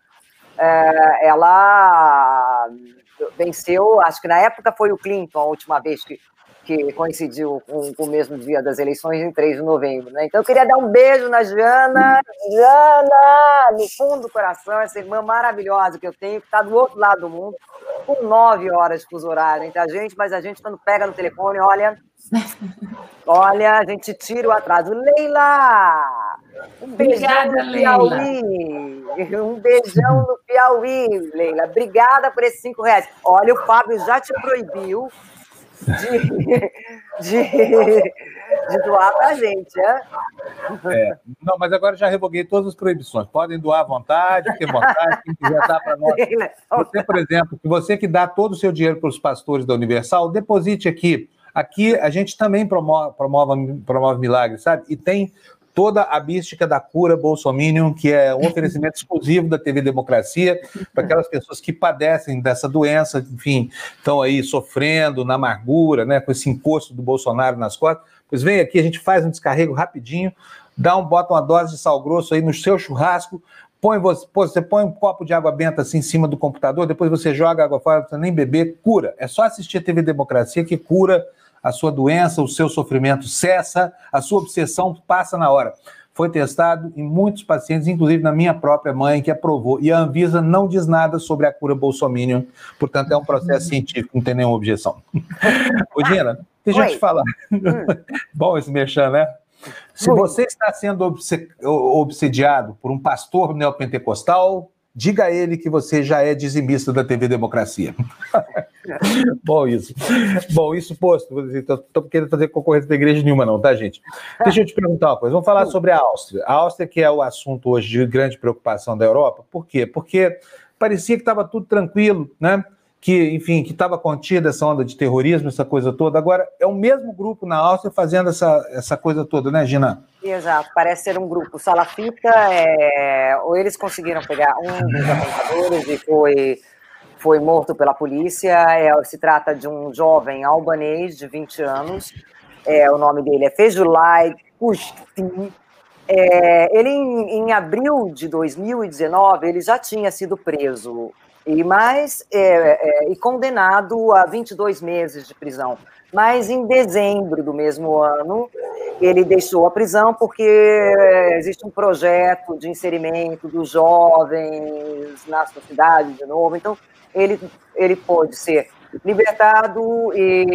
É, 0.56 1.26
ela 1.26 2.68
venceu, 3.36 4.00
acho 4.00 4.20
que 4.20 4.28
na 4.28 4.38
época 4.38 4.72
foi 4.72 4.92
o 4.92 4.98
Clinton, 4.98 5.38
a 5.38 5.44
última 5.44 5.80
vez 5.80 6.04
que, 6.04 6.18
que 6.64 6.92
coincidiu 6.92 7.62
com, 7.66 7.92
com, 7.94 8.04
o 8.04 8.10
mesmo 8.10 8.38
dia 8.38 8.62
das 8.62 8.78
eleições, 8.78 9.20
em 9.20 9.32
3 9.32 9.56
de 9.56 9.62
novembro. 9.62 10.10
Né? 10.10 10.26
Então 10.26 10.40
eu 10.40 10.44
queria 10.44 10.66
dar 10.66 10.76
um 10.76 10.88
beijo 10.88 11.28
na 11.28 11.42
Jana, 11.42 12.20
Jana, 12.50 13.72
no 13.72 13.88
fundo 13.96 14.22
do 14.22 14.30
coração, 14.30 14.80
essa 14.80 14.98
irmã 14.98 15.22
maravilhosa 15.22 15.98
que 15.98 16.06
eu 16.06 16.12
tenho, 16.12 16.40
que 16.40 16.46
está 16.46 16.62
do 16.62 16.74
outro 16.74 16.98
lado 16.98 17.22
do 17.22 17.30
mundo, 17.30 17.56
com 18.06 18.22
nove 18.22 18.70
horas 18.70 19.02
de 19.02 19.08
fuso 19.08 19.28
horário 19.28 19.64
entre 19.64 19.78
a 19.78 19.86
gente, 19.86 20.16
mas 20.16 20.32
a 20.32 20.40
gente, 20.40 20.62
quando 20.62 20.78
pega 20.78 21.06
no 21.06 21.12
telefone, 21.12 21.58
olha, 21.60 21.98
olha, 23.26 23.78
a 23.78 23.84
gente 23.84 24.14
tira 24.14 24.48
o 24.48 24.52
atraso. 24.52 24.92
Leila! 24.92 26.43
Um 26.80 26.88
beijão 26.88 27.28
Obrigada, 27.28 27.64
no 27.64 27.72
Piauí. 27.72 28.42
Leila. 29.16 29.42
Um 29.42 29.60
beijão 29.60 30.26
no 30.26 30.38
Piauí, 30.46 31.30
Leila. 31.34 31.64
Obrigada 31.64 32.30
por 32.30 32.42
esses 32.42 32.60
cinco 32.60 32.82
reais. 32.82 33.08
Olha, 33.24 33.54
o 33.54 33.66
Fábio 33.66 33.98
já 34.04 34.20
te 34.20 34.32
proibiu 34.40 35.08
de, 35.84 36.70
de, 37.20 38.02
de 38.68 38.82
doar 38.84 39.12
para 39.12 39.28
a 39.28 39.34
gente, 39.34 39.78
é? 39.78 40.00
é? 40.92 41.18
Não, 41.42 41.56
mas 41.58 41.72
agora 41.72 41.96
já 41.96 42.08
revoguei 42.08 42.44
todas 42.44 42.68
as 42.68 42.74
proibições. 42.74 43.26
Podem 43.28 43.58
doar 43.58 43.80
à 43.80 43.84
vontade, 43.84 44.56
ter 44.58 44.70
vontade, 44.70 45.22
quem 45.24 45.34
quiser 45.34 45.66
dar 45.66 45.80
para 45.80 45.96
nós. 45.96 46.14
Você, 46.70 47.02
por 47.02 47.16
exemplo, 47.16 47.58
que 47.58 47.68
você 47.68 47.96
que 47.96 48.08
dá 48.08 48.26
todo 48.26 48.52
o 48.52 48.56
seu 48.56 48.72
dinheiro 48.72 49.00
para 49.00 49.08
os 49.08 49.18
pastores 49.18 49.66
da 49.66 49.74
Universal, 49.74 50.30
deposite 50.30 50.88
aqui. 50.88 51.28
Aqui 51.54 51.94
a 51.94 52.10
gente 52.10 52.36
também 52.36 52.66
promove, 52.66 53.16
promove, 53.16 53.74
promove 53.86 54.18
milagres, 54.18 54.62
sabe? 54.62 54.82
E 54.88 54.96
tem 54.96 55.32
toda 55.74 56.02
a 56.04 56.20
mística 56.22 56.66
da 56.66 56.78
cura 56.78 57.16
Bolsominion, 57.16 57.92
que 57.92 58.12
é 58.12 58.34
um 58.34 58.46
oferecimento 58.46 58.94
exclusivo 58.94 59.48
da 59.48 59.58
TV 59.58 59.82
Democracia 59.82 60.60
para 60.94 61.04
aquelas 61.04 61.26
pessoas 61.26 61.60
que 61.60 61.72
padecem 61.72 62.40
dessa 62.40 62.68
doença, 62.68 63.18
enfim, 63.32 63.70
estão 63.98 64.22
aí 64.22 64.42
sofrendo 64.44 65.24
na 65.24 65.34
amargura, 65.34 66.04
né, 66.04 66.20
com 66.20 66.30
esse 66.30 66.48
encosto 66.48 66.94
do 66.94 67.02
Bolsonaro 67.02 67.58
nas 67.58 67.76
costas. 67.76 68.06
Pois 68.30 68.42
vem 68.42 68.60
aqui, 68.60 68.78
a 68.78 68.82
gente 68.82 69.00
faz 69.00 69.24
um 69.24 69.30
descarrego 69.30 69.72
rapidinho, 69.72 70.32
dá 70.78 70.96
um, 70.96 71.04
bota 71.04 71.34
uma 71.34 71.40
dose 71.40 71.72
de 71.72 71.78
sal 71.78 72.00
grosso 72.02 72.34
aí 72.34 72.40
no 72.40 72.54
seu 72.54 72.78
churrasco, 72.78 73.42
põe 73.80 73.98
você, 73.98 74.26
você 74.32 74.62
põe 74.62 74.84
um 74.84 74.92
copo 74.92 75.24
de 75.24 75.34
água 75.34 75.50
benta 75.50 75.82
assim 75.82 75.98
em 75.98 76.02
cima 76.02 76.28
do 76.28 76.36
computador, 76.36 76.86
depois 76.86 77.10
você 77.10 77.34
joga 77.34 77.64
água 77.64 77.80
fora, 77.80 77.96
não 77.96 78.02
precisa 78.04 78.20
nem 78.20 78.32
beber, 78.32 78.78
cura. 78.82 79.14
É 79.18 79.26
só 79.26 79.42
assistir 79.42 79.78
a 79.78 79.82
TV 79.82 80.02
Democracia 80.02 80.64
que 80.64 80.76
cura 80.76 81.24
a 81.64 81.72
sua 81.72 81.90
doença, 81.90 82.42
o 82.42 82.46
seu 82.46 82.68
sofrimento 82.68 83.26
cessa, 83.26 83.90
a 84.12 84.20
sua 84.20 84.40
obsessão 84.40 84.94
passa 85.06 85.38
na 85.38 85.50
hora. 85.50 85.72
Foi 86.12 86.28
testado 86.28 86.92
em 86.94 87.02
muitos 87.02 87.42
pacientes, 87.42 87.88
inclusive 87.88 88.22
na 88.22 88.30
minha 88.30 88.52
própria 88.52 88.92
mãe, 88.92 89.22
que 89.22 89.30
aprovou. 89.30 89.80
E 89.80 89.90
a 89.90 89.98
Anvisa 89.98 90.42
não 90.42 90.68
diz 90.68 90.86
nada 90.86 91.18
sobre 91.18 91.46
a 91.46 91.52
cura 91.52 91.74
bolsominion, 91.74 92.42
portanto, 92.78 93.10
é 93.10 93.16
um 93.16 93.24
processo 93.24 93.68
científico, 93.68 94.10
não 94.14 94.22
tem 94.22 94.34
nenhuma 94.34 94.54
objeção. 94.54 94.98
Ô, 95.96 96.04
Gina, 96.04 96.38
deixa 96.62 96.80
Oi. 96.80 96.86
eu 96.86 96.90
te 96.90 96.98
falar. 96.98 97.24
Hum. 97.50 97.58
Bom 98.32 98.58
esse 98.58 98.70
mexer, 98.70 99.10
né? 99.10 99.26
Se 99.94 100.10
você 100.10 100.42
está 100.42 100.70
sendo 100.72 101.16
obsediado 101.62 102.76
por 102.82 102.90
um 102.90 102.98
pastor 102.98 103.54
neopentecostal, 103.54 104.70
diga 104.94 105.24
a 105.24 105.30
ele 105.30 105.56
que 105.56 105.70
você 105.70 106.02
já 106.02 106.20
é 106.20 106.34
dizimista 106.34 106.92
da 106.92 107.02
TV 107.02 107.26
Democracia. 107.26 107.94
Bom, 109.42 109.66
isso. 109.66 109.94
Bom, 110.52 110.74
isso 110.74 110.94
posto. 110.96 111.40
Estou 111.50 112.02
querendo 112.02 112.28
fazer 112.28 112.48
concorrência 112.48 112.88
da 112.88 112.94
igreja 112.94 113.22
nenhuma, 113.22 113.46
não, 113.46 113.60
tá, 113.60 113.74
gente? 113.74 114.02
Deixa 114.42 114.60
eu 114.60 114.66
te 114.66 114.74
perguntar 114.74 115.10
uma 115.10 115.16
coisa. 115.18 115.32
Vamos 115.32 115.46
falar 115.46 115.66
sobre 115.66 115.90
a 115.90 115.98
Áustria. 115.98 116.44
A 116.46 116.52
Áustria, 116.52 116.86
que 116.86 117.00
é 117.00 117.10
o 117.10 117.22
assunto 117.22 117.70
hoje 117.70 117.88
de 117.88 118.06
grande 118.06 118.38
preocupação 118.38 118.96
da 118.96 119.04
Europa. 119.04 119.44
Por 119.50 119.66
quê? 119.66 119.86
Porque 119.86 120.38
parecia 120.78 121.16
que 121.16 121.22
estava 121.22 121.44
tudo 121.44 121.66
tranquilo, 121.66 122.30
né? 122.38 122.64
Que, 123.00 123.34
enfim, 123.34 123.62
que 123.62 123.72
estava 123.72 123.98
contida 123.98 124.48
essa 124.48 124.64
onda 124.64 124.82
de 124.82 124.96
terrorismo, 124.96 125.48
essa 125.48 125.64
coisa 125.64 125.92
toda. 125.92 126.18
Agora, 126.18 126.48
é 126.58 126.66
o 126.66 126.74
mesmo 126.74 127.12
grupo 127.12 127.44
na 127.44 127.56
Áustria 127.56 127.92
fazendo 127.92 128.30
essa, 128.30 128.66
essa 128.70 128.96
coisa 128.96 129.26
toda, 129.26 129.50
né, 129.50 129.66
Gina? 129.66 130.02
Exato, 130.22 130.70
parece 130.74 131.04
ser 131.04 131.18
um 131.18 131.28
grupo 131.28 131.58
salafita, 131.58 132.30
é... 132.30 133.36
ou 133.44 133.58
eles 133.58 133.76
conseguiram 133.76 134.22
pegar 134.22 134.56
um 134.56 134.86
dos 134.86 135.02
atentadores 135.02 135.86
e 135.86 135.98
foi 135.98 136.58
foi 137.24 137.40
morto 137.40 137.74
pela 137.74 137.94
polícia. 137.94 138.52
É, 138.52 138.92
se 139.02 139.16
trata 139.16 139.54
de 139.54 139.66
um 139.66 139.94
jovem 139.94 140.44
albanês 140.44 141.16
de 141.16 141.26
20 141.26 141.62
anos. 141.62 142.12
É, 142.66 142.90
o 142.90 142.98
nome 142.98 143.22
dele 143.22 143.46
é 143.46 143.50
Fejulai 143.50 144.34
Kusti. 144.58 144.94
É, 146.06 146.78
ele, 146.78 146.90
em, 146.90 147.30
em, 147.38 147.52
abril 147.52 148.10
de 148.12 148.28
2019, 148.28 149.48
ele 149.48 149.62
já 149.62 149.78
tinha 149.78 150.10
sido 150.10 150.36
preso 150.36 151.12
e 151.46 151.64
mais 151.64 152.26
é, 152.30 152.40
é, 152.42 153.10
e 153.10 153.16
condenado 153.16 154.12
a 154.12 154.26
22 154.26 154.82
meses 154.82 155.26
de 155.26 155.34
prisão. 155.34 155.78
Mas 156.14 156.48
em 156.48 156.64
dezembro 156.64 157.42
do 157.42 157.52
mesmo 157.52 157.98
ano, 157.98 158.48
ele 159.00 159.24
deixou 159.24 159.66
a 159.66 159.70
prisão 159.72 160.14
porque 160.14 160.44
existe 161.32 161.66
um 161.66 161.70
projeto 161.70 162.56
de 162.56 162.68
inserimento 162.68 163.48
dos 163.48 163.70
jovens 163.70 165.26
na 165.26 165.44
sociedade 165.46 166.12
de 166.12 166.24
novo. 166.24 166.54
Então, 166.54 166.78
ele, 167.12 167.40
ele 167.74 167.96
pode 167.96 168.36
ser 168.36 168.68
libertado 169.04 170.12
e, 170.14 170.46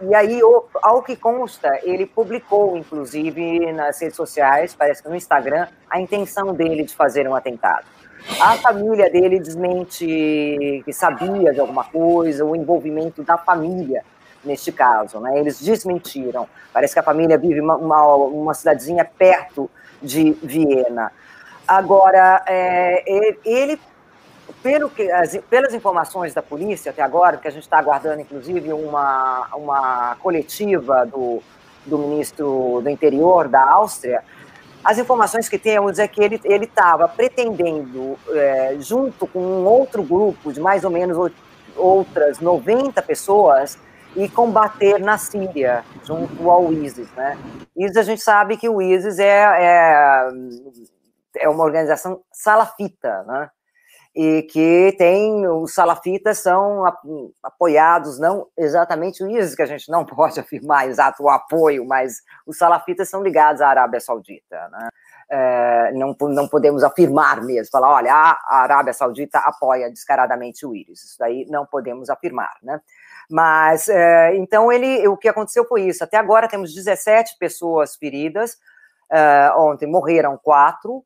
e, 0.00 0.08
e, 0.08 0.14
aí, 0.14 0.40
ao 0.80 1.02
que 1.02 1.16
consta, 1.16 1.80
ele 1.82 2.06
publicou, 2.06 2.76
inclusive, 2.76 3.72
nas 3.72 4.00
redes 4.00 4.14
sociais, 4.14 4.76
parece 4.76 5.02
que 5.02 5.08
no 5.08 5.16
Instagram, 5.16 5.66
a 5.90 6.00
intenção 6.00 6.54
dele 6.54 6.84
de 6.84 6.94
fazer 6.94 7.26
um 7.26 7.34
atentado. 7.34 7.86
A 8.40 8.54
família 8.58 9.10
dele 9.10 9.40
desmente 9.40 10.06
que 10.84 10.92
sabia 10.92 11.52
de 11.52 11.58
alguma 11.58 11.82
coisa, 11.82 12.44
o 12.44 12.54
envolvimento 12.54 13.24
da 13.24 13.36
família 13.36 14.04
neste 14.44 14.72
caso, 14.72 15.20
né? 15.20 15.38
Eles 15.38 15.60
desmentiram. 15.60 16.48
Parece 16.72 16.94
que 16.94 17.00
a 17.00 17.02
família 17.02 17.38
vive 17.38 17.60
uma, 17.60 17.76
uma, 17.76 18.14
uma 18.14 18.54
cidadezinha 18.54 19.04
perto 19.04 19.70
de 20.02 20.32
Viena. 20.42 21.12
Agora, 21.66 22.42
é, 22.46 23.02
ele 23.44 23.78
pelo 24.62 24.90
que, 24.90 25.10
as, 25.10 25.36
pelas 25.48 25.74
informações 25.74 26.34
da 26.34 26.42
polícia 26.42 26.90
até 26.90 27.02
agora, 27.02 27.36
que 27.36 27.48
a 27.48 27.50
gente 27.50 27.62
está 27.62 27.78
aguardando, 27.78 28.20
inclusive, 28.20 28.72
uma, 28.72 29.48
uma 29.54 30.16
coletiva 30.16 31.04
do, 31.06 31.42
do 31.86 31.98
ministro 31.98 32.80
do 32.82 32.88
interior 32.88 33.48
da 33.48 33.62
Áustria, 33.62 34.22
as 34.84 34.98
informações 34.98 35.48
que 35.48 35.58
temos 35.58 35.98
é 35.98 36.08
que 36.08 36.20
ele 36.20 36.64
estava 36.64 37.06
pretendendo, 37.06 38.18
é, 38.34 38.76
junto 38.80 39.26
com 39.28 39.38
um 39.38 39.64
outro 39.64 40.02
grupo 40.02 40.52
de 40.52 40.60
mais 40.60 40.82
ou 40.82 40.90
menos 40.90 41.32
outras 41.76 42.40
90 42.40 43.00
pessoas, 43.02 43.78
e 44.16 44.28
combater 44.28 44.98
na 45.00 45.18
Síria, 45.18 45.84
junto 46.04 46.50
ao 46.50 46.72
ISIS. 46.72 47.10
Né? 47.12 47.38
ISIS, 47.76 47.96
a 47.96 48.02
gente 48.02 48.22
sabe 48.22 48.56
que 48.56 48.68
o 48.68 48.80
ISIS 48.80 49.18
é, 49.18 49.28
é, 49.28 50.28
é 51.38 51.48
uma 51.48 51.64
organização 51.64 52.22
salafita, 52.32 53.22
né? 53.24 53.50
e 54.14 54.42
que 54.42 54.94
tem 54.98 55.46
os 55.48 55.72
salafitas 55.72 56.38
são 56.38 56.84
apoiados, 57.42 58.18
não 58.18 58.46
exatamente 58.58 59.24
o 59.24 59.30
ISIS, 59.30 59.54
que 59.54 59.62
a 59.62 59.66
gente 59.66 59.90
não 59.90 60.04
pode 60.06 60.38
afirmar 60.38 60.86
exato 60.88 61.22
o 61.22 61.30
apoio, 61.30 61.86
mas 61.86 62.16
os 62.46 62.58
salafitas 62.58 63.08
são 63.08 63.22
ligados 63.22 63.62
à 63.62 63.68
Arábia 63.68 64.00
Saudita. 64.00 64.68
Né? 64.68 64.88
é, 65.32 65.92
não, 65.94 66.14
não 66.28 66.46
podemos 66.46 66.84
afirmar 66.84 67.42
mesmo, 67.42 67.70
falar, 67.70 67.90
olha, 67.90 68.12
a 68.12 68.62
Arábia 68.62 68.92
Saudita 68.92 69.38
apoia 69.38 69.88
descaradamente 69.88 70.66
o 70.66 70.76
íris, 70.76 71.02
isso 71.02 71.18
daí 71.18 71.46
não 71.48 71.64
podemos 71.64 72.10
afirmar, 72.10 72.52
né? 72.62 72.78
Mas, 73.32 73.88
é, 73.88 74.36
então, 74.36 74.70
ele, 74.70 75.08
o 75.08 75.16
que 75.16 75.26
aconteceu 75.26 75.64
foi 75.64 75.84
isso, 75.86 76.04
até 76.04 76.18
agora 76.18 76.46
temos 76.46 76.74
17 76.74 77.38
pessoas 77.38 77.96
feridas, 77.96 78.58
é, 79.10 79.50
ontem 79.56 79.86
morreram 79.86 80.36
quatro, 80.36 81.02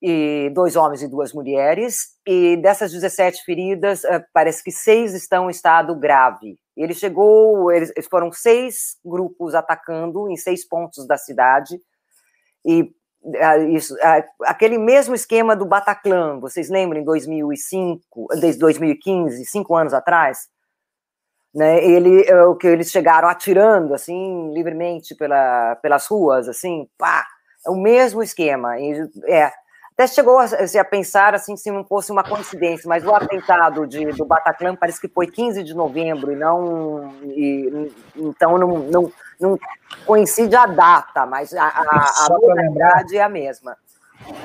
e 0.00 0.50
dois 0.54 0.74
homens 0.74 1.02
e 1.02 1.06
duas 1.08 1.34
mulheres, 1.34 2.16
e 2.26 2.56
dessas 2.56 2.90
17 2.90 3.44
feridas, 3.44 4.04
é, 4.04 4.24
parece 4.32 4.64
que 4.64 4.72
seis 4.72 5.12
estão 5.12 5.48
em 5.48 5.50
estado 5.50 5.94
grave. 5.94 6.58
Ele 6.74 6.94
chegou, 6.94 7.70
eles 7.70 7.92
foram 8.10 8.32
seis 8.32 8.96
grupos 9.04 9.54
atacando 9.54 10.30
em 10.30 10.38
seis 10.38 10.66
pontos 10.66 11.06
da 11.06 11.18
cidade, 11.18 11.78
e 12.64 12.90
isso, 13.68 13.94
aquele 14.46 14.78
mesmo 14.78 15.14
esquema 15.14 15.54
do 15.54 15.66
Bataclan, 15.66 16.40
vocês 16.40 16.70
lembram 16.70 16.98
em 16.98 17.04
2005, 17.04 18.28
desde 18.40 18.58
2015, 18.58 19.44
cinco 19.44 19.76
anos 19.76 19.92
atrás, 19.92 20.48
né? 21.54 21.84
Ele, 21.84 22.24
é, 22.26 22.44
o 22.44 22.54
que 22.54 22.66
eles 22.66 22.90
chegaram 22.90 23.28
atirando 23.28 23.94
assim 23.94 24.52
livremente 24.52 25.14
pela, 25.14 25.76
pelas 25.76 26.06
ruas, 26.06 26.48
assim, 26.48 26.88
pá, 26.96 27.26
é 27.66 27.70
o 27.70 27.76
mesmo 27.76 28.22
esquema. 28.22 28.78
E, 28.78 29.08
é, 29.26 29.50
até 29.92 30.06
chegou 30.06 30.38
a, 30.38 30.44
a, 30.44 30.84
pensar 30.84 31.34
assim 31.34 31.56
se 31.56 31.70
não 31.70 31.84
fosse 31.84 32.10
uma 32.10 32.24
coincidência, 32.24 32.88
mas 32.88 33.04
o 33.04 33.14
atentado 33.14 33.86
de, 33.86 34.06
do 34.12 34.24
Bataclan 34.24 34.74
parece 34.74 35.00
que 35.00 35.08
foi 35.08 35.26
15 35.26 35.62
de 35.62 35.74
novembro 35.74 36.32
e 36.32 36.36
não 36.36 37.12
e, 37.24 37.92
então 38.16 38.56
não, 38.56 38.78
não, 38.78 39.12
não, 39.38 39.58
coincide 40.06 40.56
a 40.56 40.64
data, 40.64 41.26
mas 41.26 41.52
a, 41.52 41.66
a, 41.66 42.26
a 42.26 42.28
modalidade 42.30 43.16
é 43.16 43.22
a 43.22 43.28
mesma. 43.28 43.76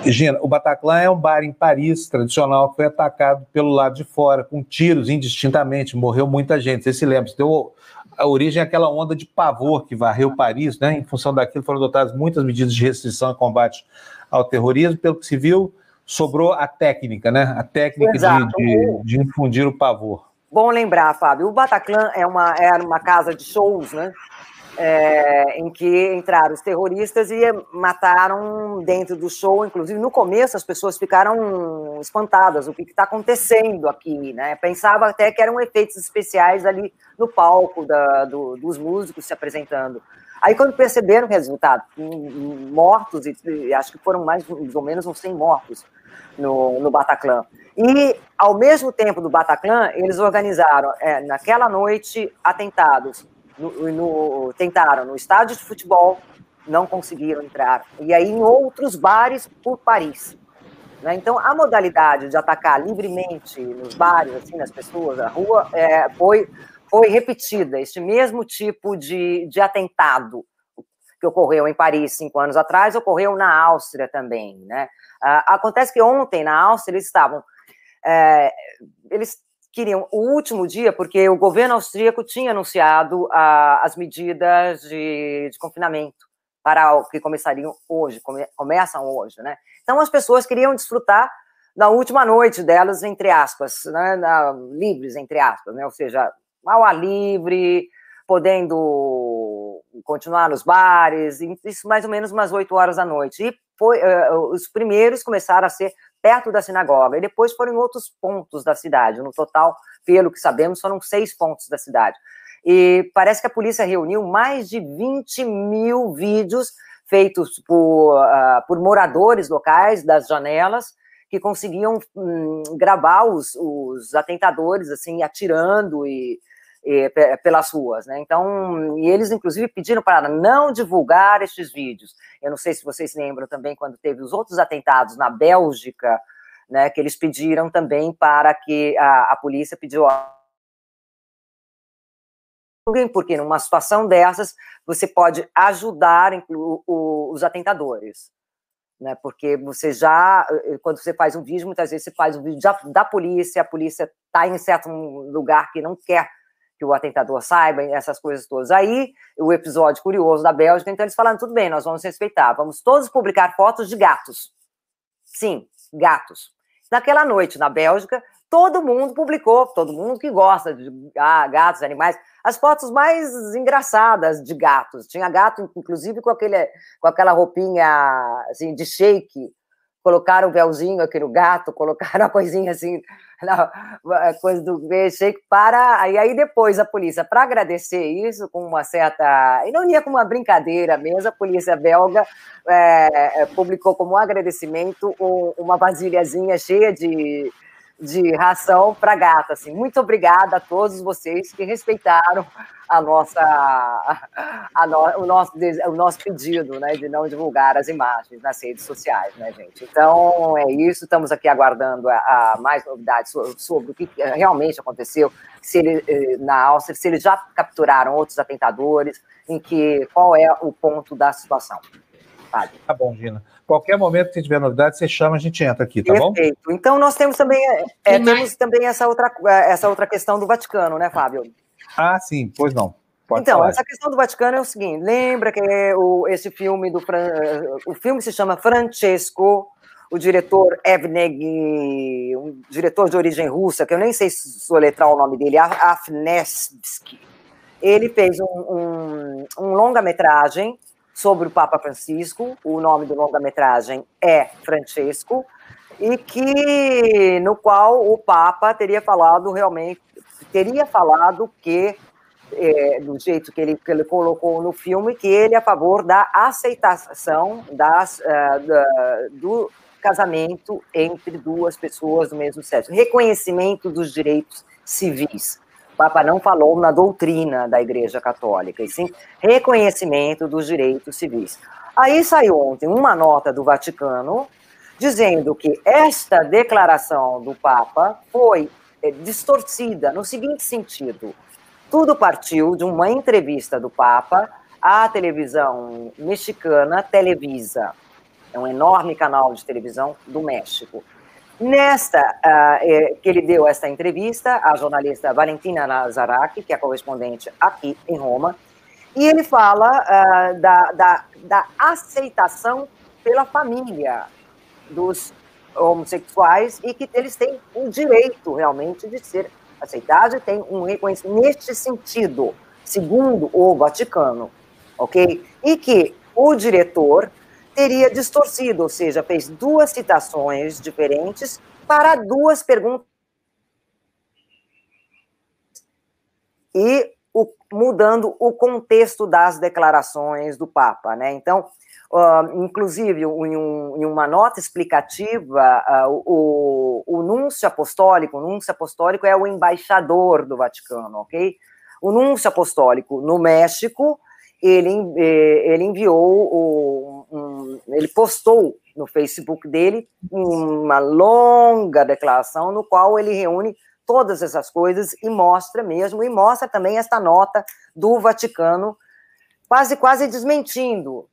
Gina, 0.05 0.37
o 0.41 0.47
Bataclan 0.47 0.99
é 0.99 1.09
um 1.09 1.17
bar 1.17 1.43
em 1.43 1.51
Paris 1.51 2.07
tradicional 2.07 2.69
que 2.69 2.75
foi 2.75 2.85
atacado 2.85 3.45
pelo 3.51 3.69
lado 3.69 3.95
de 3.95 4.03
fora, 4.03 4.43
com 4.43 4.63
tiros 4.63 5.09
indistintamente, 5.09 5.97
morreu 5.97 6.27
muita 6.27 6.59
gente. 6.59 6.83
Você 6.83 6.93
se 6.93 7.05
lembra? 7.05 7.31
Deu 7.37 7.73
a 8.17 8.27
origem 8.27 8.61
àquela 8.61 8.89
onda 8.89 9.15
de 9.15 9.25
pavor 9.25 9.85
que 9.85 9.95
varreu 9.95 10.35
Paris, 10.35 10.79
né? 10.79 10.97
Em 10.97 11.03
função 11.03 11.33
daquilo 11.33 11.63
foram 11.63 11.79
adotadas 11.79 12.15
muitas 12.15 12.43
medidas 12.43 12.73
de 12.73 12.83
restrição 12.83 13.31
e 13.31 13.35
combate 13.35 13.85
ao 14.29 14.43
terrorismo, 14.43 14.97
pelo 14.97 15.15
que 15.15 15.25
se 15.25 15.37
viu, 15.37 15.73
sobrou 16.05 16.53
a 16.53 16.67
técnica, 16.67 17.31
né? 17.31 17.43
A 17.57 17.63
técnica 17.63 18.13
de, 18.13 18.47
de, 18.55 19.03
de, 19.03 19.21
infundir 19.21 19.67
o 19.67 19.77
pavor. 19.77 20.27
Bom 20.51 20.69
lembrar, 20.69 21.13
Fábio, 21.15 21.47
o 21.47 21.51
Bataclan 21.51 22.11
é 22.15 22.25
uma, 22.25 22.55
era 22.57 22.83
uma 22.83 22.99
casa 22.99 23.33
de 23.33 23.43
shows, 23.43 23.91
né? 23.91 24.13
É, 24.77 25.57
em 25.59 25.69
que 25.69 26.13
entraram 26.13 26.53
os 26.53 26.61
terroristas 26.61 27.31
e 27.31 27.41
mataram 27.71 28.83
dentro 28.83 29.15
do 29.15 29.29
show. 29.29 29.65
Inclusive, 29.65 29.97
no 29.97 30.11
começo, 30.11 30.57
as 30.57 30.63
pessoas 30.63 30.97
ficaram 30.97 31.99
espantadas: 32.01 32.67
o 32.67 32.73
que 32.73 32.81
está 32.83 33.03
acontecendo 33.03 33.87
aqui? 33.87 34.33
Né? 34.33 34.55
Pensava 34.55 35.07
até 35.07 35.31
que 35.31 35.41
eram 35.41 35.61
efeitos 35.61 35.95
especiais 35.95 36.65
ali 36.65 36.93
no 37.17 37.27
palco 37.27 37.85
da, 37.85 38.25
do, 38.25 38.57
dos 38.57 38.77
músicos 38.77 39.25
se 39.25 39.33
apresentando. 39.33 40.01
Aí, 40.41 40.53
quando 40.53 40.73
perceberam 40.73 41.25
o 41.25 41.29
resultado, 41.29 41.83
mortos, 42.71 43.25
e, 43.25 43.73
acho 43.73 43.91
que 43.91 43.97
foram 43.97 44.23
mais 44.23 44.45
ou 44.49 44.81
menos 44.81 45.05
uns 45.05 45.19
100 45.19 45.33
mortos 45.33 45.85
no, 46.37 46.79
no 46.79 46.91
Bataclan. 46.91 47.43
E, 47.75 48.15
ao 48.37 48.57
mesmo 48.57 48.91
tempo 48.91 49.21
do 49.21 49.29
Bataclan, 49.29 49.91
eles 49.95 50.19
organizaram, 50.19 50.93
é, 50.99 51.21
naquela 51.21 51.67
noite, 51.67 52.31
atentados. 52.43 53.27
No, 53.57 53.91
no, 53.91 54.53
tentaram 54.57 55.05
no 55.05 55.15
estádio 55.15 55.55
de 55.55 55.63
futebol, 55.63 56.19
não 56.67 56.85
conseguiram 56.85 57.41
entrar. 57.41 57.85
E 57.99 58.13
aí, 58.13 58.29
em 58.29 58.41
outros 58.41 58.95
bares 58.95 59.49
por 59.63 59.77
Paris. 59.77 60.37
Né? 61.01 61.15
Então, 61.15 61.39
a 61.39 61.55
modalidade 61.55 62.29
de 62.29 62.35
atacar 62.35 62.85
livremente 62.85 63.61
nos 63.61 63.93
bares, 63.93 64.33
assim, 64.35 64.57
nas 64.57 64.71
pessoas, 64.71 65.17
na 65.17 65.27
rua, 65.27 65.69
é, 65.73 66.09
foi 66.15 66.49
foi 66.89 67.09
repetida, 67.09 67.79
este 67.79 67.99
mesmo 67.99 68.45
tipo 68.45 68.95
de, 68.95 69.47
de 69.49 69.59
atentado 69.59 70.45
que 71.19 71.27
ocorreu 71.27 71.67
em 71.67 71.73
Paris 71.73 72.13
cinco 72.13 72.39
anos 72.39 72.55
atrás, 72.55 72.95
ocorreu 72.95 73.35
na 73.35 73.53
Áustria 73.53 74.07
também, 74.07 74.59
né? 74.65 74.87
Ah, 75.21 75.55
acontece 75.55 75.93
que 75.93 76.01
ontem 76.01 76.43
na 76.43 76.57
Áustria 76.57 76.93
eles 76.93 77.05
estavam, 77.05 77.43
é, 78.05 78.51
eles 79.09 79.37
queriam 79.75 80.07
o 80.09 80.33
último 80.33 80.65
dia, 80.65 80.93
porque 80.93 81.27
o 81.27 81.37
governo 81.37 81.75
austríaco 81.75 82.23
tinha 82.23 82.51
anunciado 82.51 83.27
ah, 83.33 83.81
as 83.83 83.97
medidas 83.97 84.79
de, 84.81 85.49
de, 85.51 85.59
confinamento 85.59 86.25
para 86.63 86.95
o 86.95 87.03
que 87.09 87.19
começariam 87.19 87.75
hoje, 87.87 88.21
come, 88.21 88.47
começam 88.55 89.05
hoje, 89.05 89.35
né? 89.43 89.57
Então 89.83 89.99
as 89.99 90.09
pessoas 90.09 90.45
queriam 90.45 90.73
desfrutar 90.73 91.29
da 91.75 91.89
última 91.89 92.25
noite 92.25 92.63
delas, 92.63 93.03
entre 93.03 93.29
aspas, 93.29 93.81
né, 93.85 94.15
na, 94.15 94.53
livres, 94.71 95.17
entre 95.17 95.39
aspas, 95.39 95.75
né? 95.75 95.83
Ou 95.83 95.91
seja, 95.91 96.31
ao 96.65 96.85
ar 96.85 96.97
livre, 96.97 97.89
podendo 98.25 98.75
continuar 100.03 100.49
nos 100.49 100.63
bares, 100.63 101.39
isso 101.63 101.87
mais 101.87 102.03
ou 102.05 102.11
menos 102.11 102.31
umas 102.31 102.51
8 102.51 102.73
horas 102.75 102.95
da 102.97 103.05
noite. 103.05 103.47
E 103.47 103.53
foi, 103.77 103.99
uh, 103.99 104.51
os 104.51 104.67
primeiros 104.67 105.23
começaram 105.23 105.65
a 105.65 105.69
ser 105.69 105.93
perto 106.21 106.51
da 106.51 106.61
sinagoga, 106.61 107.17
e 107.17 107.21
depois 107.21 107.53
foram 107.53 107.73
em 107.73 107.77
outros 107.77 108.11
pontos 108.21 108.63
da 108.63 108.73
cidade. 108.73 109.21
No 109.21 109.31
total, 109.31 109.75
pelo 110.05 110.31
que 110.31 110.39
sabemos, 110.39 110.79
foram 110.79 110.99
seis 111.01 111.35
pontos 111.35 111.67
da 111.67 111.77
cidade. 111.77 112.17
E 112.65 113.11
parece 113.13 113.41
que 113.41 113.47
a 113.47 113.53
polícia 113.53 113.85
reuniu 113.85 114.23
mais 114.23 114.67
de 114.67 114.79
20 114.79 115.45
mil 115.45 116.13
vídeos 116.13 116.71
feitos 117.07 117.61
por, 117.67 118.19
uh, 118.19 118.65
por 118.67 118.79
moradores 118.79 119.49
locais 119.49 120.03
das 120.03 120.27
janelas, 120.27 120.93
que 121.29 121.39
conseguiam 121.39 121.99
hum, 122.15 122.63
gravar 122.77 123.25
os, 123.25 123.55
os 123.55 124.15
atentadores, 124.15 124.89
assim, 124.89 125.21
atirando 125.21 126.05
e 126.07 126.39
pelas 127.41 127.71
ruas, 127.71 128.05
né? 128.05 128.19
Então, 128.19 128.97
e 128.99 129.09
eles 129.09 129.31
inclusive 129.31 129.67
pediram 129.67 130.03
para 130.03 130.29
não 130.29 130.71
divulgar 130.71 131.41
estes 131.41 131.71
vídeos. 131.71 132.13
Eu 132.41 132.51
não 132.51 132.57
sei 132.57 132.73
se 132.73 132.85
vocês 132.85 133.15
lembram 133.15 133.47
também 133.47 133.75
quando 133.75 133.97
teve 133.97 134.21
os 134.21 134.31
outros 134.31 134.59
atentados 134.59 135.17
na 135.17 135.29
Bélgica, 135.29 136.21
né? 136.69 136.89
Que 136.91 136.99
eles 136.99 137.15
pediram 137.15 137.71
também 137.71 138.13
para 138.13 138.53
que 138.53 138.95
a, 138.97 139.31
a 139.33 139.35
polícia 139.35 139.75
pediu 139.75 140.05
porque 143.11 143.35
numa 143.35 143.57
situação 143.57 144.07
dessas 144.07 144.53
você 144.85 145.07
pode 145.07 145.49
ajudar 145.55 146.31
os 146.47 147.43
atentadores, 147.43 148.31
né? 149.01 149.15
Porque 149.23 149.57
você 149.57 149.91
já, 149.91 150.45
quando 150.83 150.99
você 150.99 151.11
faz 151.15 151.35
um 151.35 151.41
vídeo, 151.41 151.65
muitas 151.65 151.89
vezes 151.89 152.03
você 152.03 152.11
faz 152.11 152.37
um 152.37 152.43
vídeo 152.43 152.61
da, 152.61 152.79
da 152.91 153.03
polícia, 153.03 153.63
a 153.63 153.65
polícia 153.65 154.11
está 154.27 154.47
em 154.47 154.59
certo 154.59 154.87
lugar 154.87 155.71
que 155.71 155.81
não 155.81 155.95
quer 155.95 156.29
que 156.77 156.85
o 156.85 156.93
atentador 156.93 157.41
saiba, 157.41 157.83
essas 157.83 158.19
coisas 158.19 158.47
todas. 158.47 158.71
Aí, 158.71 159.13
o 159.39 159.53
episódio 159.53 160.03
curioso 160.03 160.43
da 160.43 160.51
Bélgica, 160.51 160.91
então 160.91 161.03
eles 161.03 161.15
falaram, 161.15 161.37
tudo 161.37 161.53
bem, 161.53 161.69
nós 161.69 161.85
vamos 161.85 162.03
respeitar, 162.03 162.53
vamos 162.53 162.81
todos 162.81 163.09
publicar 163.09 163.55
fotos 163.55 163.89
de 163.89 163.95
gatos. 163.95 164.51
Sim, 165.23 165.67
gatos. 165.93 166.53
Naquela 166.91 167.25
noite, 167.25 167.57
na 167.57 167.69
Bélgica, 167.69 168.23
todo 168.49 168.81
mundo 168.81 169.13
publicou, 169.13 169.67
todo 169.67 169.91
mundo 169.91 170.19
que 170.19 170.29
gosta 170.29 170.73
de 170.73 170.89
ah, 171.17 171.47
gatos, 171.47 171.81
animais, 171.81 172.17
as 172.43 172.57
fotos 172.57 172.91
mais 172.91 173.33
engraçadas 173.55 174.41
de 174.43 174.53
gatos. 174.53 175.07
Tinha 175.07 175.27
gato, 175.29 175.69
inclusive, 175.75 176.21
com, 176.21 176.29
aquele, 176.29 176.65
com 176.99 177.07
aquela 177.07 177.31
roupinha 177.31 178.45
assim, 178.49 178.75
de 178.75 178.85
shake, 178.85 179.51
colocaram 180.05 180.49
o 180.49 180.51
véuzinho 180.51 181.01
aqui 181.01 181.19
no 181.19 181.27
gato, 181.27 181.73
colocaram 181.73 182.27
a 182.27 182.29
coisinha 182.29 182.69
assim, 182.69 183.01
a 183.41 184.33
coisa 184.39 184.61
do 184.61 184.79
shake 185.09 185.41
para. 185.49 186.07
E 186.07 186.15
aí 186.15 186.35
depois 186.35 186.77
a 186.77 186.85
polícia, 186.85 187.23
para 187.23 187.41
agradecer 187.41 188.05
isso, 188.05 188.47
com 188.49 188.63
uma 188.67 188.83
certa. 188.83 189.63
E 189.65 189.71
não 189.71 189.89
ia 189.89 190.03
com 190.03 190.11
uma 190.11 190.23
brincadeira 190.23 190.95
mesmo, 190.95 191.27
a 191.27 191.31
polícia 191.31 191.75
belga 191.75 192.23
é, 192.69 193.41
é 193.41 193.45
publicou 193.47 193.95
como 193.95 194.15
agradecimento 194.15 195.15
uma 195.57 195.75
vasilhazinha 195.75 196.55
cheia 196.59 196.93
de 196.93 197.51
de 197.99 198.35
ração 198.35 198.93
para 198.93 199.15
gato. 199.15 199.53
Assim. 199.53 199.73
Muito 199.73 199.99
obrigada 199.99 200.57
a 200.57 200.59
todos 200.59 201.01
vocês 201.01 201.51
que 201.51 201.63
respeitaram 201.63 202.45
a 202.87 203.01
nossa, 203.01 203.41
a 204.73 204.87
no, 204.87 205.23
o, 205.23 205.25
nosso, 205.25 205.51
o 205.87 205.95
nosso 205.95 206.19
pedido 206.19 206.79
né, 206.79 206.95
de 206.95 207.09
não 207.09 207.27
divulgar 207.27 207.77
as 207.77 207.87
imagens 207.87 208.41
nas 208.41 208.61
redes 208.61 208.83
sociais, 208.83 209.33
né, 209.37 209.51
gente? 209.51 209.83
Então, 209.83 210.55
é 210.57 210.71
isso. 210.71 211.05
Estamos 211.05 211.31
aqui 211.31 211.47
aguardando 211.47 212.07
a, 212.09 212.15
a 212.15 212.57
mais 212.59 212.85
novidades 212.85 213.31
sobre, 213.31 213.59
sobre, 213.59 213.91
o 213.91 213.93
que 213.93 214.07
realmente 214.17 214.79
aconteceu, 214.79 215.31
se 215.61 215.79
ele, 215.79 216.03
eh, 216.07 216.37
na 216.37 216.61
Áustria, 216.61 216.95
se 216.95 217.07
eles 217.07 217.23
já 217.23 217.35
capturaram 217.55 218.13
outros 218.13 218.37
atentadores, 218.37 219.21
em 219.47 219.59
que, 219.59 220.07
qual 220.13 220.35
é 220.35 220.51
o 220.61 220.71
ponto 220.71 221.15
da 221.15 221.33
situação. 221.33 221.79
Fábio. 222.55 222.79
Tá 222.87 222.93
bom, 222.93 223.13
Gina. 223.15 223.43
Qualquer 223.67 223.97
momento 223.97 224.31
que 224.31 224.41
tiver 224.41 224.59
novidade, 224.59 224.97
você 224.97 225.07
chama, 225.07 225.35
a 225.35 225.39
gente 225.39 225.61
entra 225.61 225.83
aqui, 225.83 226.01
tá 226.01 226.13
Perfeito. 226.13 226.27
bom? 226.27 226.33
Perfeito. 226.33 226.71
Então 226.71 226.97
nós 226.97 227.15
temos 227.15 227.35
também, 227.35 227.59
é, 228.05 228.17
temos 228.17 228.55
também 228.55 228.85
essa 228.85 229.07
outra, 229.07 229.29
essa 229.67 229.89
outra 229.89 230.07
questão 230.07 230.39
do 230.39 230.47
Vaticano, 230.47 230.97
né, 230.97 231.09
Fábio? 231.09 231.43
Ah, 231.97 232.17
sim, 232.19 232.51
pois 232.55 232.73
não. 232.73 232.95
Pode 233.27 233.41
então, 233.41 233.57
falar. 233.57 233.69
essa 233.69 233.83
questão 233.83 234.09
do 234.09 234.15
Vaticano 234.15 234.57
é 234.57 234.61
o 234.61 234.65
seguinte: 234.65 235.03
lembra 235.03 235.51
que 235.51 235.61
o, 235.95 236.27
esse 236.27 236.49
filme 236.51 236.91
do 236.91 237.03
o 237.87 237.93
filme 237.93 238.21
se 238.21 238.31
chama 238.31 238.55
Francesco, 238.55 239.67
o 240.11 240.17
diretor 240.17 240.79
Evneg, 240.85 242.37
um 242.37 242.61
diretor 242.69 243.09
de 243.09 243.17
origem 243.17 243.47
russa, 243.47 243.85
que 243.85 243.93
eu 243.93 243.97
nem 243.97 244.13
sei 244.13 244.29
soletrar 244.29 245.09
o 245.09 245.17
nome 245.17 245.37
dele, 245.37 245.57
Afnesky. 245.57 247.19
Ele 247.81 248.09
fez 248.09 248.39
um, 248.39 248.45
um, 248.45 249.45
um 249.59 249.73
longa-metragem 249.73 250.79
sobre 251.15 251.47
o 251.47 251.51
Papa 251.51 251.79
Francisco. 251.79 252.57
O 252.63 252.81
nome 252.81 253.05
do 253.05 253.15
longa-metragem 253.15 254.05
é 254.21 254.49
Francesco 254.63 255.45
e 255.97 256.17
que 256.17 257.39
no 257.39 257.55
qual 257.55 258.05
o 258.05 258.17
Papa 258.17 258.73
teria 258.73 259.01
falado 259.01 259.53
realmente 259.53 260.01
teria 260.51 260.85
falado 260.85 261.49
que 261.61 261.97
é, 262.51 262.99
do 262.99 263.17
jeito 263.19 263.51
que 263.51 263.61
ele, 263.61 263.75
que 263.75 263.89
ele 263.89 264.03
colocou 264.03 264.61
no 264.61 264.71
filme, 264.71 265.15
que 265.15 265.27
ele 265.27 265.55
é 265.55 265.57
a 265.57 265.61
favor 265.61 266.03
da 266.03 266.29
aceitação 266.33 267.63
das, 267.71 268.19
uh, 268.19 268.67
da, 268.67 269.27
do 269.31 269.71
casamento 270.01 270.83
entre 270.93 271.37
duas 271.37 271.75
pessoas 271.75 272.29
do 272.29 272.35
mesmo 272.35 272.61
sexo, 272.61 272.91
reconhecimento 272.91 273.89
dos 273.89 274.13
direitos 274.13 274.63
civis. 274.83 275.59
Papa 275.95 276.23
não 276.23 276.39
falou 276.39 276.79
na 276.79 276.91
doutrina 276.91 277.67
da 277.67 277.81
Igreja 277.81 278.21
Católica, 278.21 278.83
e 278.83 278.87
sim 278.87 279.11
reconhecimento 279.39 280.47
dos 280.47 280.67
direitos 280.67 281.15
civis. 281.15 281.57
Aí 281.95 282.23
saiu 282.23 282.59
ontem 282.59 282.87
uma 282.87 283.15
nota 283.15 283.53
do 283.53 283.63
Vaticano 283.63 284.47
dizendo 284.97 285.55
que 285.55 285.79
esta 285.85 286.43
declaração 286.43 287.41
do 287.41 287.55
Papa 287.55 288.19
foi 288.31 288.69
é, 289.01 289.11
distorcida 289.11 290.11
no 290.11 290.25
seguinte 290.25 290.63
sentido: 290.63 291.33
tudo 291.89 292.15
partiu 292.15 292.75
de 292.75 292.83
uma 292.83 293.09
entrevista 293.09 293.79
do 293.79 293.89
Papa 293.89 294.49
à 294.81 295.07
televisão 295.09 296.11
mexicana 296.17 297.01
Televisa, 297.01 297.93
é 298.55 298.59
um 298.59 298.65
enorme 298.65 299.15
canal 299.15 299.53
de 299.53 299.65
televisão 299.65 300.15
do 300.25 300.41
México. 300.41 301.03
Nesta, 301.59 302.19
uh, 302.19 303.15
que 303.21 303.29
ele 303.29 303.41
deu 303.41 303.65
esta 303.65 303.87
entrevista 303.87 304.59
à 304.61 304.75
jornalista 304.75 305.33
Valentina 305.33 305.87
Nazaraki, 305.87 306.61
que 306.61 306.73
é 306.73 306.77
correspondente 306.77 307.49
aqui 307.59 307.97
em 308.09 308.17
Roma, 308.17 308.55
e 309.15 309.25
ele 309.25 309.43
fala 309.43 310.01
uh, 310.01 310.59
da, 310.59 310.91
da, 310.91 311.25
da 311.43 311.65
aceitação 311.79 312.89
pela 313.23 313.45
família 313.45 314.25
dos 314.89 315.33
homossexuais 315.75 316.81
e 316.83 316.93
que 316.93 317.09
eles 317.13 317.35
têm 317.35 317.59
o 317.73 317.89
direito 317.89 318.53
realmente 318.53 319.07
de 319.07 319.19
ser 319.25 319.49
aceitados 319.79 320.35
e 320.35 320.39
têm 320.39 320.61
um 320.69 320.83
reconhecimento 320.83 321.41
neste 321.41 321.73
sentido, 321.73 322.53
segundo 322.83 323.49
o 323.53 323.75
Vaticano, 323.75 324.51
ok? 324.97 325.43
E 325.63 325.77
que 325.77 326.13
o 326.35 326.53
diretor 326.55 327.31
teria 327.75 328.09
distorcido, 328.09 328.83
ou 328.83 328.89
seja, 328.89 329.21
fez 329.21 329.49
duas 329.49 329.91
citações 329.91 330.79
diferentes 330.79 331.59
para 331.85 332.15
duas 332.15 332.63
perguntas 332.63 333.05
e 336.73 337.11
o, 337.33 337.47
mudando 337.71 338.35
o 338.39 338.51
contexto 338.53 339.27
das 339.27 339.59
declarações 339.59 340.57
do 340.57 340.65
Papa, 340.65 341.15
né? 341.15 341.33
Então, 341.33 341.69
Uh, 342.11 342.63
inclusive, 342.63 343.21
em, 343.21 343.25
um, 343.25 343.97
em, 343.97 344.05
uma 344.05 344.27
nota 344.27 344.59
explicativa, 344.59 345.83
uh, 346.07 346.23
o, 346.25 347.03
o 347.05 347.23
núncio 347.23 347.67
apostólico, 347.67 348.37
o 348.37 348.41
núncio 348.41 348.71
apostólico 348.71 349.25
é 349.25 349.35
o 349.35 349.47
embaixador 349.47 350.45
do 350.45 350.55
Vaticano, 350.55 351.17
ok? 351.17 351.57
O 352.01 352.11
núncio 352.11 352.47
apostólico 352.47 353.19
no 353.21 353.39
México, 353.39 354.19
ele, 354.61 354.89
eh, 355.17 355.73
ele 355.73 355.83
enviou, 355.83 357.27
um, 357.31 357.79
ele 357.89 358.07
postou 358.07 358.77
no 358.95 359.05
Facebook 359.05 359.67
dele 359.67 360.07
uma 360.31 360.99
longa 360.99 362.03
declaração 362.03 362.71
no 362.71 362.83
qual 362.83 363.19
ele 363.19 363.33
reúne 363.33 363.75
todas 364.05 364.41
essas 364.41 364.69
coisas 364.69 365.13
e 365.21 365.29
mostra 365.29 365.83
mesmo, 365.83 366.23
e 366.23 366.29
mostra 366.29 366.67
também 366.67 366.97
esta 366.97 367.19
nota 367.19 367.65
do 367.95 368.19
Vaticano, 368.19 368.95
quase, 369.67 369.97
quase 369.97 370.27
desmentindo 370.27 371.27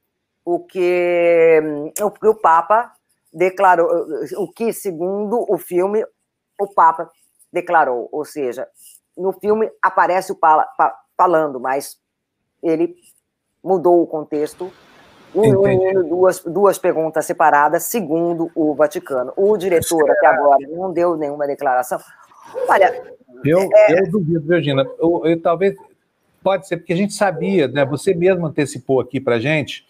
o 0.44 0.60
que 0.60 1.60
o, 2.00 2.10
que 2.10 2.26
o 2.26 2.34
Papa 2.34 2.92
declarou, 3.32 3.88
o 4.36 4.50
que, 4.50 4.72
segundo 4.72 5.44
o 5.48 5.56
filme, 5.58 6.04
o 6.60 6.72
Papa 6.74 7.10
declarou. 7.52 8.08
Ou 8.10 8.24
seja, 8.24 8.68
no 9.16 9.32
filme 9.32 9.70
aparece 9.82 10.32
o 10.32 10.36
Papa 10.36 10.94
falando, 11.16 11.60
mas 11.60 11.96
ele 12.62 12.94
mudou 13.62 14.02
o 14.02 14.06
contexto, 14.06 14.70
duas, 16.08 16.40
duas 16.40 16.78
perguntas 16.78 17.24
separadas, 17.24 17.84
segundo 17.84 18.50
o 18.54 18.74
Vaticano. 18.74 19.32
O 19.36 19.56
diretor 19.56 20.10
até 20.10 20.26
agora 20.26 20.66
não 20.68 20.92
deu 20.92 21.16
nenhuma 21.16 21.46
declaração. 21.46 21.98
Olha. 22.68 23.02
Eu, 23.44 23.68
é... 23.72 24.00
eu 24.00 24.10
duvido, 24.10 24.46
Virginia. 24.46 24.86
Eu, 24.98 25.22
eu, 25.24 25.40
talvez 25.40 25.74
Pode 26.42 26.66
ser, 26.66 26.78
porque 26.78 26.92
a 26.92 26.96
gente 26.96 27.14
sabia, 27.14 27.68
né, 27.68 27.84
você 27.84 28.12
mesmo 28.12 28.46
antecipou 28.46 29.00
aqui 29.00 29.20
para 29.20 29.36
a 29.36 29.38
gente, 29.38 29.86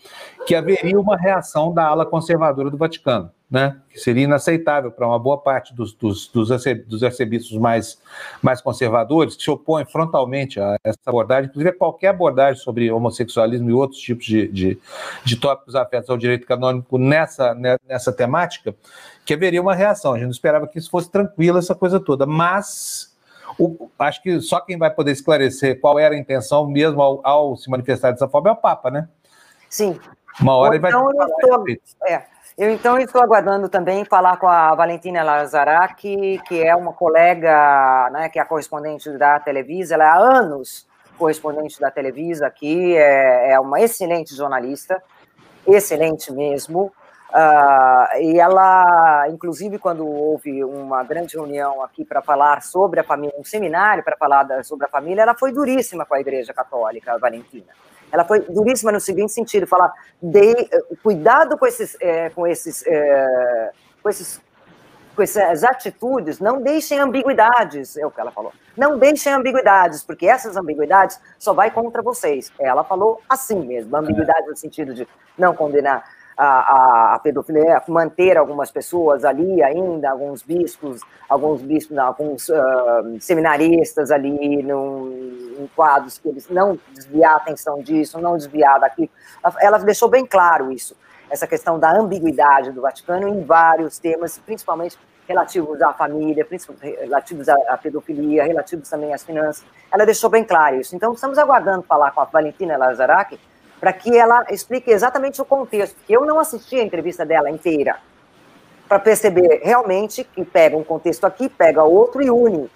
que 0.47 0.55
haveria 0.55 1.01
uma 1.01 1.16
reação 1.16 1.73
da 1.73 1.87
ala 1.87 2.05
conservadora 2.05 2.70
do 2.70 2.77
Vaticano, 2.77 3.31
né, 3.53 3.76
que 3.90 4.00
seria 4.00 4.24
inaceitável 4.24 4.90
para 4.90 5.07
uma 5.07 5.18
boa 5.18 5.36
parte 5.36 5.74
dos, 5.74 5.92
dos, 5.92 6.26
dos, 6.26 6.48
dos 6.86 7.03
arcebispos 7.03 7.59
mais, 7.59 8.00
mais 8.40 8.62
conservadores, 8.62 9.36
que 9.36 9.42
se 9.42 9.50
opõem 9.50 9.84
frontalmente 9.84 10.59
a 10.59 10.78
essa 10.82 10.98
abordagem, 11.05 11.50
inclusive 11.50 11.68
a 11.68 11.78
qualquer 11.78 12.09
abordagem 12.09 12.62
sobre 12.62 12.90
homossexualismo 12.90 13.68
e 13.68 13.72
outros 13.74 14.00
tipos 14.00 14.24
de, 14.24 14.48
de, 14.48 14.78
de 15.22 15.36
tópicos 15.36 15.74
afetos 15.74 16.09
ao 16.09 16.16
direito 16.16 16.46
canônico 16.46 16.96
nessa, 16.96 17.55
né, 17.55 17.76
nessa 17.86 18.11
temática, 18.11 18.74
que 19.22 19.34
haveria 19.34 19.61
uma 19.61 19.74
reação. 19.74 20.14
A 20.14 20.16
gente 20.16 20.24
não 20.24 20.32
esperava 20.32 20.66
que 20.66 20.78
isso 20.78 20.88
fosse 20.90 21.11
tranquilo, 21.11 21.59
essa 21.59 21.74
coisa 21.74 22.00
toda, 22.00 22.24
mas 22.24 23.14
o, 23.59 23.90
acho 23.98 24.22
que 24.22 24.40
só 24.40 24.61
quem 24.61 24.78
vai 24.78 24.90
poder 24.90 25.12
esclarecer 25.12 25.78
qual 25.78 25.98
era 25.98 26.14
a 26.14 26.18
intenção 26.18 26.66
mesmo 26.66 27.03
ao, 27.03 27.20
ao 27.22 27.57
se 27.59 27.68
manifestar 27.68 28.12
dessa 28.12 28.26
forma 28.26 28.48
é 28.48 28.53
o 28.55 28.57
Papa, 28.57 28.90
né? 28.90 29.11
Sim. 29.68 30.00
Uma 30.40 30.57
hora 30.57 30.74
ele 30.74 30.86
então, 30.86 31.05
vai. 31.05 31.14
Eu 31.14 31.74
estou, 31.74 32.09
é, 32.09 32.32
eu 32.57 32.70
então 32.70 32.98
estou 32.98 33.22
aguardando 33.22 33.68
também 33.68 34.05
falar 34.05 34.36
com 34.36 34.46
a 34.46 34.74
Valentina 34.74 35.22
Lazaraki, 35.22 36.40
que 36.46 36.62
é 36.62 36.74
uma 36.76 36.92
colega, 36.92 38.11
né, 38.11 38.28
que 38.28 38.38
é 38.38 38.42
a 38.42 38.44
correspondente 38.44 39.11
da 39.16 39.40
Televisa, 39.40 39.94
ela 39.94 40.05
é 40.05 40.09
há 40.09 40.16
anos 40.16 40.86
correspondente 41.16 41.80
da 41.80 41.90
Televisa 41.90 42.46
aqui, 42.46 42.96
é, 42.96 43.53
é 43.53 43.61
uma 43.61 43.80
excelente 43.80 44.34
jornalista, 44.34 45.03
excelente 45.66 46.32
mesmo. 46.32 46.92
Uh, 47.30 48.20
e 48.20 48.38
ela, 48.38 49.26
inclusive, 49.30 49.78
quando 49.78 50.07
houve 50.07 50.62
uma 50.64 51.03
grande 51.03 51.36
reunião 51.36 51.82
aqui 51.82 52.05
para 52.05 52.20
falar 52.20 52.61
sobre 52.61 53.00
a 53.00 53.05
família, 53.05 53.34
um 53.38 53.44
seminário 53.44 54.05
para 54.05 54.16
falar 54.16 54.42
da, 54.42 54.62
sobre 54.62 54.84
a 54.84 54.88
família, 54.88 55.22
ela 55.22 55.34
foi 55.34 55.50
duríssima 55.53 56.05
com 56.05 56.14
a 56.14 56.20
Igreja 56.20 56.53
Católica, 56.53 57.16
Valentina. 57.18 57.72
Ela 58.13 58.25
foi 58.25 58.41
duríssima 58.41 58.93
no 58.93 59.01
seguinte 59.01 59.33
sentido, 59.33 59.67
falar, 59.67 59.93
de, 60.21 60.69
cuidado 61.03 61.57
com 61.57 61.67
esses, 61.67 61.97
é, 61.99 62.29
com 62.31 62.47
esses, 62.47 62.87
é, 62.87 63.71
com 64.03 64.09
esses 64.11 64.41
com 65.15 65.23
essas 65.23 65.63
atitudes, 65.63 66.41
não 66.41 66.63
deixem 66.63 66.99
ambiguidades, 66.99 67.97
é 67.99 68.07
o 68.07 68.11
que 68.11 68.21
ela 68.21 68.31
falou. 68.31 68.53
Não 68.77 68.99
deixem 68.99 69.33
ambiguidades, 69.33 70.03
porque 70.03 70.27
essas 70.27 70.57
ambiguidades 70.57 71.21
só 71.39 71.53
vai 71.53 71.71
contra 71.71 72.01
vocês. 72.01 72.51
Ela 72.59 72.83
falou 72.83 73.21
assim 73.29 73.61
mesmo, 73.61 73.95
ambiguidade 73.95 74.47
no 74.47 74.57
sentido 74.57 74.95
de 74.95 75.07
não 75.37 75.55
condenar 75.55 76.03
a, 76.37 77.14
a, 77.14 77.18
pedofilia, 77.18 77.83
manter 77.89 78.37
algumas 78.37 78.70
pessoas 78.70 79.24
ali 79.24 79.62
ainda, 79.62 80.11
alguns 80.11 80.43
bispos, 80.43 81.01
alguns 81.28 81.62
bispos, 81.62 81.97
não, 81.97 82.07
alguns 82.07 82.49
uh, 82.49 83.20
seminaristas 83.20 84.11
ali 84.11 84.62
num, 84.62 85.57
em 85.59 85.66
quadros 85.74 86.18
que 86.18 86.28
eles 86.28 86.49
não 86.49 86.78
desviar 86.93 87.35
a 87.35 87.37
atenção 87.37 87.80
disso, 87.83 88.18
não 88.20 88.37
desviar 88.37 88.80
daquilo. 88.80 89.11
Ela, 89.61 89.78
deixou 89.78 90.09
bem 90.09 90.24
claro 90.24 90.72
isso, 90.72 90.97
essa 91.30 91.47
questão 91.47 91.78
da 91.78 91.93
ambiguidade 91.93 92.72
do 92.72 92.80
Vaticano 92.80 93.28
em 93.28 93.45
vários 93.45 93.99
temas, 93.99 94.39
principalmente 94.39 94.99
relativos 95.28 95.80
à 95.80 95.93
família, 95.93 96.47
relativos 97.01 97.49
à 97.49 97.78
pedofilia, 97.78 98.45
relativos 98.45 98.89
também 98.89 99.14
às 99.14 99.22
finanças. 99.22 99.64
Ela 99.91 100.05
deixou 100.05 100.28
bem 100.28 100.45
claro 100.45 100.80
isso. 100.80 100.95
Então, 100.97 101.12
estamos 101.12 101.39
aguardando 101.39 101.83
falar 101.83 102.11
com 102.11 102.20
a 102.20 102.24
Valentina 102.24 102.76
Lazaraki, 102.76 103.39
para 103.83 103.93
que 103.93 104.16
ela 104.16 104.47
explique 104.49 104.93
exatamente 104.93 105.43
o 105.43 105.45
contexto, 105.45 105.97
porque 105.97 106.16
eu 106.16 106.24
não 106.24 106.39
assisti 106.39 106.76
a 106.76 106.85
entrevista 106.85 107.26
dela 107.26 107.51
inteira, 107.51 107.97
para 108.89 109.01
perceber 109.01 109.61
realmente 109.64 110.22
que 110.22 110.45
pega 110.45 110.76
um 110.76 110.85
contexto 110.85 111.24
aqui, 111.24 111.49
pega 111.49 111.83
outro 111.83 112.22
e 112.22 112.30
une. 112.30 112.70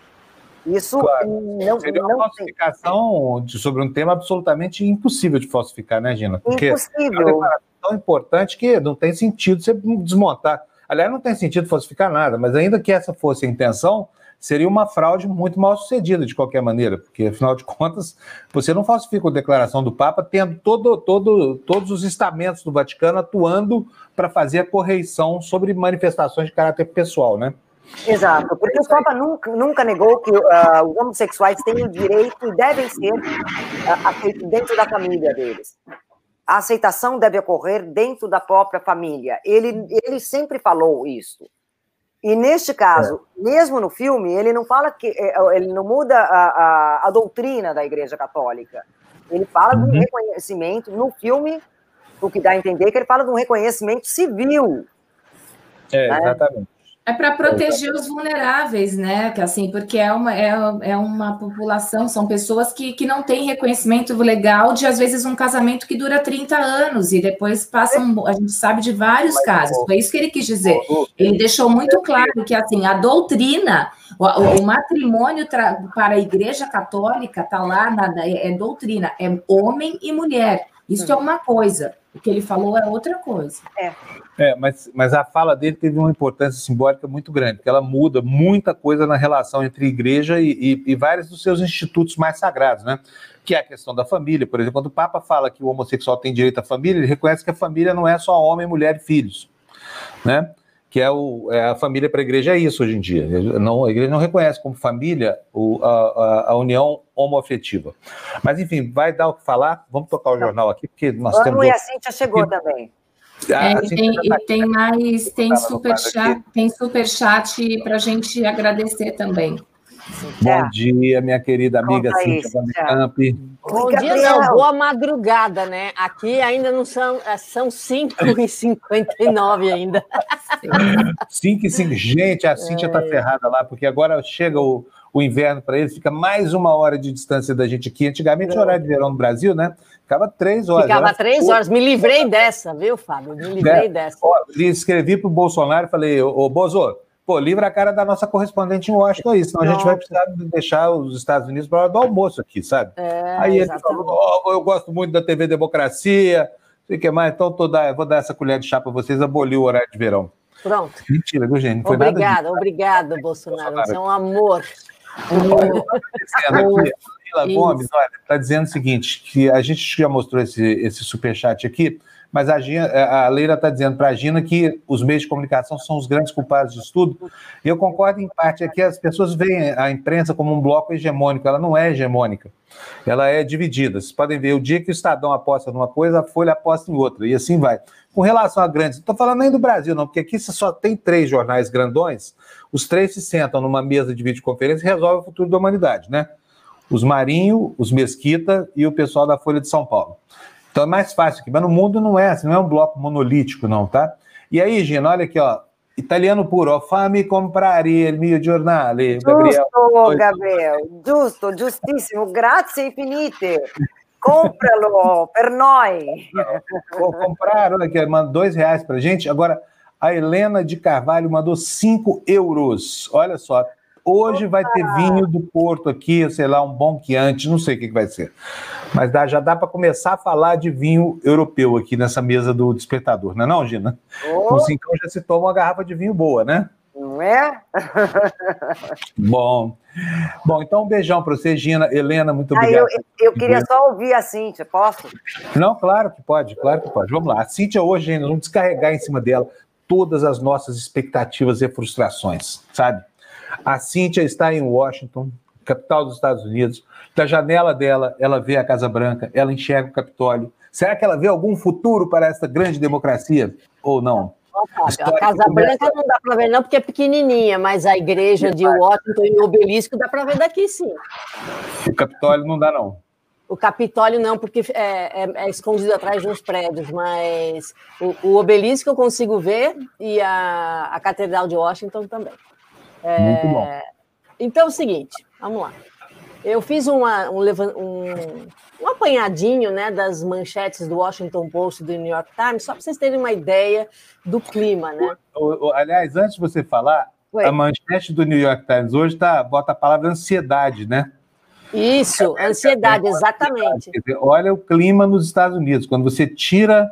Isso 0.66 0.98
claro. 0.98 1.28
não 1.64 1.78
Seria 1.78 2.02
uma 2.02 2.09
não 2.12 2.18
falsificação 2.18 3.44
tem. 3.46 3.61
sobre 3.61 3.84
um 3.84 3.92
tema 3.92 4.14
absolutamente 4.14 4.84
impossível 4.84 5.38
de 5.38 5.46
falsificar, 5.46 6.00
né, 6.00 6.16
Gina? 6.16 6.40
Porque 6.40 6.70
impossível. 6.70 7.44
É 7.44 7.59
tão 7.80 7.94
importante 7.94 8.59
que 8.59 8.80
não 8.80 8.96
tem 8.96 9.12
sentido 9.12 9.62
você 9.62 9.72
desmontar. 9.74 10.61
Aliás, 10.88 11.09
não 11.09 11.20
tem 11.20 11.36
sentido 11.36 11.68
falsificar 11.68 12.11
nada, 12.11 12.36
mas 12.36 12.52
ainda 12.57 12.80
que 12.80 12.90
essa 12.90 13.14
fosse 13.14 13.46
a 13.46 13.48
intenção, 13.48 14.09
seria 14.39 14.68
uma 14.68 14.87
fraude 14.87 15.26
muito 15.26 15.59
mal 15.59 15.76
sucedida 15.76 16.24
de 16.24 16.34
qualquer 16.34 16.62
maneira, 16.62 16.99
porque 16.99 17.26
afinal 17.26 17.55
de 17.55 17.64
contas 17.64 18.16
você 18.53 18.72
não 18.72 18.84
falsifica 18.84 19.28
a 19.28 19.32
declaração 19.32 19.82
do 19.82 19.93
Papa 19.93 20.22
tendo 20.22 20.59
todo, 20.59 20.97
todo, 20.97 21.57
todos 21.59 21.91
os 21.91 22.05
estamentos 22.05 22.62
do 22.62 22.72
Vaticano 22.72 23.18
atuando 23.18 23.87
para 24.14 24.28
fazer 24.28 24.61
a 24.61 24.66
correição 24.66 25.41
sobre 25.41 25.74
manifestações 25.74 26.49
de 26.49 26.55
caráter 26.55 26.87
pessoal, 26.87 27.37
né? 27.37 27.55
Exato, 28.07 28.57
porque 28.57 28.80
o 28.80 28.89
Papa 28.89 29.14
nunca, 29.14 29.55
nunca 29.55 29.84
negou 29.84 30.18
que 30.18 30.30
uh, 30.30 30.84
os 30.84 30.97
homossexuais 30.97 31.62
têm 31.62 31.84
o 31.84 31.89
direito 31.89 32.47
e 32.47 32.57
devem 32.57 32.89
ser 32.89 33.12
uh, 33.12 34.09
aceitos 34.09 34.49
dentro 34.49 34.76
da 34.76 34.89
família 34.89 35.32
deles. 35.34 35.76
A 36.47 36.59
aceitação 36.59 37.18
deve 37.18 37.39
ocorrer 37.39 37.84
dentro 37.84 38.28
da 38.28 38.41
própria 38.41 38.80
família. 38.80 39.41
Ele, 39.45 39.87
ele 40.05 40.20
sempre 40.20 40.59
falou 40.59 41.07
isso. 41.07 41.45
E 42.26 42.34
neste 42.34 42.74
caso, 42.74 43.20
é. 43.38 43.40
mesmo 43.40 43.78
no 43.78 43.88
filme, 43.88 44.32
ele 44.32 44.52
não 44.52 44.64
fala 44.64 44.90
que 44.90 45.14
é, 45.16 45.32
ele 45.54 45.72
não 45.72 45.84
muda 45.84 46.18
a, 46.18 46.48
a, 46.48 47.06
a 47.06 47.10
doutrina 47.12 47.72
da 47.72 47.84
Igreja 47.84 48.16
Católica. 48.16 48.84
Ele 49.30 49.44
fala 49.44 49.76
uhum. 49.76 49.88
de 49.88 49.96
um 49.96 50.00
reconhecimento 50.00 50.90
no 50.90 51.12
filme, 51.12 51.62
o 52.20 52.28
que 52.28 52.40
dá 52.40 52.50
a 52.50 52.56
entender 52.56 52.90
que 52.90 52.98
ele 52.98 53.04
fala 53.04 53.22
de 53.22 53.30
um 53.30 53.34
reconhecimento 53.34 54.08
civil. 54.08 54.84
É, 55.92 56.08
né? 56.08 56.18
exatamente. 56.18 56.68
É 57.09 57.12
para 57.12 57.30
proteger 57.36 57.94
os 57.94 58.09
vulneráveis, 58.09 58.96
né? 58.96 59.30
Que 59.30 59.40
assim, 59.40 59.70
porque 59.70 59.96
é 59.96 60.12
uma, 60.12 60.34
é, 60.34 60.50
é 60.80 60.96
uma 60.96 61.38
população, 61.38 62.09
são 62.09 62.26
pessoas 62.26 62.72
que, 62.72 62.94
que 62.94 63.07
não 63.07 63.22
têm 63.22 63.46
reconhecimento 63.46 64.12
legal 64.16 64.74
de, 64.74 64.84
às 64.86 64.98
vezes, 64.98 65.24
um 65.24 65.36
casamento 65.36 65.86
que 65.86 65.96
dura 65.96 66.18
30 66.18 66.57
anos 66.57 67.12
e 67.12 67.22
depois 67.22 67.64
passam, 67.64 68.26
a 68.26 68.32
gente 68.32 68.50
sabe 68.50 68.82
de 68.82 68.90
vários 68.90 69.38
casos. 69.42 69.76
Foi 69.86 69.98
isso 69.98 70.11
que 70.11 70.16
ele 70.16 70.30
quis 70.30 70.46
dizer. 70.46 70.76
Ele 71.16 71.38
deixou 71.38 71.70
muito 71.70 72.02
claro 72.02 72.44
que 72.44 72.52
assim, 72.52 72.84
a 72.84 72.94
doutrina, 72.94 73.92
o, 74.18 74.26
o 74.26 74.66
matrimônio 74.66 75.46
para 75.46 76.14
a 76.14 76.18
igreja 76.18 76.66
católica 76.66 77.42
está 77.42 77.62
lá, 77.62 77.88
na, 77.88 78.26
é, 78.26 78.48
é 78.48 78.59
doutrina, 78.59 79.12
é 79.20 79.38
homem 79.46 79.96
e 80.02 80.11
mulher. 80.11 80.66
Isso 80.88 81.12
é 81.12 81.14
uma 81.14 81.38
coisa. 81.38 81.94
O 82.16 82.20
que 82.20 82.30
ele 82.30 82.40
falou 82.40 82.78
é 82.78 82.86
outra 82.86 83.18
coisa. 83.18 83.60
É. 83.78 83.92
É, 84.38 84.56
mas, 84.56 84.90
mas 84.94 85.12
a 85.12 85.22
fala 85.22 85.54
dele 85.54 85.76
teve 85.76 85.98
uma 85.98 86.10
importância 86.10 86.58
simbólica 86.58 87.06
muito 87.06 87.30
grande, 87.30 87.56
porque 87.56 87.68
ela 87.68 87.82
muda 87.82 88.22
muita 88.22 88.74
coisa 88.74 89.06
na 89.06 89.16
relação 89.16 89.62
entre 89.62 89.86
igreja 89.86 90.40
e, 90.40 90.50
e, 90.50 90.92
e, 90.92 90.96
vários 90.96 91.28
dos 91.28 91.42
seus 91.42 91.60
institutos 91.60 92.16
mais 92.16 92.38
sagrados, 92.38 92.84
né? 92.84 92.98
Que 93.44 93.54
é 93.54 93.58
a 93.58 93.62
questão 93.62 93.94
da 93.94 94.04
família, 94.04 94.46
por 94.46 94.60
exemplo, 94.60 94.74
quando 94.74 94.86
o 94.86 94.90
Papa 94.90 95.20
fala 95.20 95.50
que 95.50 95.62
o 95.62 95.66
homossexual 95.66 96.16
tem 96.16 96.32
direito 96.32 96.58
à 96.58 96.62
família, 96.62 96.98
ele 97.00 97.06
reconhece 97.06 97.44
que 97.44 97.50
a 97.50 97.54
família 97.54 97.92
não 97.92 98.08
é 98.08 98.18
só 98.18 98.42
homem, 98.42 98.66
mulher 98.66 98.96
e 98.96 98.98
filhos, 98.98 99.50
né? 100.24 100.50
Que 100.97 101.03
é, 101.03 101.11
o, 101.11 101.53
é 101.53 101.62
a 101.62 101.74
família 101.74 102.09
para 102.09 102.22
a 102.22 102.24
igreja 102.24 102.57
é 102.57 102.59
isso 102.59 102.82
hoje 102.82 102.97
em 102.97 103.01
dia. 103.01 103.26
Não, 103.59 103.84
a 103.84 103.90
igreja 103.90 104.11
não 104.11 104.16
reconhece 104.16 104.62
como 104.62 104.74
família 104.74 105.38
o, 105.53 105.78
a, 105.84 106.53
a, 106.53 106.57
união 106.57 107.03
homoafetiva. 107.14 107.94
Mas, 108.42 108.59
enfim, 108.59 108.90
vai 108.90 109.12
dar 109.12 109.28
o 109.28 109.34
que 109.34 109.44
falar. 109.44 109.84
Vamos 109.90 110.09
tocar 110.09 110.30
o 110.30 110.38
jornal 110.38 110.70
aqui, 110.70 110.88
porque 110.88 111.12
nós 111.12 111.32
Vamos 111.32 111.44
temos. 111.44 111.66
E 111.66 111.70
a 111.70 111.76
Cíntia 111.76 112.12
chegou 112.12 112.47
também. 112.49 112.90
Ah, 113.55 113.72
é, 113.72 113.84
e 113.84 113.88
tem, 113.90 114.11
e 114.11 114.47
tem 114.47 114.64
mais, 114.64 115.28
tem 115.32 115.55
super 115.55 115.99
chat, 115.99 116.42
tem 116.55 116.70
super 116.70 117.07
chat 117.07 117.82
para 117.82 117.97
a 117.97 117.99
gente 117.99 118.42
agradecer 118.47 119.12
também. 119.12 119.59
Bom 120.40 120.70
dia, 120.70 121.20
minha 121.20 121.40
querida 121.40 121.80
amiga 121.80 122.12
Cíntia 122.16 122.50
Vanderkamp. 122.52 123.16
Bom 123.68 123.88
dia, 123.88 124.16
não, 124.16 124.54
boa 124.54 124.72
madrugada, 124.72 125.66
né? 125.66 125.90
Aqui 125.96 126.40
ainda 126.40 126.70
não 126.70 126.84
são, 126.84 127.18
é, 127.26 127.36
são 127.36 127.68
5h59 127.68 129.66
ainda. 129.72 130.04
5 131.28 131.66
e 131.66 131.70
5. 131.70 131.94
Gente, 131.94 132.46
a 132.46 132.57
Cíntia 132.57 132.86
está 132.86 133.02
é. 133.02 133.09
ferrada 133.09 133.48
lá, 133.48 133.64
porque 133.64 133.84
agora 133.84 134.22
chega 134.22 134.61
o, 134.61 134.86
o 135.12 135.20
inverno 135.20 135.61
para 135.61 135.78
eles, 135.78 135.94
fica 135.94 136.11
mais 136.11 136.54
uma 136.54 136.74
hora 136.76 136.96
de 136.96 137.11
distância 137.11 137.54
da 137.54 137.66
gente 137.66 137.88
aqui. 137.88 138.07
Antigamente, 138.07 138.57
o 138.57 138.61
horário 138.61 138.82
de 138.82 138.88
verão 138.88 139.11
no 139.11 139.16
Brasil, 139.16 139.54
né? 139.54 139.74
Ficava 140.02 140.28
três 140.28 140.68
horas. 140.68 140.86
Ficava 140.86 141.12
três 141.12 141.48
horas. 141.48 141.68
Me 141.68 141.80
livrei 141.80 142.28
dessa, 142.28 142.72
viu, 142.72 142.96
Fábio? 142.96 143.34
Me 143.34 143.48
livrei 143.48 143.86
é. 143.86 143.88
dessa. 143.88 144.18
Ó, 144.22 144.32
escrevi 144.57 145.16
para 145.16 145.26
o 145.26 145.30
Bolsonaro 145.30 145.88
e 145.88 145.90
falei, 145.90 146.22
ô, 146.22 146.48
Bozo, 146.48 146.96
pô, 147.26 147.40
livra 147.40 147.66
a 147.66 147.70
cara 147.70 147.90
da 147.90 148.04
nossa 148.04 148.26
correspondente 148.26 148.90
em 148.90 148.94
Washington 148.94 149.30
aí, 149.30 149.44
senão 149.44 149.60
Pronto. 149.60 149.70
a 149.70 149.74
gente 149.74 149.84
vai 149.84 149.96
precisar 149.96 150.24
deixar 150.28 150.90
os 150.92 151.16
Estados 151.16 151.48
Unidos 151.48 151.68
para 151.68 151.88
do 151.88 151.98
almoço 151.98 152.40
aqui, 152.40 152.62
sabe? 152.62 152.92
É, 152.96 153.36
aí 153.38 153.58
ele 153.58 153.78
falou, 153.80 154.06
oh, 154.44 154.52
eu 154.52 154.60
gosto 154.62 154.92
muito 154.92 155.12
da 155.12 155.20
TV 155.20 155.48
Democracia, 155.48 156.48
sei 156.86 156.96
que 156.96 157.10
mais, 157.10 157.34
então 157.34 157.50
tô 157.50 157.66
dar, 157.66 157.92
vou 157.92 158.06
dar 158.06 158.18
essa 158.18 158.32
colher 158.32 158.60
de 158.60 158.68
chá 158.68 158.80
para 158.80 158.92
vocês, 158.92 159.20
aboliu 159.20 159.62
o 159.62 159.64
horário 159.64 159.90
de 159.90 159.98
verão. 159.98 160.30
Pronto. 160.62 160.94
Mentira, 161.10 161.46
viu, 161.46 161.58
gente? 161.58 161.86
Obrigada, 161.86 162.50
obrigado, 162.50 163.20
Bolsonaro. 163.20 163.74
Bolsonaro. 163.74 163.86
Você 163.88 163.96
é 163.96 164.00
um 164.00 164.08
amor. 164.08 164.64
Olha, 165.30 165.84
Camila 166.44 167.54
Gomes, 167.54 167.88
olha, 167.92 168.10
está 168.20 168.36
dizendo 168.36 168.64
o 168.64 168.68
seguinte, 168.68 169.22
que 169.24 169.50
a 169.50 169.60
gente 169.62 169.80
já 169.80 170.08
mostrou 170.08 170.42
esse, 170.42 170.62
esse 170.62 171.02
superchat 171.02 171.66
aqui, 171.66 172.00
mas 172.32 172.48
a, 172.48 172.58
Gina, 172.58 172.86
a 172.86 173.28
Leila 173.28 173.54
está 173.54 173.70
dizendo 173.70 173.96
para 173.96 174.08
a 174.08 174.14
Gina 174.14 174.42
que 174.42 174.80
os 174.86 175.02
meios 175.02 175.22
de 175.22 175.28
comunicação 175.28 175.78
são 175.78 175.96
os 175.96 176.06
grandes 176.06 176.32
culpados 176.32 176.74
disso 176.74 176.92
tudo. 176.92 177.30
E 177.64 177.68
eu 177.68 177.76
concordo 177.76 178.20
em 178.20 178.28
parte, 178.28 178.64
é 178.64 178.68
que 178.68 178.82
as 178.82 178.98
pessoas 178.98 179.34
veem 179.34 179.72
a 179.76 179.90
imprensa 179.90 180.34
como 180.34 180.52
um 180.52 180.60
bloco 180.60 180.92
hegemônico, 180.92 181.46
ela 181.46 181.58
não 181.58 181.76
é 181.76 181.90
hegemônica, 181.90 182.50
ela 183.06 183.28
é 183.28 183.42
dividida. 183.42 184.00
Vocês 184.00 184.12
podem 184.12 184.38
ver, 184.38 184.54
o 184.54 184.60
dia 184.60 184.82
que 184.82 184.90
o 184.90 184.92
Estadão 184.92 185.32
aposta 185.32 185.72
numa 185.72 185.88
coisa, 185.88 186.20
a 186.20 186.22
Folha 186.22 186.52
aposta 186.52 186.90
em 186.90 186.94
outra, 186.94 187.26
e 187.26 187.34
assim 187.34 187.58
vai. 187.58 187.80
Com 188.14 188.22
relação 188.22 188.62
a 188.62 188.66
grandes, 188.66 188.98
não 188.98 189.02
estou 189.02 189.16
falando 189.16 189.40
nem 189.40 189.50
do 189.50 189.58
Brasil, 189.58 189.94
não, 189.94 190.06
porque 190.06 190.20
aqui 190.20 190.38
só 190.38 190.72
tem 190.72 190.96
três 190.96 191.28
jornais 191.28 191.68
grandões, 191.68 192.34
os 192.72 192.88
três 192.88 193.14
se 193.14 193.20
sentam 193.20 193.60
numa 193.60 193.82
mesa 193.82 194.14
de 194.14 194.22
videoconferência 194.22 194.86
e 194.86 194.90
resolvem 194.90 195.20
o 195.20 195.24
futuro 195.24 195.48
da 195.48 195.58
humanidade, 195.58 196.10
né? 196.10 196.28
os 196.90 197.02
Marinho, 197.02 197.74
os 197.76 197.90
Mesquita 197.90 198.68
e 198.76 198.86
o 198.86 198.92
pessoal 198.92 199.26
da 199.26 199.36
Folha 199.36 199.60
de 199.60 199.68
São 199.68 199.84
Paulo. 199.84 200.16
Então 200.76 200.84
é 200.84 200.86
mais 200.86 201.14
fácil 201.14 201.40
aqui, 201.40 201.50
mas 201.50 201.62
no 201.62 201.70
mundo 201.70 202.02
não 202.02 202.18
é 202.18 202.28
assim, 202.28 202.46
não 202.46 202.54
é 202.54 202.58
um 202.58 202.68
bloco 202.68 203.00
monolítico, 203.00 203.66
não, 203.66 203.86
tá? 203.86 204.12
E 204.52 204.60
aí, 204.60 204.84
Gina, 204.84 205.08
olha 205.08 205.24
aqui, 205.24 205.40
ó. 205.40 205.60
Italiano 205.96 206.44
puro, 206.44 206.70
ó. 206.70 206.82
Fammi 206.82 207.24
comprare 207.24 207.88
il 207.88 208.18
mio 208.18 208.38
giornale. 208.42 209.18
Gabriel. 209.20 209.64
Giusto, 209.72 210.16
Gabriel. 210.18 210.76
Giusto, 211.02 211.56
giustissimo. 211.56 212.30
Grazie 212.30 212.88
infinite. 212.88 213.62
Compralo 214.20 215.28
per 215.28 215.50
noi. 215.50 216.28
Vou 216.98 217.10
comprar, 217.10 217.72
olha 217.72 217.86
aqui, 217.86 218.04
manda 218.04 218.30
dois 218.30 218.54
reais 218.54 218.84
pra 218.84 218.98
gente. 218.98 219.30
Agora, 219.30 219.58
a 219.98 220.14
Helena 220.14 220.62
de 220.62 220.76
Carvalho 220.76 221.30
mandou 221.30 221.56
cinco 221.56 222.22
euros. 222.26 223.08
Olha 223.14 223.38
só, 223.38 223.64
Hoje 224.08 224.46
vai 224.46 224.64
ter 224.64 224.86
vinho 224.94 225.26
do 225.26 225.40
Porto 225.40 225.88
aqui, 225.88 226.30
sei 226.30 226.46
lá, 226.46 226.62
um 226.62 226.72
bom 226.72 227.02
Chianti, 227.04 227.48
não 227.48 227.58
sei 227.58 227.74
o 227.74 227.78
que, 227.80 227.88
que 227.88 227.92
vai 227.92 228.06
ser. 228.06 228.32
Mas 228.97 229.12
dá, 229.12 229.26
já 229.26 229.40
dá 229.40 229.55
para 229.55 229.68
começar 229.68 230.14
a 230.14 230.16
falar 230.16 230.57
de 230.57 230.70
vinho 230.70 231.20
europeu 231.22 231.76
aqui 231.76 231.99
nessa 231.99 232.22
mesa 232.22 232.55
do 232.55 232.72
despertador, 232.72 233.36
não 233.36 233.44
é 233.44 233.47
não, 233.47 233.66
Gina? 233.66 233.99
Oh. 234.32 234.44
Com 234.44 234.59
cinco 234.61 234.90
já 235.03 235.11
se 235.11 235.20
toma 235.20 235.49
uma 235.49 235.53
garrafa 235.53 235.84
de 235.84 235.94
vinho 235.94 236.14
boa, 236.14 236.47
né? 236.47 236.70
Não 236.94 237.20
é? 237.20 237.61
bom. 239.18 239.76
Bom, 240.47 240.62
então 240.62 240.84
um 240.84 240.88
beijão 240.88 241.22
para 241.22 241.36
você, 241.36 241.55
Gina. 241.55 241.90
Helena, 241.92 242.32
muito 242.32 242.55
obrigado. 242.55 242.86
Ah, 242.86 243.03
eu, 243.20 243.26
eu 243.26 243.32
queria 243.34 243.61
só 243.66 243.90
ouvir 243.90 244.14
a 244.14 244.22
Cíntia, 244.22 244.64
posso? 244.64 245.07
Não, 245.55 245.74
claro 245.74 246.11
que 246.11 246.22
pode, 246.22 246.57
claro 246.57 246.80
que 246.80 246.88
pode. 246.88 247.12
Vamos 247.12 247.28
lá. 247.28 247.42
A 247.42 247.44
Cíntia 247.44 247.82
hoje, 247.82 248.18
nós 248.18 248.28
vamos 248.28 248.40
descarregar 248.40 248.94
em 248.94 248.99
cima 248.99 249.20
dela 249.20 249.47
todas 249.86 250.24
as 250.24 250.40
nossas 250.40 250.76
expectativas 250.76 251.61
e 251.61 251.68
frustrações, 251.68 252.62
sabe? 252.72 253.05
A 253.62 253.78
Cíntia 253.78 254.22
está 254.22 254.55
em 254.55 254.62
Washington, 254.62 255.30
capital 255.66 256.07
dos 256.07 256.14
Estados 256.14 256.44
Unidos. 256.44 256.82
Da 257.16 257.24
janela 257.24 257.72
dela, 257.72 258.14
ela 258.18 258.38
vê 258.38 258.58
a 258.58 258.64
Casa 258.64 258.90
Branca, 258.90 259.30
ela 259.32 259.50
enxerga 259.50 259.88
o 259.88 259.92
Capitólio. 259.92 260.52
Será 260.70 260.94
que 260.94 261.02
ela 261.02 261.16
vê 261.16 261.26
algum 261.26 261.56
futuro 261.56 262.10
para 262.10 262.26
essa 262.26 262.46
grande 262.46 262.78
democracia 262.78 263.56
ou 263.82 264.02
não? 264.02 264.34
A, 264.54 264.88
a 264.88 265.18
Casa 265.18 265.44
Branca 265.48 265.90
não 265.94 266.06
dá 266.06 266.18
para 266.22 266.36
ver, 266.36 266.48
não, 266.48 266.62
porque 266.62 266.76
é 266.76 266.80
pequenininha, 266.80 267.58
mas 267.58 267.86
a 267.86 267.96
igreja 267.96 268.50
de 268.50 268.66
Washington 268.66 269.24
e 269.24 269.40
o 269.40 269.44
obelisco 269.44 269.96
dá 269.96 270.08
para 270.08 270.26
ver 270.26 270.36
daqui, 270.36 270.68
sim. 270.68 270.92
O 271.88 271.94
Capitólio 271.94 272.44
não 272.44 272.58
dá, 272.58 272.70
não. 272.70 272.98
O 273.48 273.56
Capitólio 273.56 274.20
não, 274.20 274.36
porque 274.36 274.60
é, 274.74 275.22
é, 275.22 275.32
é, 275.36 275.48
escondido 275.48 275.94
atrás 275.94 276.20
de 276.20 276.28
uns 276.28 276.42
prédios, 276.42 276.90
mas 276.90 277.72
o, 277.98 278.14
o, 278.22 278.36
obelisco 278.36 278.90
eu 278.90 278.94
consigo 278.94 279.40
ver 279.40 279.74
e 279.98 280.20
a, 280.20 280.90
a 280.92 281.00
Catedral 281.00 281.48
de 281.48 281.56
Washington 281.56 282.06
também. 282.06 282.34
É... 283.02 283.18
Muito 283.18 283.46
bom. 283.46 283.80
Então 284.38 284.64
é 284.64 284.66
o 284.66 284.70
seguinte, 284.70 285.24
vamos 285.40 285.62
lá. 285.62 285.72
Eu 286.47 286.62
fiz 286.62 286.86
uma, 286.86 287.28
um, 287.28 287.40
um, 287.40 288.47
um 288.80 288.88
apanhadinho 288.88 289.72
né, 289.72 289.90
das 289.90 290.22
manchetes 290.22 290.86
do 290.86 290.99
Washington 290.99 291.51
Post 291.51 291.82
e 291.82 291.86
do 291.86 291.92
New 291.94 292.07
York 292.07 292.30
Times, 292.36 292.62
só 292.62 292.72
para 292.72 292.82
vocês 292.82 292.97
terem 292.97 293.18
uma 293.18 293.32
ideia 293.32 293.88
do 294.24 294.40
clima, 294.40 294.92
né? 294.92 295.16
O, 295.34 295.66
o, 295.66 295.72
aliás, 295.72 296.14
antes 296.14 296.34
de 296.34 296.40
você 296.40 296.62
falar, 296.62 297.09
Oi. 297.32 297.44
a 297.44 297.51
manchete 297.51 298.12
do 298.12 298.22
New 298.22 298.38
York 298.38 298.64
Times 298.64 298.94
hoje 298.94 299.16
tá, 299.16 299.42
bota 299.42 299.72
a 299.72 299.74
palavra 299.74 300.09
ansiedade, 300.09 300.86
né? 300.86 301.11
Isso, 301.74 302.36
ansiedade, 302.38 303.09
exatamente. 303.09 303.90
Dizer, 303.90 304.16
olha 304.20 304.55
o 304.55 304.57
clima 304.57 305.05
nos 305.05 305.26
Estados 305.26 305.59
Unidos. 305.59 305.84
Quando 305.84 306.05
você 306.05 306.28
tira 306.28 306.88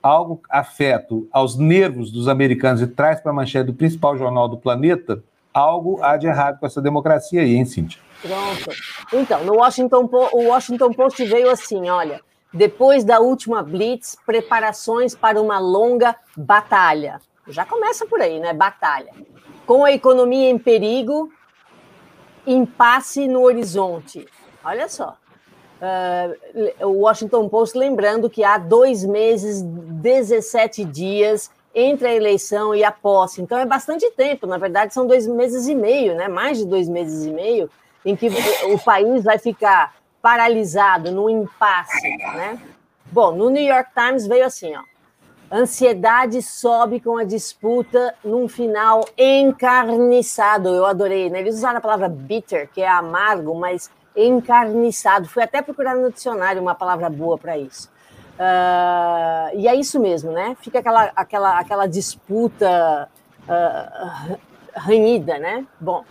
algo 0.00 0.40
afeto 0.48 1.26
aos 1.32 1.58
nervos 1.58 2.12
dos 2.12 2.28
americanos 2.28 2.80
e 2.80 2.86
traz 2.86 3.20
para 3.20 3.32
a 3.32 3.34
manchete 3.34 3.66
do 3.66 3.74
principal 3.74 4.16
jornal 4.16 4.48
do 4.48 4.56
planeta, 4.56 5.20
algo 5.52 6.00
há 6.00 6.16
de 6.16 6.28
errado 6.28 6.60
com 6.60 6.66
essa 6.66 6.80
democracia 6.80 7.40
aí, 7.40 7.56
hein, 7.56 7.64
Cíntia? 7.64 8.00
Pronto. 8.24 8.70
Então, 9.12 9.44
no 9.44 9.56
Washington, 9.56 10.08
o 10.32 10.44
Washington 10.44 10.92
Post 10.94 11.22
veio 11.26 11.50
assim, 11.50 11.90
olha, 11.90 12.22
depois 12.52 13.04
da 13.04 13.20
última 13.20 13.62
blitz, 13.62 14.16
preparações 14.24 15.14
para 15.14 15.40
uma 15.40 15.58
longa 15.58 16.16
batalha. 16.34 17.20
Já 17.48 17.66
começa 17.66 18.06
por 18.06 18.22
aí, 18.22 18.40
né? 18.40 18.54
Batalha. 18.54 19.12
Com 19.66 19.84
a 19.84 19.92
economia 19.92 20.48
em 20.48 20.58
perigo, 20.58 21.30
impasse 22.46 23.28
no 23.28 23.42
horizonte. 23.42 24.26
Olha 24.64 24.88
só. 24.88 25.18
Uh, 25.82 26.86
o 26.86 27.00
Washington 27.00 27.46
Post 27.50 27.76
lembrando 27.76 28.30
que 28.30 28.42
há 28.42 28.56
dois 28.56 29.04
meses, 29.04 29.60
17 29.62 30.82
dias 30.82 31.50
entre 31.74 32.08
a 32.08 32.14
eleição 32.14 32.74
e 32.74 32.82
a 32.82 32.90
posse. 32.90 33.42
Então 33.42 33.58
é 33.58 33.66
bastante 33.66 34.10
tempo, 34.12 34.46
na 34.46 34.56
verdade 34.56 34.94
são 34.94 35.06
dois 35.06 35.26
meses 35.26 35.66
e 35.66 35.74
meio, 35.74 36.14
né? 36.14 36.28
Mais 36.28 36.56
de 36.56 36.64
dois 36.64 36.88
meses 36.88 37.26
e 37.26 37.32
meio, 37.32 37.68
em 38.04 38.14
que 38.14 38.28
o 38.72 38.78
país 38.78 39.24
vai 39.24 39.38
ficar 39.38 39.94
paralisado, 40.20 41.10
no 41.10 41.28
impasse, 41.28 42.16
né? 42.16 42.58
Bom, 43.12 43.32
no 43.32 43.50
New 43.50 43.62
York 43.62 43.90
Times 43.94 44.26
veio 44.26 44.46
assim, 44.46 44.74
ó. 44.74 44.82
Ansiedade 45.52 46.42
sobe 46.42 46.98
com 46.98 47.18
a 47.18 47.24
disputa 47.24 48.14
num 48.24 48.48
final 48.48 49.06
encarniçado. 49.16 50.68
Eu 50.68 50.86
adorei, 50.86 51.30
né? 51.30 51.40
Eles 51.40 51.56
usaram 51.56 51.78
a 51.78 51.80
palavra 51.80 52.08
bitter, 52.08 52.68
que 52.72 52.80
é 52.80 52.88
amargo, 52.88 53.54
mas 53.54 53.90
encarniçado. 54.16 55.28
Fui 55.28 55.42
até 55.42 55.62
procurar 55.62 55.94
no 55.94 56.10
dicionário 56.10 56.60
uma 56.60 56.74
palavra 56.74 57.08
boa 57.10 57.38
para 57.38 57.56
isso. 57.58 57.88
Uh, 58.34 59.56
e 59.56 59.68
é 59.68 59.74
isso 59.76 60.00
mesmo, 60.00 60.32
né? 60.32 60.56
Fica 60.60 60.80
aquela, 60.80 61.12
aquela, 61.14 61.58
aquela 61.58 61.86
disputa 61.86 63.08
uh, 63.46 64.38
ranhida, 64.74 65.38
né? 65.38 65.64
Bom, 65.78 66.04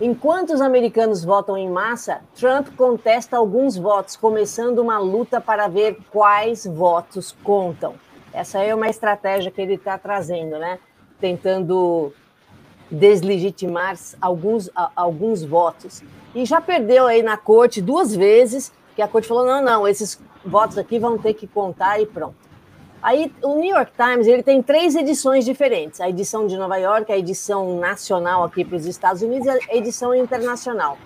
enquanto 0.00 0.52
os 0.52 0.60
americanos 0.60 1.24
votam 1.24 1.56
em 1.56 1.68
massa, 1.68 2.20
Trump 2.34 2.68
contesta 2.76 3.36
alguns 3.36 3.76
votos, 3.76 4.16
começando 4.16 4.78
uma 4.78 4.98
luta 4.98 5.40
para 5.40 5.68
ver 5.68 5.98
quais 6.10 6.66
votos 6.66 7.34
contam. 7.42 7.94
Essa 8.32 8.62
é 8.62 8.74
uma 8.74 8.88
estratégia 8.88 9.50
que 9.50 9.60
ele 9.60 9.74
está 9.74 9.98
trazendo, 9.98 10.58
né? 10.58 10.78
Tentando 11.20 12.12
deslegitimar 12.90 13.96
alguns, 14.20 14.70
alguns 14.94 15.44
votos. 15.44 16.02
E 16.34 16.44
já 16.44 16.60
perdeu 16.60 17.06
aí 17.06 17.22
na 17.22 17.36
corte 17.36 17.80
duas 17.80 18.14
vezes, 18.14 18.72
que 18.94 19.02
a 19.02 19.08
corte 19.08 19.28
falou: 19.28 19.46
não, 19.46 19.62
não, 19.62 19.88
esses 19.88 20.20
votos 20.44 20.78
aqui 20.78 20.98
vão 20.98 21.18
ter 21.18 21.34
que 21.34 21.46
contar 21.46 22.00
e 22.00 22.06
pronto. 22.06 22.47
Aí 23.08 23.32
o 23.42 23.54
New 23.54 23.74
York 23.74 23.92
Times 23.96 24.26
ele 24.26 24.42
tem 24.42 24.62
três 24.62 24.94
edições 24.94 25.42
diferentes: 25.42 25.98
a 25.98 26.10
edição 26.10 26.46
de 26.46 26.58
Nova 26.58 26.76
York, 26.76 27.10
a 27.10 27.16
edição 27.16 27.78
nacional 27.78 28.44
aqui 28.44 28.62
para 28.62 28.76
os 28.76 28.84
Estados 28.84 29.22
Unidos 29.22 29.46
e 29.46 29.50
a 29.50 29.76
edição 29.76 30.14
internacional. 30.14 30.98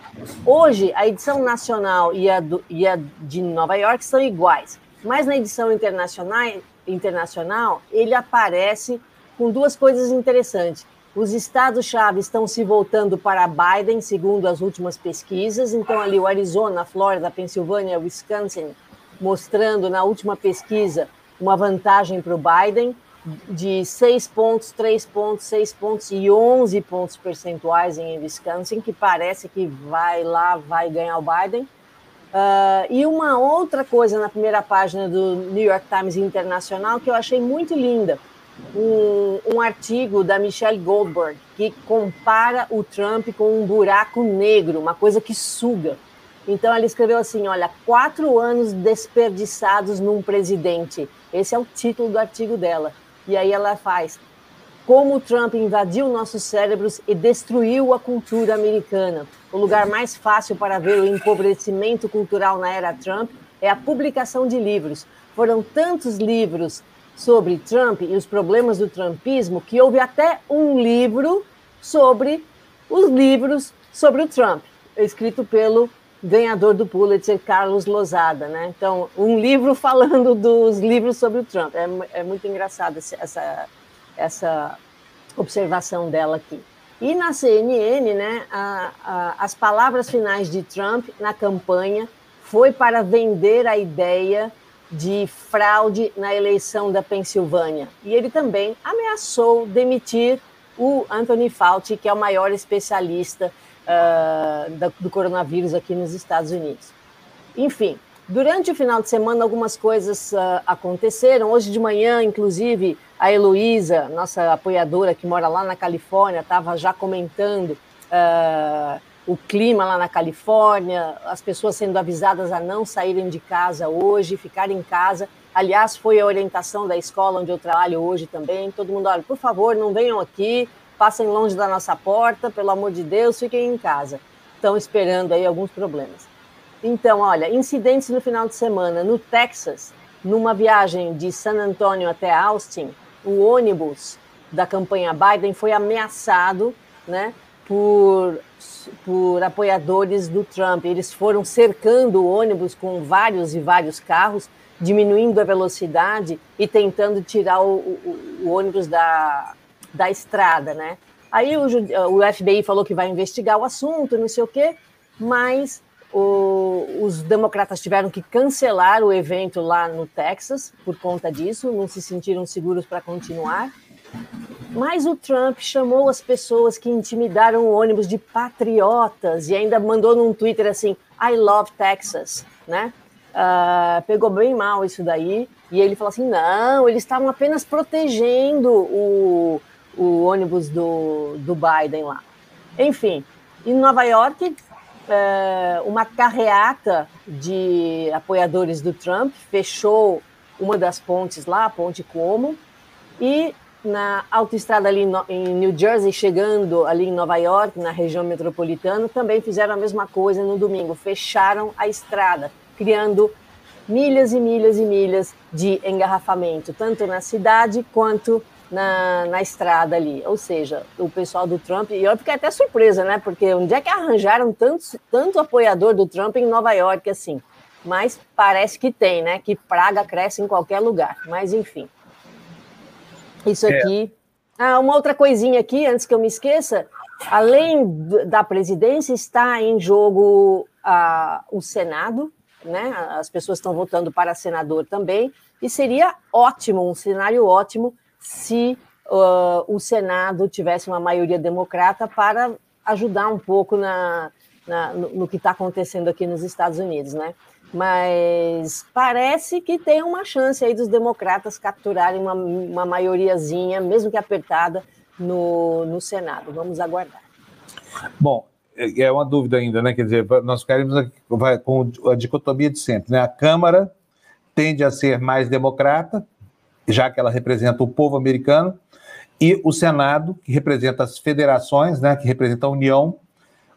Hoje, 0.44 0.92
a 0.96 1.06
edição 1.06 1.44
nacional 1.44 2.12
e 2.12 2.28
a, 2.28 2.40
do, 2.40 2.64
e 2.68 2.88
a 2.88 2.98
de 3.20 3.40
Nova 3.40 3.76
York 3.76 4.04
são 4.04 4.20
iguais, 4.20 4.80
mas 5.04 5.28
na 5.28 5.36
edição 5.36 5.70
internacional, 5.70 6.54
internacional 6.88 7.80
ele 7.92 8.14
aparece 8.14 9.00
com 9.38 9.52
duas 9.52 9.76
coisas 9.76 10.10
interessantes. 10.10 10.84
Os 11.14 11.32
estados-chave 11.32 12.18
estão 12.18 12.48
se 12.48 12.64
voltando 12.64 13.16
para 13.16 13.46
Biden, 13.46 14.00
segundo 14.00 14.48
as 14.48 14.60
últimas 14.60 14.96
pesquisas. 14.96 15.72
Então, 15.72 16.00
ali 16.00 16.18
o 16.18 16.26
Arizona, 16.26 16.80
a 16.80 16.84
Flórida, 16.84 17.28
a 17.28 17.30
Pensilvânia, 17.30 17.96
Wisconsin 17.96 18.74
mostrando 19.20 19.88
na 19.88 20.02
última 20.02 20.36
pesquisa 20.36 21.08
uma 21.42 21.56
vantagem 21.56 22.22
para 22.22 22.34
o 22.34 22.38
Biden 22.38 22.96
de 23.48 23.84
6 23.84 24.28
pontos, 24.28 24.72
3 24.72 25.04
pontos, 25.06 25.44
6 25.46 25.72
pontos 25.74 26.10
e 26.10 26.30
11 26.30 26.80
pontos 26.82 27.16
percentuais 27.16 27.98
em 27.98 28.18
Wisconsin, 28.18 28.80
que 28.80 28.92
parece 28.92 29.48
que 29.48 29.66
vai 29.66 30.24
lá, 30.24 30.56
vai 30.56 30.88
ganhar 30.88 31.18
o 31.18 31.22
Biden. 31.22 31.62
Uh, 31.62 32.86
e 32.88 33.04
uma 33.04 33.38
outra 33.38 33.84
coisa 33.84 34.18
na 34.18 34.28
primeira 34.28 34.62
página 34.62 35.08
do 35.08 35.34
New 35.34 35.62
York 35.62 35.84
Times 35.86 36.16
Internacional 36.16 36.98
que 36.98 37.10
eu 37.10 37.14
achei 37.14 37.38
muito 37.38 37.74
linda, 37.74 38.18
um, 38.74 39.38
um 39.54 39.60
artigo 39.60 40.24
da 40.24 40.38
Michelle 40.38 40.78
Goldberg 40.78 41.38
que 41.56 41.72
compara 41.86 42.66
o 42.70 42.82
Trump 42.82 43.28
com 43.36 43.62
um 43.62 43.66
buraco 43.66 44.22
negro, 44.22 44.80
uma 44.80 44.94
coisa 44.94 45.20
que 45.20 45.34
suga. 45.34 45.98
Então 46.46 46.74
ela 46.74 46.84
escreveu 46.84 47.18
assim: 47.18 47.46
olha, 47.46 47.70
quatro 47.86 48.38
anos 48.38 48.72
desperdiçados 48.72 50.00
num 50.00 50.22
presidente. 50.22 51.08
Esse 51.32 51.54
é 51.54 51.58
o 51.58 51.64
título 51.64 52.10
do 52.10 52.18
artigo 52.18 52.56
dela. 52.56 52.92
E 53.26 53.36
aí 53.36 53.52
ela 53.52 53.76
faz 53.76 54.18
como 54.86 55.16
o 55.16 55.20
Trump 55.20 55.54
invadiu 55.54 56.08
nossos 56.08 56.42
cérebros 56.42 57.00
e 57.06 57.14
destruiu 57.14 57.94
a 57.94 58.00
cultura 58.00 58.54
americana. 58.54 59.26
O 59.52 59.56
lugar 59.56 59.86
mais 59.86 60.16
fácil 60.16 60.56
para 60.56 60.78
ver 60.78 61.00
o 61.00 61.06
empobrecimento 61.06 62.08
cultural 62.08 62.58
na 62.58 62.72
era 62.72 62.92
Trump 62.92 63.30
é 63.60 63.70
a 63.70 63.76
publicação 63.76 64.46
de 64.48 64.58
livros. 64.58 65.06
Foram 65.36 65.62
tantos 65.62 66.16
livros 66.16 66.82
sobre 67.14 67.58
Trump 67.58 68.02
e 68.02 68.16
os 68.16 68.26
problemas 68.26 68.78
do 68.78 68.88
trumpismo 68.88 69.60
que 69.60 69.80
houve 69.80 70.00
até 70.00 70.40
um 70.50 70.80
livro 70.80 71.44
sobre 71.80 72.44
os 72.90 73.08
livros 73.08 73.72
sobre 73.92 74.22
o 74.22 74.28
Trump, 74.28 74.62
escrito 74.96 75.44
pelo 75.44 75.88
ganhador 76.22 76.72
do 76.72 76.86
Pulitzer, 76.86 77.38
Carlos 77.38 77.86
Lozada, 77.86 78.46
né? 78.46 78.72
Então, 78.76 79.10
um 79.16 79.38
livro 79.38 79.74
falando 79.74 80.34
dos 80.36 80.78
livros 80.78 81.16
sobre 81.16 81.40
o 81.40 81.44
Trump. 81.44 81.74
É, 81.74 82.20
é 82.20 82.22
muito 82.22 82.46
engraçado 82.46 82.98
essa, 82.98 83.66
essa 84.16 84.78
observação 85.36 86.10
dela 86.10 86.36
aqui. 86.36 86.62
E 87.00 87.14
na 87.16 87.32
CNN, 87.32 88.14
né, 88.14 88.44
a, 88.50 88.92
a, 89.04 89.34
as 89.38 89.54
palavras 89.54 90.08
finais 90.08 90.48
de 90.48 90.62
Trump 90.62 91.08
na 91.18 91.34
campanha 91.34 92.08
foi 92.44 92.70
para 92.70 93.02
vender 93.02 93.66
a 93.66 93.76
ideia 93.76 94.52
de 94.88 95.26
fraude 95.26 96.12
na 96.16 96.34
eleição 96.34 96.92
da 96.92 97.02
Pensilvânia. 97.02 97.88
E 98.04 98.14
ele 98.14 98.30
também 98.30 98.76
ameaçou 98.84 99.66
demitir 99.66 100.38
o 100.78 101.04
Anthony 101.10 101.50
Fauci, 101.50 101.96
que 101.96 102.08
é 102.08 102.12
o 102.12 102.16
maior 102.16 102.52
especialista 102.52 103.52
uh, 103.86 104.92
do 105.00 105.10
coronavírus 105.10 105.74
aqui 105.74 105.94
nos 105.94 106.14
Estados 106.14 106.50
Unidos. 106.50 106.90
Enfim, 107.56 107.98
durante 108.28 108.70
o 108.70 108.74
final 108.74 109.02
de 109.02 109.08
semana 109.08 109.42
algumas 109.42 109.76
coisas 109.76 110.32
uh, 110.32 110.62
aconteceram. 110.66 111.50
Hoje 111.50 111.70
de 111.70 111.78
manhã, 111.78 112.22
inclusive, 112.22 112.96
a 113.18 113.32
Heloísa, 113.32 114.08
nossa 114.08 114.52
apoiadora 114.52 115.14
que 115.14 115.26
mora 115.26 115.48
lá 115.48 115.64
na 115.64 115.76
Califórnia, 115.76 116.40
estava 116.40 116.76
já 116.76 116.92
comentando 116.92 117.70
uh, 117.72 119.00
o 119.26 119.36
clima 119.36 119.84
lá 119.84 119.98
na 119.98 120.08
Califórnia, 120.08 121.14
as 121.24 121.40
pessoas 121.40 121.76
sendo 121.76 121.96
avisadas 121.96 122.50
a 122.50 122.58
não 122.58 122.84
saírem 122.84 123.28
de 123.28 123.38
casa 123.38 123.88
hoje, 123.88 124.36
ficarem 124.36 124.78
em 124.78 124.82
casa. 124.82 125.28
Aliás, 125.54 125.96
foi 125.96 126.18
a 126.18 126.26
orientação 126.26 126.88
da 126.88 126.96
escola 126.96 127.40
onde 127.40 127.50
eu 127.50 127.58
trabalho 127.58 128.00
hoje 128.00 128.26
também. 128.26 128.70
Todo 128.70 128.92
mundo, 128.92 129.06
olha, 129.06 129.22
por 129.22 129.36
favor, 129.36 129.76
não 129.76 129.92
venham 129.92 130.18
aqui, 130.18 130.68
passem 131.02 131.26
longe 131.26 131.56
da 131.56 131.66
nossa 131.66 131.96
porta, 131.96 132.48
pelo 132.48 132.70
amor 132.70 132.92
de 132.92 133.02
Deus, 133.02 133.36
fiquem 133.36 133.74
em 133.74 133.76
casa. 133.76 134.20
Estão 134.54 134.76
esperando 134.76 135.32
aí 135.32 135.44
alguns 135.44 135.68
problemas. 135.68 136.28
Então, 136.80 137.18
olha, 137.18 137.52
incidentes 137.52 138.08
no 138.08 138.20
final 138.20 138.46
de 138.46 138.54
semana 138.54 139.02
no 139.02 139.18
Texas, 139.18 139.92
numa 140.24 140.54
viagem 140.54 141.14
de 141.14 141.32
San 141.32 141.54
Antonio 141.54 142.08
até 142.08 142.32
Austin, 142.32 142.94
o 143.24 143.40
ônibus 143.40 144.16
da 144.52 144.64
campanha 144.64 145.12
Biden 145.12 145.52
foi 145.52 145.72
ameaçado, 145.72 146.72
né, 147.08 147.34
por 147.66 148.38
por 149.04 149.42
apoiadores 149.42 150.28
do 150.28 150.44
Trump. 150.44 150.84
Eles 150.84 151.12
foram 151.12 151.44
cercando 151.44 152.22
o 152.22 152.32
ônibus 152.32 152.76
com 152.76 153.02
vários 153.02 153.56
e 153.56 153.60
vários 153.60 153.98
carros, 153.98 154.48
diminuindo 154.80 155.40
a 155.40 155.44
velocidade 155.44 156.38
e 156.56 156.68
tentando 156.68 157.20
tirar 157.22 157.60
o, 157.60 157.78
o, 157.78 158.40
o 158.44 158.50
ônibus 158.50 158.86
da, 158.86 159.54
da 159.92 160.10
estrada, 160.10 160.74
né? 160.74 160.98
Aí 161.30 161.56
o, 161.56 161.64
o, 161.64 162.32
FBI 162.32 162.62
falou 162.62 162.84
que 162.84 162.94
vai 162.94 163.08
investigar 163.08 163.58
o 163.58 163.64
assunto, 163.64 164.18
não 164.18 164.28
sei 164.28 164.44
o 164.44 164.46
quê, 164.46 164.76
mas 165.18 165.82
o, 166.12 166.86
os 167.00 167.22
democratas 167.22 167.80
tiveram 167.80 168.10
que 168.10 168.20
cancelar 168.20 169.02
o 169.02 169.10
evento 169.10 169.60
lá 169.60 169.88
no 169.88 170.06
Texas 170.06 170.74
por 170.84 170.98
conta 170.98 171.32
disso, 171.32 171.72
não 171.72 171.88
se 171.88 172.02
sentiram 172.02 172.44
seguros 172.44 172.84
para 172.84 173.00
continuar. 173.00 173.72
Mas 174.70 175.06
o 175.06 175.16
Trump 175.16 175.58
chamou 175.58 176.08
as 176.08 176.20
pessoas 176.20 176.76
que 176.76 176.90
intimidaram 176.90 177.64
o 177.64 177.72
ônibus 177.72 178.06
de 178.06 178.18
patriotas 178.18 179.48
e 179.48 179.54
ainda 179.54 179.78
mandou 179.78 180.16
num 180.16 180.32
Twitter 180.34 180.66
assim: 180.66 180.96
I 181.20 181.36
love 181.36 181.70
Texas, 181.78 182.44
né? 182.66 182.92
Uh, 183.32 184.02
pegou 184.06 184.28
bem 184.28 184.54
mal 184.54 184.84
isso 184.84 185.02
daí. 185.02 185.48
E 185.70 185.80
ele 185.80 185.94
falou 185.94 186.08
assim: 186.08 186.28
não, 186.28 186.88
eles 186.88 187.02
estavam 187.02 187.28
apenas 187.28 187.64
protegendo 187.64 188.70
o, 188.70 189.60
o 189.96 190.24
ônibus 190.24 190.68
do, 190.68 191.36
do 191.38 191.54
Biden 191.54 192.04
lá. 192.04 192.20
Enfim, 192.78 193.24
em 193.66 193.74
Nova 193.74 194.02
York, 194.04 194.44
uh, 194.44 195.88
uma 195.88 196.04
carreata 196.04 197.08
de 197.26 198.10
apoiadores 198.12 198.80
do 198.80 198.92
Trump 198.92 199.32
fechou 199.50 200.22
uma 200.58 200.78
das 200.78 200.98
pontes 200.98 201.46
lá, 201.46 201.64
a 201.64 201.70
Ponte 201.70 202.02
Como, 202.02 202.56
e 203.20 203.54
na 203.84 204.24
autoestrada 204.30 204.88
ali 204.88 205.02
em 205.28 205.48
New 205.54 205.76
Jersey, 205.76 206.12
chegando 206.12 206.86
ali 206.86 207.06
em 207.06 207.12
Nova 207.12 207.36
York, 207.36 207.78
na 207.78 207.90
região 207.90 208.22
metropolitana, 208.22 209.08
também 209.08 209.40
fizeram 209.40 209.74
a 209.74 209.76
mesma 209.76 210.06
coisa 210.06 210.42
no 210.42 210.56
domingo, 210.56 210.94
fecharam 210.94 211.72
a 211.76 211.88
estrada, 211.88 212.52
criando 212.76 213.30
milhas 213.88 214.32
e 214.32 214.38
milhas 214.38 214.78
e 214.78 214.84
milhas 214.84 215.34
de 215.52 215.80
engarrafamento, 215.84 216.72
tanto 216.72 217.06
na 217.06 217.20
cidade 217.20 217.84
quanto 217.92 218.42
na, 218.72 219.26
na 219.26 219.42
estrada 219.42 219.94
ali. 219.94 220.22
Ou 220.24 220.36
seja, 220.36 220.84
o 220.98 221.08
pessoal 221.08 221.46
do 221.46 221.58
Trump, 221.58 221.90
e 221.90 222.02
eu 222.02 222.16
fiquei 222.16 222.34
até 222.34 222.50
surpresa, 222.50 223.04
né? 223.04 223.20
Porque 223.22 223.54
onde 223.54 223.74
é 223.74 223.80
que 223.80 223.88
arranjaram 223.90 224.52
tanto, 224.52 224.98
tanto 225.10 225.38
apoiador 225.38 225.94
do 225.94 226.06
Trump 226.06 226.36
em 226.36 226.46
Nova 226.46 226.72
York 226.72 227.08
assim? 227.10 227.40
Mas 227.84 228.18
parece 228.34 228.78
que 228.78 228.90
tem, 228.90 229.22
né? 229.22 229.38
Que 229.38 229.54
praga 229.54 230.04
cresce 230.04 230.40
em 230.40 230.48
qualquer 230.48 230.80
lugar. 230.80 231.18
Mas 231.26 231.52
enfim. 231.52 231.88
Isso 233.44 233.66
é. 233.66 233.78
aqui. 233.78 234.12
É. 234.58 234.64
Ah, 234.64 234.78
uma 234.78 234.94
outra 234.94 235.14
coisinha 235.14 235.60
aqui, 235.60 235.86
antes 235.86 236.06
que 236.06 236.14
eu 236.14 236.18
me 236.18 236.28
esqueça. 236.28 236.86
Além 237.30 238.06
da 238.26 238.42
presidência, 238.42 239.12
está 239.12 239.60
em 239.60 239.78
jogo 239.78 240.66
ah, 240.82 241.44
o 241.52 241.60
Senado, 241.60 242.32
né? 242.64 242.94
As 243.18 243.28
pessoas 243.28 243.58
estão 243.58 243.74
votando 243.74 244.10
para 244.10 244.34
senador 244.34 244.86
também, 244.86 245.32
e 245.60 245.68
seria 245.68 246.14
ótimo, 246.32 246.88
um 246.88 246.94
cenário 246.94 247.44
ótimo, 247.46 247.94
se 248.22 248.78
uh, 249.10 249.64
o 249.66 249.78
Senado 249.78 250.48
tivesse 250.48 250.88
uma 250.88 251.00
maioria 251.00 251.38
democrata 251.38 252.06
para 252.06 252.52
ajudar 252.86 253.28
um 253.28 253.38
pouco 253.38 253.76
na, 253.76 254.30
na 254.66 254.92
no, 254.94 255.08
no, 255.10 255.28
que 255.28 255.36
está 255.36 255.50
acontecendo 255.50 256.08
aqui 256.08 256.26
nos 256.26 256.42
Estados 256.42 256.78
Unidos, 256.78 257.12
né? 257.12 257.34
Mas 257.74 258.84
parece 258.92 259.60
que 259.60 259.78
tem 259.78 260.02
uma 260.02 260.24
chance 260.24 260.64
aí 260.64 260.74
dos 260.74 260.88
democratas 260.88 261.58
capturarem 261.58 262.20
uma, 262.20 262.34
uma 262.34 262.84
maioriazinha, 262.84 263.80
mesmo 263.80 264.10
que 264.10 264.16
apertada, 264.16 264.82
no, 265.18 265.84
no 265.86 266.00
Senado. 266.00 266.52
Vamos 266.52 266.80
aguardar. 266.80 267.22
Bom, 268.18 268.46
é, 268.76 269.02
é 269.02 269.12
uma 269.12 269.24
dúvida 269.24 269.56
ainda, 269.56 269.82
né? 269.82 269.92
Quer 269.92 270.04
dizer, 270.04 270.26
nós 270.42 270.64
queremos 270.64 271.08
vai, 271.28 271.58
com 271.58 271.90
a 272.06 272.14
dicotomia 272.14 272.70
de 272.70 272.78
sempre, 272.78 273.12
né? 273.12 273.20
A 273.20 273.28
Câmara 273.28 273.92
tende 274.54 274.84
a 274.84 274.90
ser 274.90 275.18
mais 275.18 275.48
democrata, 275.48 276.26
já 276.86 277.10
que 277.10 277.18
ela 277.18 277.30
representa 277.30 277.82
o 277.82 277.88
povo 277.88 278.16
americano, 278.16 278.78
e 279.40 279.60
o 279.64 279.72
Senado, 279.72 280.38
que 280.44 280.52
representa 280.52 281.02
as 281.02 281.18
federações, 281.18 282.00
né? 282.00 282.14
Que 282.14 282.26
representa 282.26 282.66
a 282.66 282.70
União, 282.70 283.16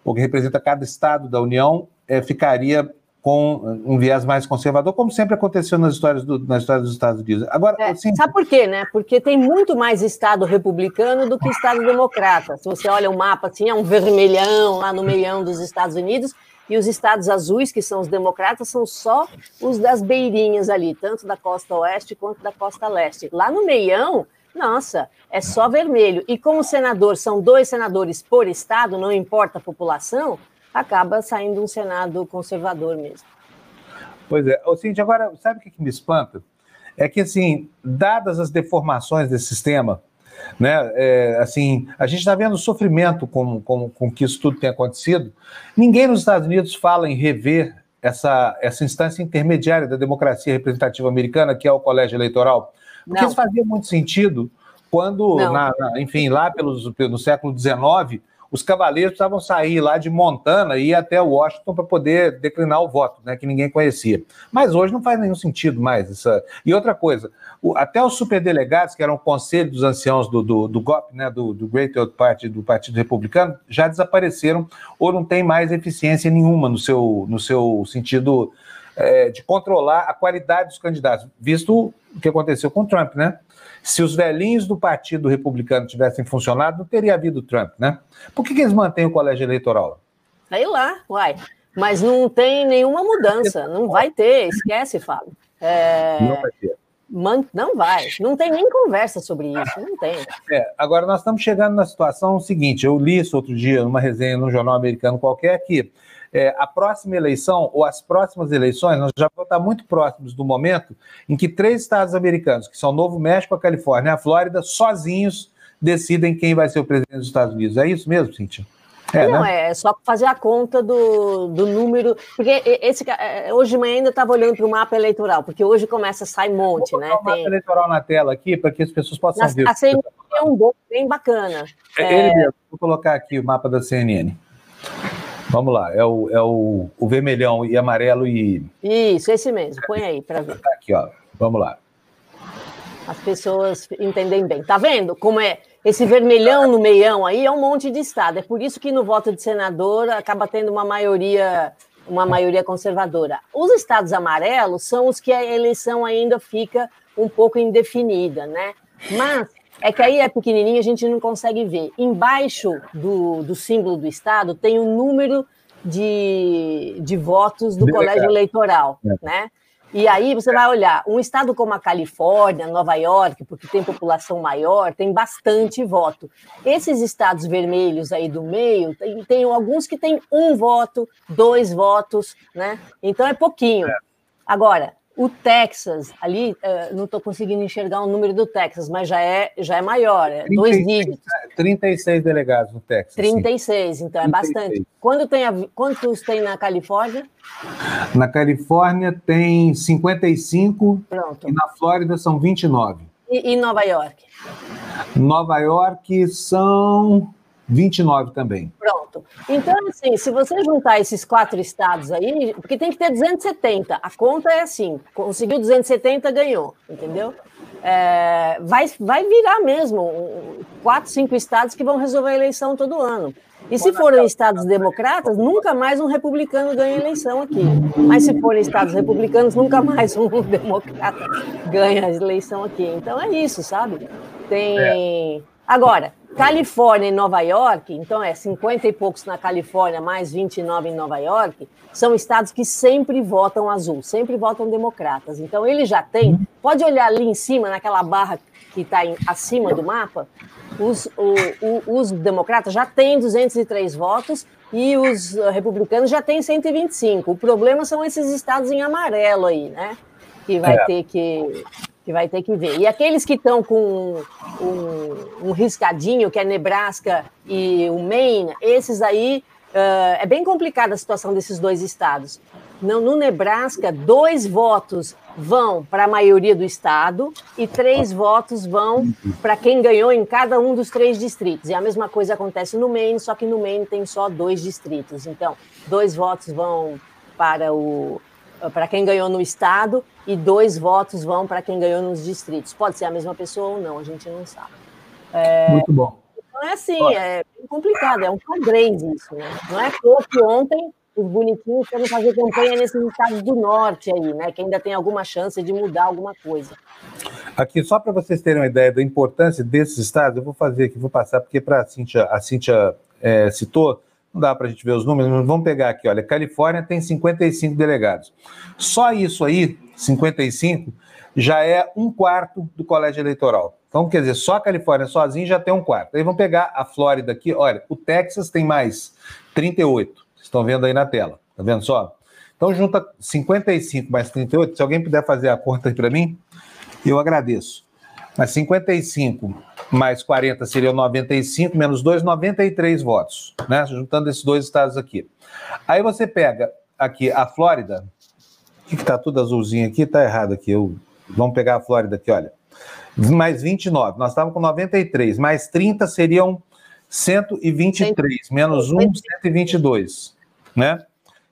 ou 0.04 0.14
que 0.14 0.22
representa 0.22 0.60
cada 0.60 0.84
estado 0.84 1.28
da 1.28 1.42
União, 1.42 1.88
é, 2.08 2.22
ficaria 2.22 2.88
com 3.26 3.82
um 3.84 3.98
viés 3.98 4.24
mais 4.24 4.46
conservador, 4.46 4.94
como 4.94 5.10
sempre 5.10 5.34
aconteceu 5.34 5.80
nas 5.80 5.96
histórias, 5.96 6.24
do, 6.24 6.38
nas 6.38 6.62
histórias 6.62 6.84
dos 6.84 6.94
Estados 6.94 7.22
Unidos. 7.22 7.48
Agora, 7.50 7.76
é, 7.80 7.90
assim... 7.90 8.16
Sabe 8.16 8.32
por 8.32 8.46
quê, 8.46 8.68
né? 8.68 8.86
Porque 8.94 9.20
tem 9.20 9.36
muito 9.36 9.76
mais 9.76 10.04
Estado 10.04 10.46
republicano 10.46 11.28
do 11.28 11.40
que 11.40 11.50
Estado 11.50 11.80
democrata. 11.84 12.56
Se 12.58 12.66
você 12.66 12.88
olha 12.88 13.10
o 13.10 13.18
mapa, 13.18 13.48
assim, 13.48 13.68
é 13.68 13.74
um 13.74 13.84
vermelhão 13.84 14.78
lá 14.78 14.94
no 14.94 15.04
meião 15.04 15.44
dos 15.44 15.60
Estados 15.60 15.96
Unidos, 15.96 16.36
e 16.70 16.78
os 16.78 16.88
estados 16.88 17.30
azuis, 17.30 17.72
que 17.72 17.82
são 17.82 18.02
os 18.02 18.08
democratas, 18.08 18.70
são 18.70 18.86
só 18.86 19.28
os 19.62 19.78
das 19.78 20.02
beirinhas 20.02 20.70
ali, 20.70 20.96
tanto 20.96 21.26
da 21.28 21.38
costa 21.38 21.76
oeste 21.76 22.16
quanto 22.16 22.42
da 22.42 22.52
costa 22.52 22.88
leste. 22.88 23.30
Lá 23.32 23.52
no 23.52 23.66
meião, 23.66 24.26
nossa, 24.56 25.10
é 25.30 25.42
só 25.42 25.68
vermelho. 25.70 26.24
E 26.28 26.38
como 26.38 26.64
senador 26.64 27.18
são 27.18 27.42
dois 27.42 27.68
senadores 27.68 28.24
por 28.24 28.48
estado, 28.48 28.98
não 28.98 29.12
importa 29.12 29.58
a 29.58 29.62
população, 29.62 30.40
acaba 30.74 31.22
saindo 31.22 31.62
um 31.62 31.68
Senado 31.68 32.26
conservador 32.26 32.98
mesmo. 32.98 33.28
Pois 34.28 34.48
é. 34.48 34.62
Ô, 34.66 34.76
Cintia, 34.76 35.04
agora, 35.04 35.32
sabe 35.42 35.60
o 35.60 35.62
que 35.62 35.82
me 35.82 35.90
espanta? 35.90 36.42
É 36.98 37.08
que, 37.08 37.22
assim, 37.22 37.70
dadas 37.84 38.40
as 38.40 38.50
deformações 38.50 39.30
desse 39.30 39.46
sistema, 39.46 40.02
né, 40.60 40.92
é, 40.96 41.38
assim, 41.40 41.88
a 41.98 42.08
gente 42.08 42.20
está 42.20 42.36
vendo 42.36 42.54
o 42.54 42.58
sofrimento 42.58 43.28
com, 43.28 43.62
com, 43.62 43.90
com 43.90 44.12
que 44.12 44.24
isso 44.24 44.40
tudo 44.40 44.60
tem 44.60 44.70
acontecido, 44.70 45.34
ninguém 45.76 46.08
nos 46.08 46.20
Estados 46.20 46.48
Unidos 46.48 46.76
fala 46.76 47.10
em 47.10 47.16
rever 47.16 47.76
essa, 48.02 48.58
essa 48.62 48.86
instância 48.86 49.24
intermediária 49.24 49.88
da 49.88 49.96
democracia 49.96 50.54
representativa 50.54 51.08
americana, 51.08 51.56
que 51.56 51.68
é 51.68 51.72
o 51.72 51.80
colégio 51.80 52.16
eleitoral. 52.16 52.72
Porque 53.04 53.22
Não. 53.22 53.28
isso 53.28 53.36
fazia 53.36 53.64
muito 53.66 53.88
sentido 53.88 54.50
quando, 54.92 55.38
na, 55.38 55.72
na, 55.78 56.00
enfim, 56.00 56.30
lá 56.30 56.52
pelos, 56.52 56.86
no 56.98 57.18
século 57.18 57.58
XIX, 57.58 58.22
os 58.56 58.64
cavaleiros 58.64 59.12
precisavam 59.12 59.40
sair 59.40 59.82
lá 59.82 59.98
de 59.98 60.10
Montana 60.10 60.78
e 60.78 60.88
ir 60.88 60.94
até 60.96 61.22
Washington 61.22 61.76
para 61.76 61.84
poder 61.84 62.40
declinar 62.40 62.82
o 62.82 62.88
voto, 62.88 63.22
né, 63.24 63.36
que 63.36 63.46
ninguém 63.46 63.70
conhecia. 63.70 64.24
Mas 64.50 64.74
hoje 64.74 64.94
não 64.94 65.04
faz 65.04 65.20
nenhum 65.20 65.36
sentido 65.36 65.82
mais. 65.82 66.10
Essa... 66.10 66.42
E 66.66 66.74
outra 66.74 66.96
coisa, 66.96 67.30
o, 67.62 67.78
até 67.78 68.02
os 68.02 68.14
superdelegados, 68.14 68.96
que 68.96 69.04
eram 69.04 69.16
o 69.16 69.20
conselho 69.20 69.70
dos 69.70 69.84
anciãos 69.84 70.30
do, 70.32 70.42
do, 70.42 70.68
do 70.70 70.80
GOP, 70.80 71.14
né, 71.14 71.30
do, 71.30 71.54
do 71.54 71.68
Great 71.68 71.98
Old 72.00 72.14
Party, 72.14 72.48
do 72.48 72.64
Partido 72.64 72.96
Republicano, 72.96 73.56
já 73.68 73.90
desapareceram 73.90 74.68
ou 74.98 75.12
não 75.12 75.26
tem 75.26 75.44
mais 75.44 75.72
eficiência 75.72 76.32
nenhuma 76.32 76.70
no 76.70 76.78
seu, 76.78 77.26
no 77.28 77.40
seu 77.40 77.84
sentido 77.86 78.54
é, 78.96 79.30
de 79.30 79.44
controlar 79.44 80.02
a 80.02 80.14
qualidade 80.14 80.70
dos 80.70 80.78
candidatos, 80.78 81.28
visto 81.40 81.94
o 82.16 82.20
que 82.22 82.30
aconteceu 82.30 82.72
com 82.72 82.82
o 82.82 82.88
Trump, 82.88 83.16
né? 83.16 83.40
Se 83.84 84.02
os 84.02 84.16
velhinhos 84.16 84.68
do 84.68 84.78
Partido 84.78 85.28
Republicano 85.28 85.86
tivessem 85.86 86.26
funcionado, 86.26 86.80
não 86.80 86.86
teria 86.86 87.14
havido 87.14 87.42
Trump, 87.42 87.72
né? 87.78 88.00
Por 88.34 88.44
que, 88.44 88.56
que 88.56 88.62
eles 88.62 88.74
mantêm 88.74 89.06
o 89.06 89.12
colégio 89.12 89.44
eleitoral? 89.44 90.00
Aí 90.50 90.66
lá, 90.66 91.02
uai. 91.10 91.36
Mas 91.76 92.02
não 92.02 92.30
tem 92.30 92.66
nenhuma 92.66 93.04
mudança, 93.04 93.68
não 93.68 93.90
vai 93.90 94.10
ter, 94.10 94.48
esquece, 94.48 95.00
Fábio. 95.00 95.34
É... 95.60 96.18
Não 96.22 96.42
vai 96.42 96.52
ter. 96.60 96.76
Man... 97.08 97.46
Não 97.54 97.76
vai, 97.76 98.08
não 98.20 98.36
tem 98.36 98.50
nem 98.50 98.68
conversa 98.70 99.20
sobre 99.20 99.48
isso, 99.50 99.80
não 99.80 99.96
tem. 99.98 100.16
É, 100.52 100.74
agora 100.78 101.06
nós 101.06 101.20
estamos 101.20 101.42
chegando 101.42 101.76
na 101.76 101.86
situação 101.86 102.40
seguinte: 102.40 102.86
eu 102.86 102.98
li 102.98 103.20
isso 103.20 103.36
outro 103.36 103.56
dia 103.56 103.84
numa 103.84 104.00
resenha 104.00 104.38
num 104.38 104.50
jornal 104.50 104.76
americano 104.76 105.20
qualquer 105.20 105.60
que 105.60 105.92
é, 106.36 106.54
a 106.58 106.68
próxima 106.68 107.16
eleição, 107.16 107.70
ou 107.74 107.86
as 107.86 108.02
próximas 108.02 108.52
eleições, 108.52 109.00
nós 109.00 109.14
já 109.18 109.30
vamos 109.34 109.46
estar 109.46 109.58
muito 109.58 109.86
próximos 109.86 110.34
do 110.34 110.44
momento 110.44 110.94
em 111.30 111.38
que 111.38 111.48
três 111.48 111.82
estados 111.82 112.14
americanos, 112.14 112.68
que 112.68 112.78
são 112.78 112.92
Novo 112.92 113.18
México, 113.18 113.56
a 113.56 113.60
Califórnia 113.60 114.10
e 114.10 114.14
a 114.14 114.18
Flórida, 114.18 114.62
sozinhos 114.62 115.50
decidem 115.82 116.36
quem 116.36 116.54
vai 116.54 116.68
ser 116.68 116.80
o 116.80 116.84
presidente 116.84 117.20
dos 117.20 117.28
Estados 117.28 117.56
Unidos. 117.56 117.78
É 117.78 117.88
isso 117.88 118.10
mesmo, 118.10 118.34
Cintia? 118.34 118.66
É, 119.14 119.30
não, 119.30 119.44
né? 119.44 119.70
é 119.70 119.74
só 119.74 119.96
fazer 120.04 120.26
a 120.26 120.36
conta 120.36 120.84
do, 120.84 121.48
do 121.48 121.68
número. 121.68 122.18
Porque 122.36 122.62
esse, 122.82 123.10
é, 123.10 123.54
hoje 123.54 123.72
de 123.72 123.78
manhã 123.78 123.96
ainda 123.96 124.10
estava 124.10 124.34
olhando 124.34 124.58
para 124.58 124.66
o 124.66 124.70
mapa 124.70 124.94
eleitoral, 124.94 125.42
porque 125.42 125.64
hoje 125.64 125.88
começa 125.88 126.26
a 126.26 126.28
sair 126.28 126.52
monte, 126.54 126.92
Vou 126.92 127.00
né? 127.00 127.12
o 127.12 127.24
mapa 127.24 127.40
eleitoral 127.40 127.88
na 127.88 128.02
tela 128.02 128.34
aqui 128.34 128.58
para 128.58 128.72
que 128.72 128.84
as 128.84 128.92
pessoas 128.92 129.18
possam 129.18 129.48
Na, 129.48 129.54
ver. 129.54 129.70
A 129.70 129.74
CNN 129.74 130.02
é 130.34 130.42
um 130.42 130.54
bom, 130.54 130.74
bem 130.90 131.08
bacana. 131.08 131.64
É, 131.98 132.04
é... 132.04 132.28
Ele 132.28 132.36
mesmo. 132.36 132.54
Vou 132.70 132.78
colocar 132.78 133.14
aqui 133.14 133.40
o 133.40 133.44
mapa 133.44 133.70
da 133.70 133.82
CNN. 133.82 134.36
Vamos 135.50 135.74
lá, 135.74 135.94
é 135.94 136.04
o, 136.04 136.30
é 136.32 136.42
o, 136.42 136.90
o 136.98 137.08
vermelhão 137.08 137.66
e 137.66 137.78
amarelo 137.78 138.28
e. 138.28 138.64
Isso, 138.84 139.32
esse 139.32 139.52
mesmo, 139.52 139.82
põe 139.86 140.04
aí 140.04 140.22
para 140.22 140.42
ver. 140.42 140.60
Tá 140.60 140.72
aqui, 140.74 140.94
ó. 140.94 141.10
Vamos 141.40 141.62
lá. 141.62 141.78
As 143.08 143.18
pessoas 143.20 143.88
entendem 144.00 144.48
bem. 144.48 144.64
Tá 144.64 144.78
vendo 144.78 145.16
como 145.16 145.40
é? 145.40 145.60
Esse 145.84 146.06
vermelhão 146.06 146.68
no 146.68 146.80
meião 146.80 147.26
aí 147.26 147.46
é 147.46 147.52
um 147.52 147.62
monte 147.62 147.92
de 147.92 148.00
estado. 148.00 148.40
É 148.40 148.42
por 148.42 148.62
isso 148.62 148.80
que 148.80 148.92
no 148.92 149.04
voto 149.04 149.32
de 149.32 149.42
senador 149.42 150.10
acaba 150.10 150.48
tendo 150.48 150.72
uma 150.72 150.84
maioria, 150.84 151.74
uma 152.08 152.26
maioria 152.26 152.64
conservadora. 152.64 153.40
Os 153.54 153.72
estados 153.72 154.12
amarelos 154.12 154.84
são 154.84 155.08
os 155.08 155.20
que 155.20 155.32
a 155.32 155.46
eleição 155.46 156.04
ainda 156.04 156.40
fica 156.40 156.90
um 157.16 157.30
pouco 157.30 157.60
indefinida, 157.60 158.48
né? 158.48 158.74
Mas 159.12 159.48
é 159.86 159.92
que 159.92 160.02
aí 160.02 160.20
é 160.20 160.28
pequenininho, 160.28 160.80
a 160.80 160.82
gente 160.82 161.08
não 161.08 161.20
consegue 161.20 161.64
ver. 161.64 161.92
Embaixo 161.96 162.82
do, 162.92 163.44
do 163.44 163.54
símbolo 163.54 163.98
do 163.98 164.08
Estado 164.08 164.56
tem 164.56 164.80
o 164.80 164.84
número 164.84 165.46
de, 165.84 166.98
de 167.02 167.16
votos 167.16 167.78
do 167.78 167.86
Delegado. 167.86 168.04
colégio 168.04 168.32
eleitoral, 168.32 169.00
é. 169.06 169.16
né? 169.22 169.52
E 169.94 170.08
aí 170.08 170.34
você 170.34 170.52
vai 170.52 170.68
olhar, 170.68 171.04
um 171.08 171.20
estado 171.20 171.54
como 171.54 171.72
a 171.72 171.80
Califórnia, 171.80 172.66
Nova 172.66 172.96
York, 172.96 173.46
porque 173.46 173.68
tem 173.68 173.84
população 173.84 174.42
maior, 174.42 174.92
tem 174.96 175.14
bastante 175.14 175.86
voto. 175.86 176.32
Esses 176.66 177.00
estados 177.00 177.46
vermelhos 177.46 178.12
aí 178.12 178.28
do 178.28 178.42
meio, 178.42 178.96
tem, 178.96 179.24
tem 179.24 179.44
alguns 179.44 179.86
que 179.86 180.00
têm 180.00 180.20
um 180.32 180.56
voto, 180.58 181.08
dois 181.30 181.72
votos, 181.72 182.36
né? 182.56 182.80
Então 183.04 183.28
é 183.28 183.36
pouquinho. 183.36 183.88
É. 183.88 183.96
Agora, 184.48 184.94
o 185.18 185.30
Texas, 185.30 186.12
ali, 186.22 186.52
uh, 186.52 186.96
não 186.96 187.06
estou 187.06 187.22
conseguindo 187.22 187.64
enxergar 187.64 188.02
o 188.02 188.08
número 188.08 188.34
do 188.34 188.46
Texas, 188.46 188.90
mas 188.90 189.08
já 189.08 189.22
é, 189.22 189.52
já 189.58 189.78
é 189.78 189.82
maior, 189.82 190.30
é 190.30 190.44
36, 190.44 190.56
dois 190.56 190.86
dígitos. 190.86 191.26
36 191.56 192.24
delegados 192.24 192.74
no 192.74 192.82
Texas. 192.82 193.16
36, 193.16 193.98
sim. 193.98 194.06
então 194.06 194.22
36. 194.22 194.26
é 194.26 194.28
bastante. 194.28 194.88
Quando 195.00 195.28
tem 195.28 195.46
a, 195.46 195.54
quantos 195.74 196.22
tem 196.22 196.42
na 196.42 196.58
Califórnia? 196.58 197.26
Na 198.14 198.28
Califórnia 198.28 199.22
tem 199.26 199.74
55 199.74 201.02
Pronto. 201.10 201.48
e 201.48 201.52
na 201.52 201.68
Flórida 201.78 202.18
são 202.18 202.38
29. 202.38 203.06
E, 203.30 203.54
e 203.54 203.56
Nova 203.56 203.84
York? 203.84 204.24
Nova 205.16 205.60
York 205.60 206.28
são 206.28 207.34
29 207.68 208.32
também. 208.32 208.72
Pronto. 208.80 209.24
Então, 209.50 209.76
assim, 209.88 210.18
se 210.18 210.32
você 210.32 210.64
juntar 210.64 211.00
esses 211.00 211.26
quatro 211.26 211.60
estados 211.60 212.12
aí, 212.12 212.54
porque 212.56 212.78
tem 212.78 212.92
que 212.92 212.98
ter 212.98 213.10
270. 213.10 214.00
A 214.02 214.10
conta 214.12 214.50
é 214.50 214.62
assim: 214.62 215.00
conseguiu 215.14 215.60
270, 215.60 216.32
ganhou, 216.32 216.76
entendeu? 216.90 217.34
É, 217.84 218.58
vai, 218.62 218.86
vai 219.00 219.24
virar 219.24 219.62
mesmo 219.62 220.58
quatro, 220.82 221.10
cinco 221.10 221.36
estados 221.36 221.76
que 221.76 221.84
vão 221.84 221.98
resolver 221.98 222.30
a 222.30 222.36
eleição 222.36 222.76
todo 222.76 223.00
ano. 223.00 223.34
E 223.70 223.80
se 223.80 223.92
forem 223.94 224.24
estados 224.26 224.64
democratas, 224.66 225.38
nunca 225.38 225.74
mais 225.74 226.00
um 226.00 226.06
republicano 226.06 226.76
ganha 226.76 226.98
eleição 226.98 227.42
aqui. 227.42 227.64
Mas 227.98 228.24
se 228.24 228.40
forem 228.40 228.62
estados 228.62 228.94
republicanos, 228.94 229.56
nunca 229.56 229.82
mais 229.82 230.16
um 230.16 230.30
democrata 230.42 231.28
ganha 231.72 232.06
a 232.06 232.12
eleição 232.12 232.64
aqui. 232.64 232.86
Então 232.86 233.20
é 233.20 233.30
isso, 233.30 233.64
sabe? 233.64 234.08
Tem. 234.48 235.44
Agora, 235.68 236.14
Califórnia 236.36 237.08
e 237.08 237.12
Nova 237.14 237.40
York, 237.40 237.94
então 237.94 238.22
é 238.22 238.34
50 238.34 238.88
e 238.88 238.92
poucos 238.92 239.24
na 239.24 239.38
Califórnia, 239.38 240.02
mais 240.02 240.34
29 240.34 240.90
em 240.90 240.94
Nova 240.94 241.18
York, 241.18 241.68
são 241.94 242.14
estados 242.14 242.52
que 242.52 242.66
sempre 242.66 243.22
votam 243.22 243.70
azul, 243.70 244.04
sempre 244.04 244.36
votam 244.36 244.70
democratas. 244.70 245.40
Então 245.40 245.66
ele 245.66 245.86
já 245.86 246.04
tem. 246.04 246.38
Pode 246.62 246.84
olhar 246.84 247.08
ali 247.08 247.24
em 247.24 247.34
cima, 247.34 247.70
naquela 247.70 248.04
barra 248.04 248.38
que 248.74 248.82
está 248.82 249.00
acima 249.26 249.74
do 249.74 249.82
mapa, 249.82 250.28
os, 250.78 251.06
o, 251.18 251.34
o, 251.62 252.00
os 252.00 252.12
democratas 252.12 252.74
já 252.74 252.86
têm 252.86 253.18
203 253.18 253.96
votos 253.96 254.46
e 254.74 254.98
os 254.98 255.36
republicanos 255.54 256.10
já 256.10 256.22
têm 256.22 256.42
125. 256.42 257.32
O 257.32 257.38
problema 257.38 257.86
são 257.86 258.04
esses 258.04 258.30
estados 258.34 258.70
em 258.72 258.82
amarelo 258.82 259.46
aí, 259.46 259.70
né? 259.70 259.98
Que 260.46 260.60
vai 260.60 260.76
é. 260.76 260.86
ter 260.86 261.04
que 261.04 261.64
que 262.06 262.14
vai 262.14 262.30
ter 262.30 262.44
que 262.44 262.56
ver. 262.56 262.80
E 262.80 262.86
aqueles 262.86 263.26
que 263.26 263.34
estão 263.34 263.64
com 263.64 264.22
um, 264.62 265.48
um, 265.50 265.52
riscadinho, 265.52 266.30
que 266.30 266.38
é 266.38 266.44
Nebraska 266.44 267.26
e 267.48 267.90
o 267.90 268.00
Maine, 268.00 268.54
esses 268.62 269.02
aí 269.02 269.44
uh, 269.72 270.22
é 270.22 270.26
bem 270.28 270.44
complicada 270.44 270.94
a 270.94 270.98
situação 270.98 271.34
desses 271.34 271.58
dois 271.58 271.82
estados. 271.82 272.40
No, 272.80 273.02
no 273.02 273.16
Nebraska, 273.16 273.92
dois 273.92 274.46
votos 274.46 275.16
vão 275.36 275.84
para 275.84 276.04
a 276.04 276.08
maioria 276.08 276.56
do 276.56 276.64
estado 276.64 277.34
e 277.58 277.66
três 277.66 278.14
votos 278.14 278.66
vão 278.66 279.12
para 279.42 279.58
quem 279.58 279.82
ganhou 279.82 280.12
em 280.12 280.26
cada 280.26 280.60
um 280.60 280.76
dos 280.76 280.92
três 280.92 281.18
distritos. 281.18 281.72
E 281.72 281.74
a 281.74 281.82
mesma 281.82 282.08
coisa 282.08 282.36
acontece 282.36 282.78
no 282.78 282.88
Maine, 282.88 283.20
só 283.20 283.34
que 283.34 283.46
no 283.46 283.60
Maine 283.60 283.88
tem 283.88 284.06
só 284.06 284.30
dois 284.30 284.62
distritos. 284.62 285.26
Então, 285.26 285.58
dois 285.88 286.16
votos 286.16 286.54
vão 286.54 287.00
para 287.36 287.74
o 287.74 288.22
para 288.74 288.88
quem 288.88 289.04
ganhou 289.04 289.28
no 289.28 289.42
estado 289.42 290.04
e 290.28 290.36
dois 290.36 290.78
votos 290.78 291.24
vão 291.24 291.46
para 291.46 291.62
quem 291.62 291.80
ganhou 291.80 292.02
nos 292.02 292.24
distritos. 292.24 292.74
Pode 292.74 292.98
ser 292.98 293.06
a 293.06 293.12
mesma 293.12 293.36
pessoa 293.36 293.76
ou 293.76 293.82
não, 293.82 294.00
a 294.00 294.04
gente 294.04 294.30
não 294.30 294.46
sabe. 294.46 294.72
É, 295.34 295.70
Muito 295.70 295.92
bom. 295.92 296.18
Então 296.38 296.64
é 296.64 296.74
assim, 296.74 297.16
é 297.16 297.44
complicado, 297.68 298.24
é 298.24 298.32
um 298.32 298.38
xadrez 298.40 299.02
isso, 299.02 299.36
né? 299.36 299.46
Não 299.70 299.80
é 299.80 299.92
que 299.92 300.42
ontem 300.42 300.94
os 301.16 301.28
bonitinhos 301.28 301.88
querem 301.88 302.08
fazer 302.08 302.34
campanha 302.34 302.78
nesses 302.78 303.02
estados 303.02 303.42
do 303.42 303.56
norte 303.56 304.12
aí, 304.12 304.34
né? 304.34 304.52
Que 304.52 304.62
ainda 304.62 304.80
tem 304.80 304.94
alguma 304.94 305.24
chance 305.24 305.62
de 305.62 305.72
mudar 305.72 306.06
alguma 306.06 306.34
coisa. 306.44 306.76
Aqui, 307.56 307.84
só 307.84 308.00
para 308.00 308.12
vocês 308.12 308.42
terem 308.42 308.62
uma 308.62 308.68
ideia 308.68 308.92
da 308.92 309.02
importância 309.02 309.64
desses 309.64 309.98
estados, 309.98 310.38
eu 310.38 310.44
vou 310.44 310.54
fazer 310.54 310.86
aqui, 310.86 311.00
vou 311.00 311.10
passar, 311.10 311.40
porque 311.40 311.62
para 311.62 311.82
a 311.82 311.86
Cíntia, 311.86 312.24
a 312.26 312.42
Cíntia 312.42 312.96
é, 313.22 313.50
citou, 313.50 314.02
não 314.34 314.42
dá 314.42 314.54
para 314.54 314.68
a 314.68 314.70
gente 314.70 314.84
ver 314.84 314.92
os 314.92 315.06
números, 315.06 315.32
mas 315.32 315.48
vamos 315.48 315.64
pegar 315.64 315.90
aqui, 315.90 316.10
olha, 316.10 316.22
Califórnia 316.22 316.84
tem 316.84 317.00
55 317.00 317.76
delegados. 317.76 318.34
Só 318.78 319.14
isso 319.14 319.46
aí, 319.46 319.80
55, 319.96 320.94
já 321.36 321.64
é 321.64 321.92
um 321.96 322.12
quarto 322.12 322.70
do 322.76 322.84
colégio 322.84 323.22
eleitoral. 323.22 323.78
Então, 323.90 324.10
quer 324.10 324.20
dizer, 324.22 324.36
só 324.36 324.56
a 324.56 324.62
Califórnia 324.62 325.08
sozinha 325.08 325.46
já 325.46 325.60
tem 325.60 325.74
um 325.74 325.84
quarto. 325.84 326.16
Aí 326.16 326.24
vamos 326.24 326.38
pegar 326.38 326.72
a 326.76 326.84
Flórida 326.84 327.32
aqui, 327.32 327.54
olha, 327.54 327.84
o 327.88 327.96
Texas 327.96 328.50
tem 328.50 328.66
mais 328.66 329.16
38, 329.54 330.14
vocês 330.14 330.46
estão 330.46 330.64
vendo 330.64 330.86
aí 330.86 330.94
na 330.94 331.06
tela, 331.06 331.40
tá 331.56 331.64
vendo 331.64 331.84
só? 331.84 332.16
Então, 332.58 332.74
junta 332.74 333.06
55 333.20 334.12
mais 334.12 334.30
38, 334.30 334.76
se 334.76 334.82
alguém 334.82 335.04
puder 335.04 335.26
fazer 335.26 335.50
a 335.50 335.58
conta 335.58 335.90
aí 335.90 335.96
para 335.96 336.10
mim, 336.10 336.38
eu 337.06 337.20
agradeço. 337.20 337.86
Mas 338.38 338.52
55 338.52 339.56
mais 339.92 340.24
40 340.24 340.66
seria 340.66 340.92
95, 340.92 341.78
menos 341.78 342.02
2, 342.02 342.24
93 342.24 343.02
votos, 343.02 343.56
né? 343.70 343.86
Juntando 343.86 344.30
esses 344.30 344.44
dois 344.44 344.66
estados 344.66 344.98
aqui. 344.98 345.30
Aí 345.88 346.02
você 346.02 346.28
pega 346.28 346.72
aqui 346.98 347.32
a 347.32 347.46
Flórida, 347.46 348.06
que 348.88 348.96
está 348.96 349.18
tudo 349.18 349.40
azulzinho 349.40 349.88
aqui, 349.88 350.04
está 350.04 350.24
errado 350.24 350.54
aqui. 350.54 350.72
Eu, 350.72 350.96
vamos 351.30 351.54
pegar 351.54 351.78
a 351.78 351.82
Flórida 351.82 352.16
aqui, 352.16 352.32
olha. 352.32 352.52
Mais 353.18 353.62
29, 353.62 354.20
nós 354.20 354.32
estávamos 354.32 354.54
com 354.54 354.60
93, 354.60 355.38
mais 355.38 355.68
30 355.70 356.06
seriam 356.08 356.62
123, 357.10 358.50
menos 358.52 358.92
1, 358.92 358.98
122, 359.42 360.36
né? 360.76 361.00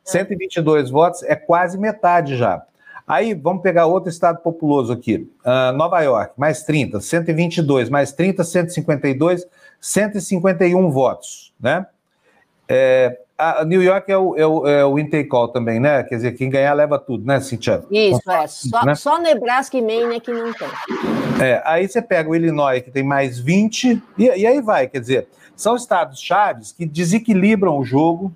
122 0.04 0.90
votos 0.90 1.24
é 1.24 1.36
quase 1.36 1.78
metade 1.78 2.36
já. 2.36 2.62
Aí, 3.08 3.34
vamos 3.34 3.62
pegar 3.62 3.86
outro 3.86 4.10
estado 4.10 4.40
populoso 4.42 4.92
aqui. 4.92 5.30
Uh, 5.46 5.76
Nova 5.76 6.02
York, 6.02 6.34
mais 6.38 6.64
30, 6.64 7.00
122, 7.02 7.90
mais 7.90 8.12
30, 8.14 8.44
152, 8.44 9.46
151 9.80 10.90
votos, 10.90 11.54
né? 11.60 11.86
É, 12.68 13.20
a 13.38 13.66
New 13.66 13.82
York 13.82 14.12
é 14.12 14.18
o, 14.18 14.36
é 14.36 14.46
o, 14.46 14.68
é 14.68 14.86
o 14.86 15.00
Intercall 15.00 15.48
também, 15.48 15.80
né? 15.80 16.04
Quer 16.04 16.16
dizer, 16.16 16.32
quem 16.34 16.50
ganhar 16.50 16.74
leva 16.74 17.00
tudo, 17.00 17.26
né, 17.26 17.40
Cintia? 17.40 17.84
Isso, 17.90 18.30
é. 18.30 18.48
Só, 18.48 18.86
né? 18.86 18.96
só 18.96 19.20
Nebraska 19.20 19.78
e 19.78 19.82
Maine 19.82 20.16
é 20.16 20.20
que 20.20 20.32
não 20.32 20.54
tem. 20.54 20.68
É, 21.42 21.62
aí 21.66 21.88
você 21.88 22.02
pega 22.02 22.30
o 22.30 22.36
Illinois, 22.36 22.82
que 22.82 22.92
tem 22.92 23.04
mais 23.04 23.40
20, 23.40 24.02
e, 24.18 24.26
e 24.26 24.46
aí 24.46 24.62
vai, 24.62 24.88
quer 24.88 25.00
dizer, 25.00 25.28
são 25.56 25.76
estados 25.76 26.20
chaves 26.20 26.72
que 26.72 26.86
desequilibram 26.86 27.78
o 27.78 27.84
jogo 27.84 28.32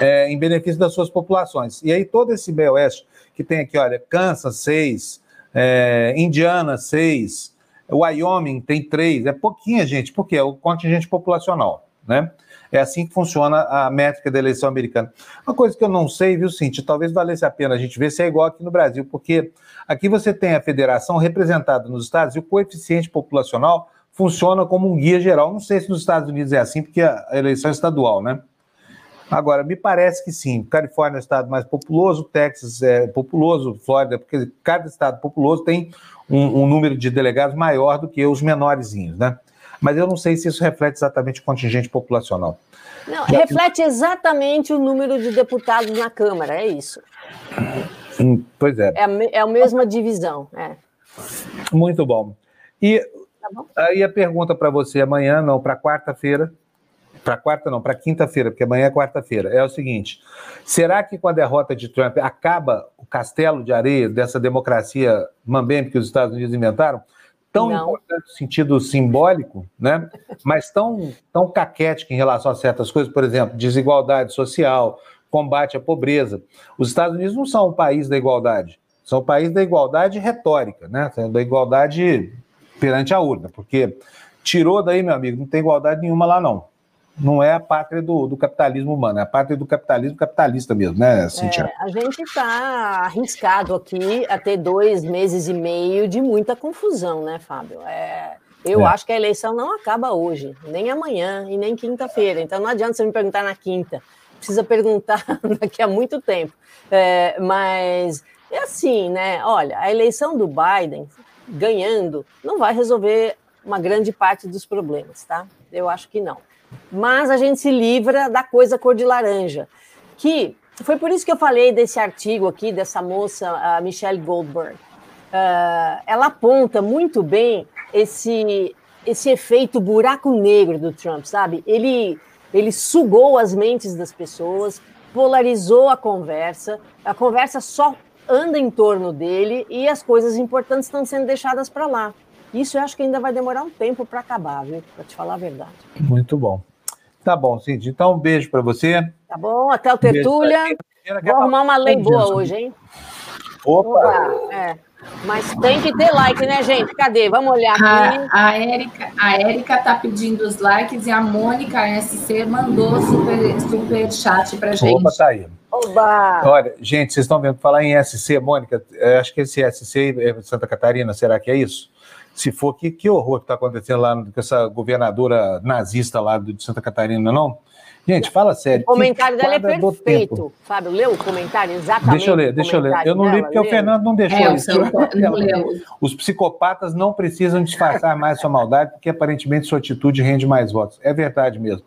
é, 0.00 0.28
em 0.30 0.38
benefício 0.38 0.78
das 0.78 0.92
suas 0.92 1.08
populações. 1.08 1.80
E 1.82 1.92
aí 1.92 2.04
todo 2.04 2.32
esse 2.32 2.52
meio 2.52 2.72
oeste 2.72 3.06
que 3.34 3.44
tem 3.44 3.60
aqui, 3.60 3.78
olha, 3.78 4.02
Kansas, 4.08 4.56
seis, 4.56 5.22
é, 5.54 6.12
Indiana, 6.16 6.76
seis, 6.76 7.54
Wyoming 7.90 8.60
tem 8.60 8.82
três, 8.82 9.24
é 9.26 9.32
pouquinha 9.32 9.86
gente, 9.86 10.12
porque 10.12 10.36
é 10.36 10.42
o 10.42 10.54
contingente 10.54 11.08
populacional, 11.08 11.88
né? 12.06 12.30
É 12.70 12.78
assim 12.80 13.06
que 13.06 13.14
funciona 13.14 13.62
a 13.62 13.90
métrica 13.90 14.30
da 14.30 14.38
eleição 14.38 14.68
americana. 14.68 15.12
Uma 15.46 15.54
coisa 15.54 15.76
que 15.76 15.82
eu 15.82 15.88
não 15.88 16.08
sei, 16.08 16.36
viu, 16.36 16.50
Cintia, 16.50 16.84
talvez 16.84 17.12
valesse 17.12 17.44
a 17.44 17.50
pena 17.50 17.74
a 17.74 17.78
gente 17.78 17.98
ver 17.98 18.10
se 18.10 18.22
é 18.22 18.26
igual 18.26 18.46
aqui 18.46 18.62
no 18.62 18.70
Brasil, 18.70 19.04
porque 19.04 19.52
aqui 19.86 20.08
você 20.08 20.34
tem 20.34 20.54
a 20.54 20.60
federação 20.60 21.16
representada 21.16 21.88
nos 21.88 22.04
estados 22.04 22.36
e 22.36 22.38
o 22.38 22.42
coeficiente 22.42 23.08
populacional 23.08 23.90
funciona 24.12 24.66
como 24.66 24.92
um 24.92 24.96
guia 24.96 25.20
geral. 25.20 25.52
Não 25.52 25.60
sei 25.60 25.80
se 25.80 25.88
nos 25.88 26.00
Estados 26.00 26.28
Unidos 26.28 26.52
é 26.52 26.58
assim, 26.58 26.82
porque 26.82 27.00
a 27.00 27.26
eleição 27.32 27.70
é 27.70 27.72
estadual, 27.72 28.22
né? 28.22 28.40
Agora, 29.30 29.62
me 29.62 29.76
parece 29.76 30.24
que 30.24 30.32
sim. 30.32 30.62
Califórnia 30.64 31.18
é 31.18 31.20
o 31.20 31.20
estado 31.20 31.50
mais 31.50 31.64
populoso, 31.64 32.24
Texas 32.24 32.82
é 32.82 33.06
populoso, 33.06 33.78
Flórida, 33.84 34.18
porque 34.18 34.50
cada 34.62 34.86
estado 34.86 35.20
populoso 35.20 35.64
tem 35.64 35.90
um, 36.28 36.62
um 36.62 36.66
número 36.66 36.96
de 36.96 37.10
delegados 37.10 37.54
maior 37.54 37.98
do 37.98 38.08
que 38.08 38.26
os 38.26 38.40
menorzinhos, 38.40 39.18
né? 39.18 39.38
Mas 39.80 39.96
eu 39.96 40.06
não 40.06 40.16
sei 40.16 40.36
se 40.36 40.48
isso 40.48 40.62
reflete 40.62 40.96
exatamente 40.96 41.40
o 41.40 41.44
contingente 41.44 41.88
populacional. 41.88 42.58
Não, 43.06 43.24
reflete 43.24 43.80
exatamente 43.80 44.72
o 44.72 44.78
número 44.78 45.20
de 45.20 45.30
deputados 45.30 45.96
na 45.96 46.10
Câmara, 46.10 46.54
é 46.56 46.66
isso. 46.66 47.00
Hum, 48.20 48.44
pois 48.58 48.78
é. 48.78 48.92
É 48.94 49.04
a, 49.04 49.08
é 49.32 49.38
a 49.38 49.46
mesma 49.46 49.86
divisão. 49.86 50.48
É. 50.54 50.76
Muito 51.72 52.04
bom. 52.04 52.34
E 52.80 53.00
tá 53.40 53.48
bom? 53.52 53.66
aí 53.76 54.02
a 54.02 54.08
pergunta 54.08 54.54
para 54.54 54.70
você 54.70 55.00
amanhã, 55.00 55.40
não, 55.40 55.60
para 55.60 55.76
quarta-feira, 55.76 56.52
para 57.24 57.36
quarta 57.36 57.70
não, 57.70 57.80
para 57.80 57.94
quinta-feira, 57.94 58.50
porque 58.50 58.64
amanhã 58.64 58.86
é 58.86 58.90
quarta-feira, 58.90 59.50
é 59.50 59.62
o 59.62 59.68
seguinte: 59.68 60.20
será 60.64 61.02
que 61.02 61.18
com 61.18 61.28
a 61.28 61.32
derrota 61.32 61.74
de 61.74 61.88
Trump 61.88 62.18
acaba 62.18 62.88
o 62.96 63.06
castelo 63.06 63.64
de 63.64 63.72
areia 63.72 64.08
dessa 64.08 64.38
democracia 64.38 65.26
mambembe 65.44 65.90
que 65.90 65.98
os 65.98 66.06
Estados 66.06 66.34
Unidos 66.34 66.54
inventaram? 66.54 67.02
Tão 67.52 67.70
não. 67.70 67.88
importante 67.88 68.26
no 68.26 68.32
sentido 68.34 68.80
simbólico, 68.80 69.66
né? 69.78 70.08
mas 70.44 70.70
tão, 70.70 71.12
tão 71.32 71.50
caquético 71.50 72.12
em 72.12 72.16
relação 72.16 72.52
a 72.52 72.54
certas 72.54 72.90
coisas, 72.90 73.12
por 73.12 73.24
exemplo, 73.24 73.56
desigualdade 73.56 74.34
social, 74.34 75.00
combate 75.30 75.76
à 75.76 75.80
pobreza. 75.80 76.42
Os 76.78 76.88
Estados 76.88 77.16
Unidos 77.16 77.34
não 77.34 77.46
são 77.46 77.68
um 77.68 77.72
país 77.72 78.08
da 78.08 78.16
igualdade, 78.16 78.78
são 79.04 79.20
um 79.20 79.24
país 79.24 79.50
da 79.50 79.62
igualdade 79.62 80.18
retórica, 80.18 80.88
né? 80.88 81.10
da 81.30 81.40
igualdade 81.40 82.32
perante 82.78 83.14
a 83.14 83.20
urna, 83.20 83.48
porque 83.48 83.98
tirou 84.42 84.82
daí, 84.82 85.02
meu 85.02 85.14
amigo, 85.14 85.38
não 85.38 85.46
tem 85.46 85.60
igualdade 85.60 86.02
nenhuma 86.02 86.26
lá 86.26 86.40
não 86.40 86.66
não 87.20 87.42
é 87.42 87.52
a 87.52 87.60
pátria 87.60 88.00
do, 88.00 88.26
do, 88.26 88.36
capitalismo 88.36 88.94
humano, 88.94 89.18
é 89.18 89.22
a 89.22 89.26
pátria 89.26 89.56
do 89.56 89.66
capitalismo 89.66 90.16
capitalista 90.16 90.74
mesmo, 90.74 90.98
né, 90.98 91.28
Cintia? 91.28 91.64
É, 91.64 91.84
a 91.84 91.88
gente 91.88 92.22
está 92.22 92.44
arriscado 93.04 93.74
aqui 93.74 94.26
a 94.28 94.38
ter 94.38 94.56
dois 94.56 95.04
meses 95.04 95.48
e 95.48 95.54
meio 95.54 96.08
de 96.08 96.20
muita 96.20 96.54
confusão, 96.54 97.24
né, 97.24 97.38
Fábio? 97.38 97.80
É, 97.82 98.36
eu 98.64 98.82
é. 98.82 98.84
acho 98.84 99.04
que 99.04 99.12
a 99.12 99.16
eleição 99.16 99.54
não 99.54 99.74
acaba 99.74 100.12
hoje, 100.12 100.56
nem 100.66 100.90
amanhã 100.90 101.46
e 101.48 101.56
nem 101.56 101.74
quinta-feira. 101.74 102.40
Então 102.40 102.60
não 102.60 102.68
adianta 102.68 102.94
você 102.94 103.04
me 103.04 103.12
perguntar 103.12 103.42
na 103.42 103.54
quinta, 103.54 104.02
precisa 104.36 104.62
perguntar 104.62 105.24
daqui 105.60 105.82
a 105.82 105.88
muito 105.88 106.20
tempo. 106.20 106.52
É, 106.90 107.38
mas 107.40 108.24
é 108.50 108.58
assim, 108.58 109.10
né? 109.10 109.44
Olha, 109.44 109.78
a 109.78 109.90
eleição 109.90 110.36
do 110.36 110.48
Biden 110.48 111.08
ganhando 111.48 112.24
não 112.42 112.58
vai 112.58 112.74
resolver 112.74 113.36
uma 113.64 113.78
grande 113.78 114.12
parte 114.12 114.46
dos 114.46 114.64
problemas, 114.64 115.24
tá? 115.24 115.46
Eu 115.72 115.88
acho 115.88 116.08
que 116.08 116.20
não. 116.20 116.38
Mas 116.90 117.30
a 117.30 117.36
gente 117.36 117.60
se 117.60 117.70
livra 117.70 118.28
da 118.28 118.42
coisa 118.42 118.78
cor 118.78 118.94
de 118.94 119.04
laranja. 119.04 119.68
Que 120.16 120.56
foi 120.76 120.96
por 120.96 121.10
isso 121.10 121.24
que 121.24 121.32
eu 121.32 121.36
falei 121.36 121.72
desse 121.72 121.98
artigo 121.98 122.46
aqui, 122.46 122.72
dessa 122.72 123.02
moça, 123.02 123.50
a 123.50 123.80
Michelle 123.80 124.18
Goldberg. 124.18 124.74
Uh, 124.74 126.02
ela 126.06 126.26
aponta 126.26 126.80
muito 126.80 127.22
bem 127.22 127.66
esse, 127.92 128.74
esse 129.06 129.30
efeito 129.30 129.80
buraco 129.80 130.30
negro 130.32 130.78
do 130.78 130.92
Trump, 130.92 131.24
sabe? 131.24 131.62
Ele, 131.66 132.18
ele 132.52 132.72
sugou 132.72 133.38
as 133.38 133.54
mentes 133.54 133.94
das 133.94 134.12
pessoas, 134.12 134.80
polarizou 135.12 135.88
a 135.88 135.96
conversa, 135.96 136.80
a 137.04 137.12
conversa 137.12 137.60
só 137.60 137.94
anda 138.28 138.58
em 138.58 138.70
torno 138.70 139.12
dele 139.12 139.66
e 139.68 139.88
as 139.88 140.02
coisas 140.02 140.36
importantes 140.36 140.86
estão 140.86 141.04
sendo 141.04 141.26
deixadas 141.26 141.68
para 141.68 141.86
lá. 141.86 142.14
Isso 142.52 142.78
eu 142.78 142.82
acho 142.82 142.96
que 142.96 143.02
ainda 143.02 143.20
vai 143.20 143.32
demorar 143.32 143.62
um 143.62 143.70
tempo 143.70 144.06
para 144.06 144.20
acabar, 144.20 144.64
viu? 144.64 144.82
Para 144.94 145.04
te 145.04 145.14
falar 145.14 145.34
a 145.34 145.38
verdade. 145.38 145.70
Muito 146.00 146.36
bom. 146.36 146.62
Tá 147.22 147.36
bom, 147.36 147.58
Cindy. 147.58 147.90
Então, 147.90 148.14
um 148.14 148.18
beijo 148.18 148.50
para 148.50 148.62
você. 148.62 149.02
Tá 149.28 149.36
bom, 149.36 149.70
até 149.70 149.92
o 149.92 149.98
Tertúlia. 149.98 150.76
Vou 151.22 151.36
arrumar 151.36 151.62
uma 151.62 151.76
lei 151.76 151.96
boa 151.96 152.34
hoje, 152.34 152.54
hein? 152.54 152.74
Opa! 153.64 153.88
Opa. 153.88 154.54
É. 154.54 154.78
Mas 155.24 155.54
tem 155.56 155.80
que 155.80 155.96
ter 155.96 156.10
like, 156.10 156.44
né, 156.44 156.62
gente? 156.62 156.94
Cadê? 156.94 157.28
Vamos 157.30 157.52
olhar 157.52 157.74
aqui. 157.74 158.28
A, 158.32 158.48
a 158.48 158.58
Érica 158.58 159.12
a 159.16 159.36
Érica 159.36 159.78
tá 159.78 159.94
pedindo 159.94 160.42
os 160.42 160.58
likes 160.58 161.06
e 161.06 161.10
a 161.10 161.20
Mônica 161.20 161.78
SC 162.00 162.44
mandou 162.44 163.00
super, 163.00 163.60
super 163.60 164.12
chat 164.12 164.56
pra 164.56 164.72
gente. 164.74 164.94
Opa, 164.94 165.10
tá 165.16 165.28
aí. 165.28 165.46
Oba! 165.70 166.42
Olha, 166.44 166.74
gente, 166.80 167.12
vocês 167.12 167.24
estão 167.24 167.40
vendo 167.40 167.58
falar 167.58 167.84
em 167.84 168.02
SC, 168.02 168.40
Mônica, 168.40 168.82
acho 169.20 169.32
que 169.34 169.42
esse 169.42 169.62
SC 169.70 170.16
é 170.18 170.42
Santa 170.42 170.66
Catarina, 170.66 171.12
será 171.12 171.38
que 171.38 171.50
é 171.50 171.56
isso? 171.56 171.90
Se 172.38 172.52
for, 172.52 172.74
que, 172.74 172.92
que 172.92 173.10
horror 173.10 173.40
que 173.40 173.44
está 173.44 173.54
acontecendo 173.54 174.00
lá 174.00 174.14
com 174.14 174.30
essa 174.36 174.68
governadora 174.68 175.60
nazista 175.60 176.20
lá 176.20 176.38
de 176.38 176.62
Santa 176.62 176.80
Catarina, 176.80 177.32
não? 177.32 177.58
Gente, 178.06 178.30
fala 178.30 178.54
sério. 178.54 178.84
O 178.84 178.92
comentário 178.92 179.36
dela 179.36 179.56
é 179.56 179.58
perfeito. 179.58 180.52
Fábio, 180.62 180.92
leu 180.92 181.12
o 181.12 181.18
comentário 181.18 181.74
exatamente? 181.74 182.12
Deixa 182.12 182.30
eu 182.30 182.34
ler, 182.36 182.52
deixa 182.52 182.76
eu 182.76 182.80
ler. 182.80 182.94
Eu 183.04 183.16
não 183.16 183.28
li 183.28 183.42
porque 183.42 183.58
leu. 183.58 183.66
o 183.66 183.68
Fernando 183.68 184.04
não 184.04 184.14
deixou 184.14 184.38
é, 184.38 184.54
isso. 184.54 184.70
Não 185.16 185.32
leu. 185.32 185.66
Os 186.00 186.14
psicopatas 186.14 186.94
não 186.94 187.12
precisam 187.12 187.62
disfarçar 187.62 188.16
mais 188.16 188.40
sua 188.40 188.48
maldade, 188.48 188.92
porque 188.92 189.10
aparentemente 189.10 189.66
sua 189.66 189.78
atitude 189.78 190.22
rende 190.22 190.46
mais 190.46 190.70
votos. 190.70 191.00
É 191.02 191.12
verdade 191.12 191.58
mesmo. 191.58 191.84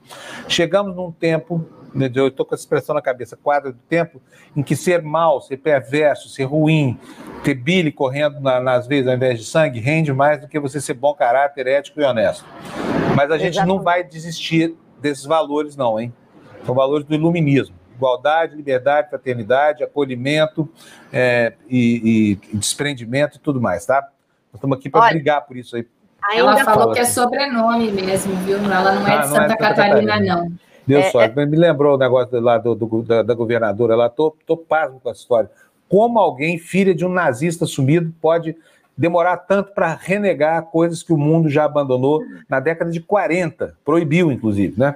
Chegamos 0.50 0.94
num 0.96 1.14
tempo, 1.14 1.66
eu 1.94 2.28
estou 2.28 2.46
com 2.46 2.56
essa 2.56 2.64
expressão 2.64 2.96
na 2.96 3.02
cabeça, 3.02 3.38
quadro 3.38 3.74
do 3.74 3.80
tempo, 3.90 4.22
em 4.56 4.64
que 4.64 4.76
ser 4.76 5.02
mal, 5.02 5.42
ser 5.42 5.58
perverso, 5.58 6.30
ser 6.30 6.46
ruim, 6.46 6.98
ter 7.44 7.54
bile 7.54 7.92
correndo 7.92 8.40
na, 8.40 8.60
nas 8.60 8.88
veias 8.88 9.08
ao 9.08 9.14
invés 9.14 9.40
de 9.40 9.46
sangue, 9.46 9.80
rende 9.80 10.14
mais 10.14 10.40
do 10.40 10.48
que 10.48 10.60
você 10.60 10.80
ser 10.80 10.94
bom 10.94 11.14
caráter, 11.14 11.68
ético 11.68 12.00
e 12.00 12.04
honesto. 12.04 12.46
Mas 13.16 13.30
a 13.32 13.38
gente 13.38 13.56
Exatamente. 13.56 13.78
não 13.78 13.84
vai 13.84 14.04
desistir 14.04 14.76
desses 15.02 15.26
valores, 15.26 15.76
não, 15.76 16.00
hein? 16.00 16.14
São 16.66 16.76
valores 16.76 17.06
do 17.06 17.14
iluminismo. 17.14 17.76
Igualdade, 17.96 18.56
liberdade, 18.56 19.10
fraternidade, 19.10 19.84
acolhimento 19.84 20.70
é, 21.12 21.54
e, 21.70 22.40
e, 22.52 22.58
desprendimento 22.58 23.38
e 23.38 23.40
tudo 23.40 23.62
mais, 23.62 23.86
tá? 23.86 24.02
Nós 24.52 24.56
estamos 24.56 24.78
aqui 24.78 24.90
para 24.90 25.10
brigar 25.10 25.46
por 25.46 25.58
isso 25.58 25.76
aí. 25.76 25.86
Ela 26.34 26.58
falou 26.64 26.94
que 26.94 27.00
é 27.00 27.06
sobrenome 27.06 27.92
mesmo, 27.92 28.36
viu? 28.38 28.58
Ela 28.58 28.94
não 28.94 29.08
é 29.08 29.16
ah, 29.16 29.18
de 29.18 29.28
Santa, 29.28 29.44
é 29.44 29.48
Santa 29.48 29.58
Catarina, 29.58 30.14
Catarina, 30.14 30.36
não. 30.36 30.52
Deu 30.86 31.00
é, 31.00 31.10
sorte. 31.12 31.40
É... 31.40 31.46
Me 31.46 31.58
lembrou 31.58 31.96
o 31.96 31.98
negócio 31.98 32.40
lá 32.40 32.58
do, 32.58 32.76
do 32.76 33.04
da, 33.04 33.24
da, 33.24 33.34
governadora. 33.34 33.96
Lá, 33.96 34.10
tô, 34.10 34.36
tô 34.46 34.58
pasmo 34.58 35.00
com 35.00 35.10
essa 35.10 35.20
história. 35.20 35.50
Como 35.88 36.20
alguém, 36.20 36.58
filha 36.58 36.96
de 36.96 37.06
um 37.06 37.10
nazista 37.10 37.66
sumido, 37.66 38.14
pode 38.22 38.56
demorar 38.98 39.38
tanto 39.38 39.74
para 39.74 39.94
renegar 39.94 40.64
coisas 40.64 41.02
que 41.02 41.14
o 41.14 41.18
mundo 41.18 41.50
já 41.50 41.66
abandonou 41.66 42.24
na 42.48 42.60
década 42.60 42.92
de 42.92 43.00
40, 43.00 43.76
proibiu, 43.84 44.32
inclusive, 44.32 44.80
né? 44.80 44.96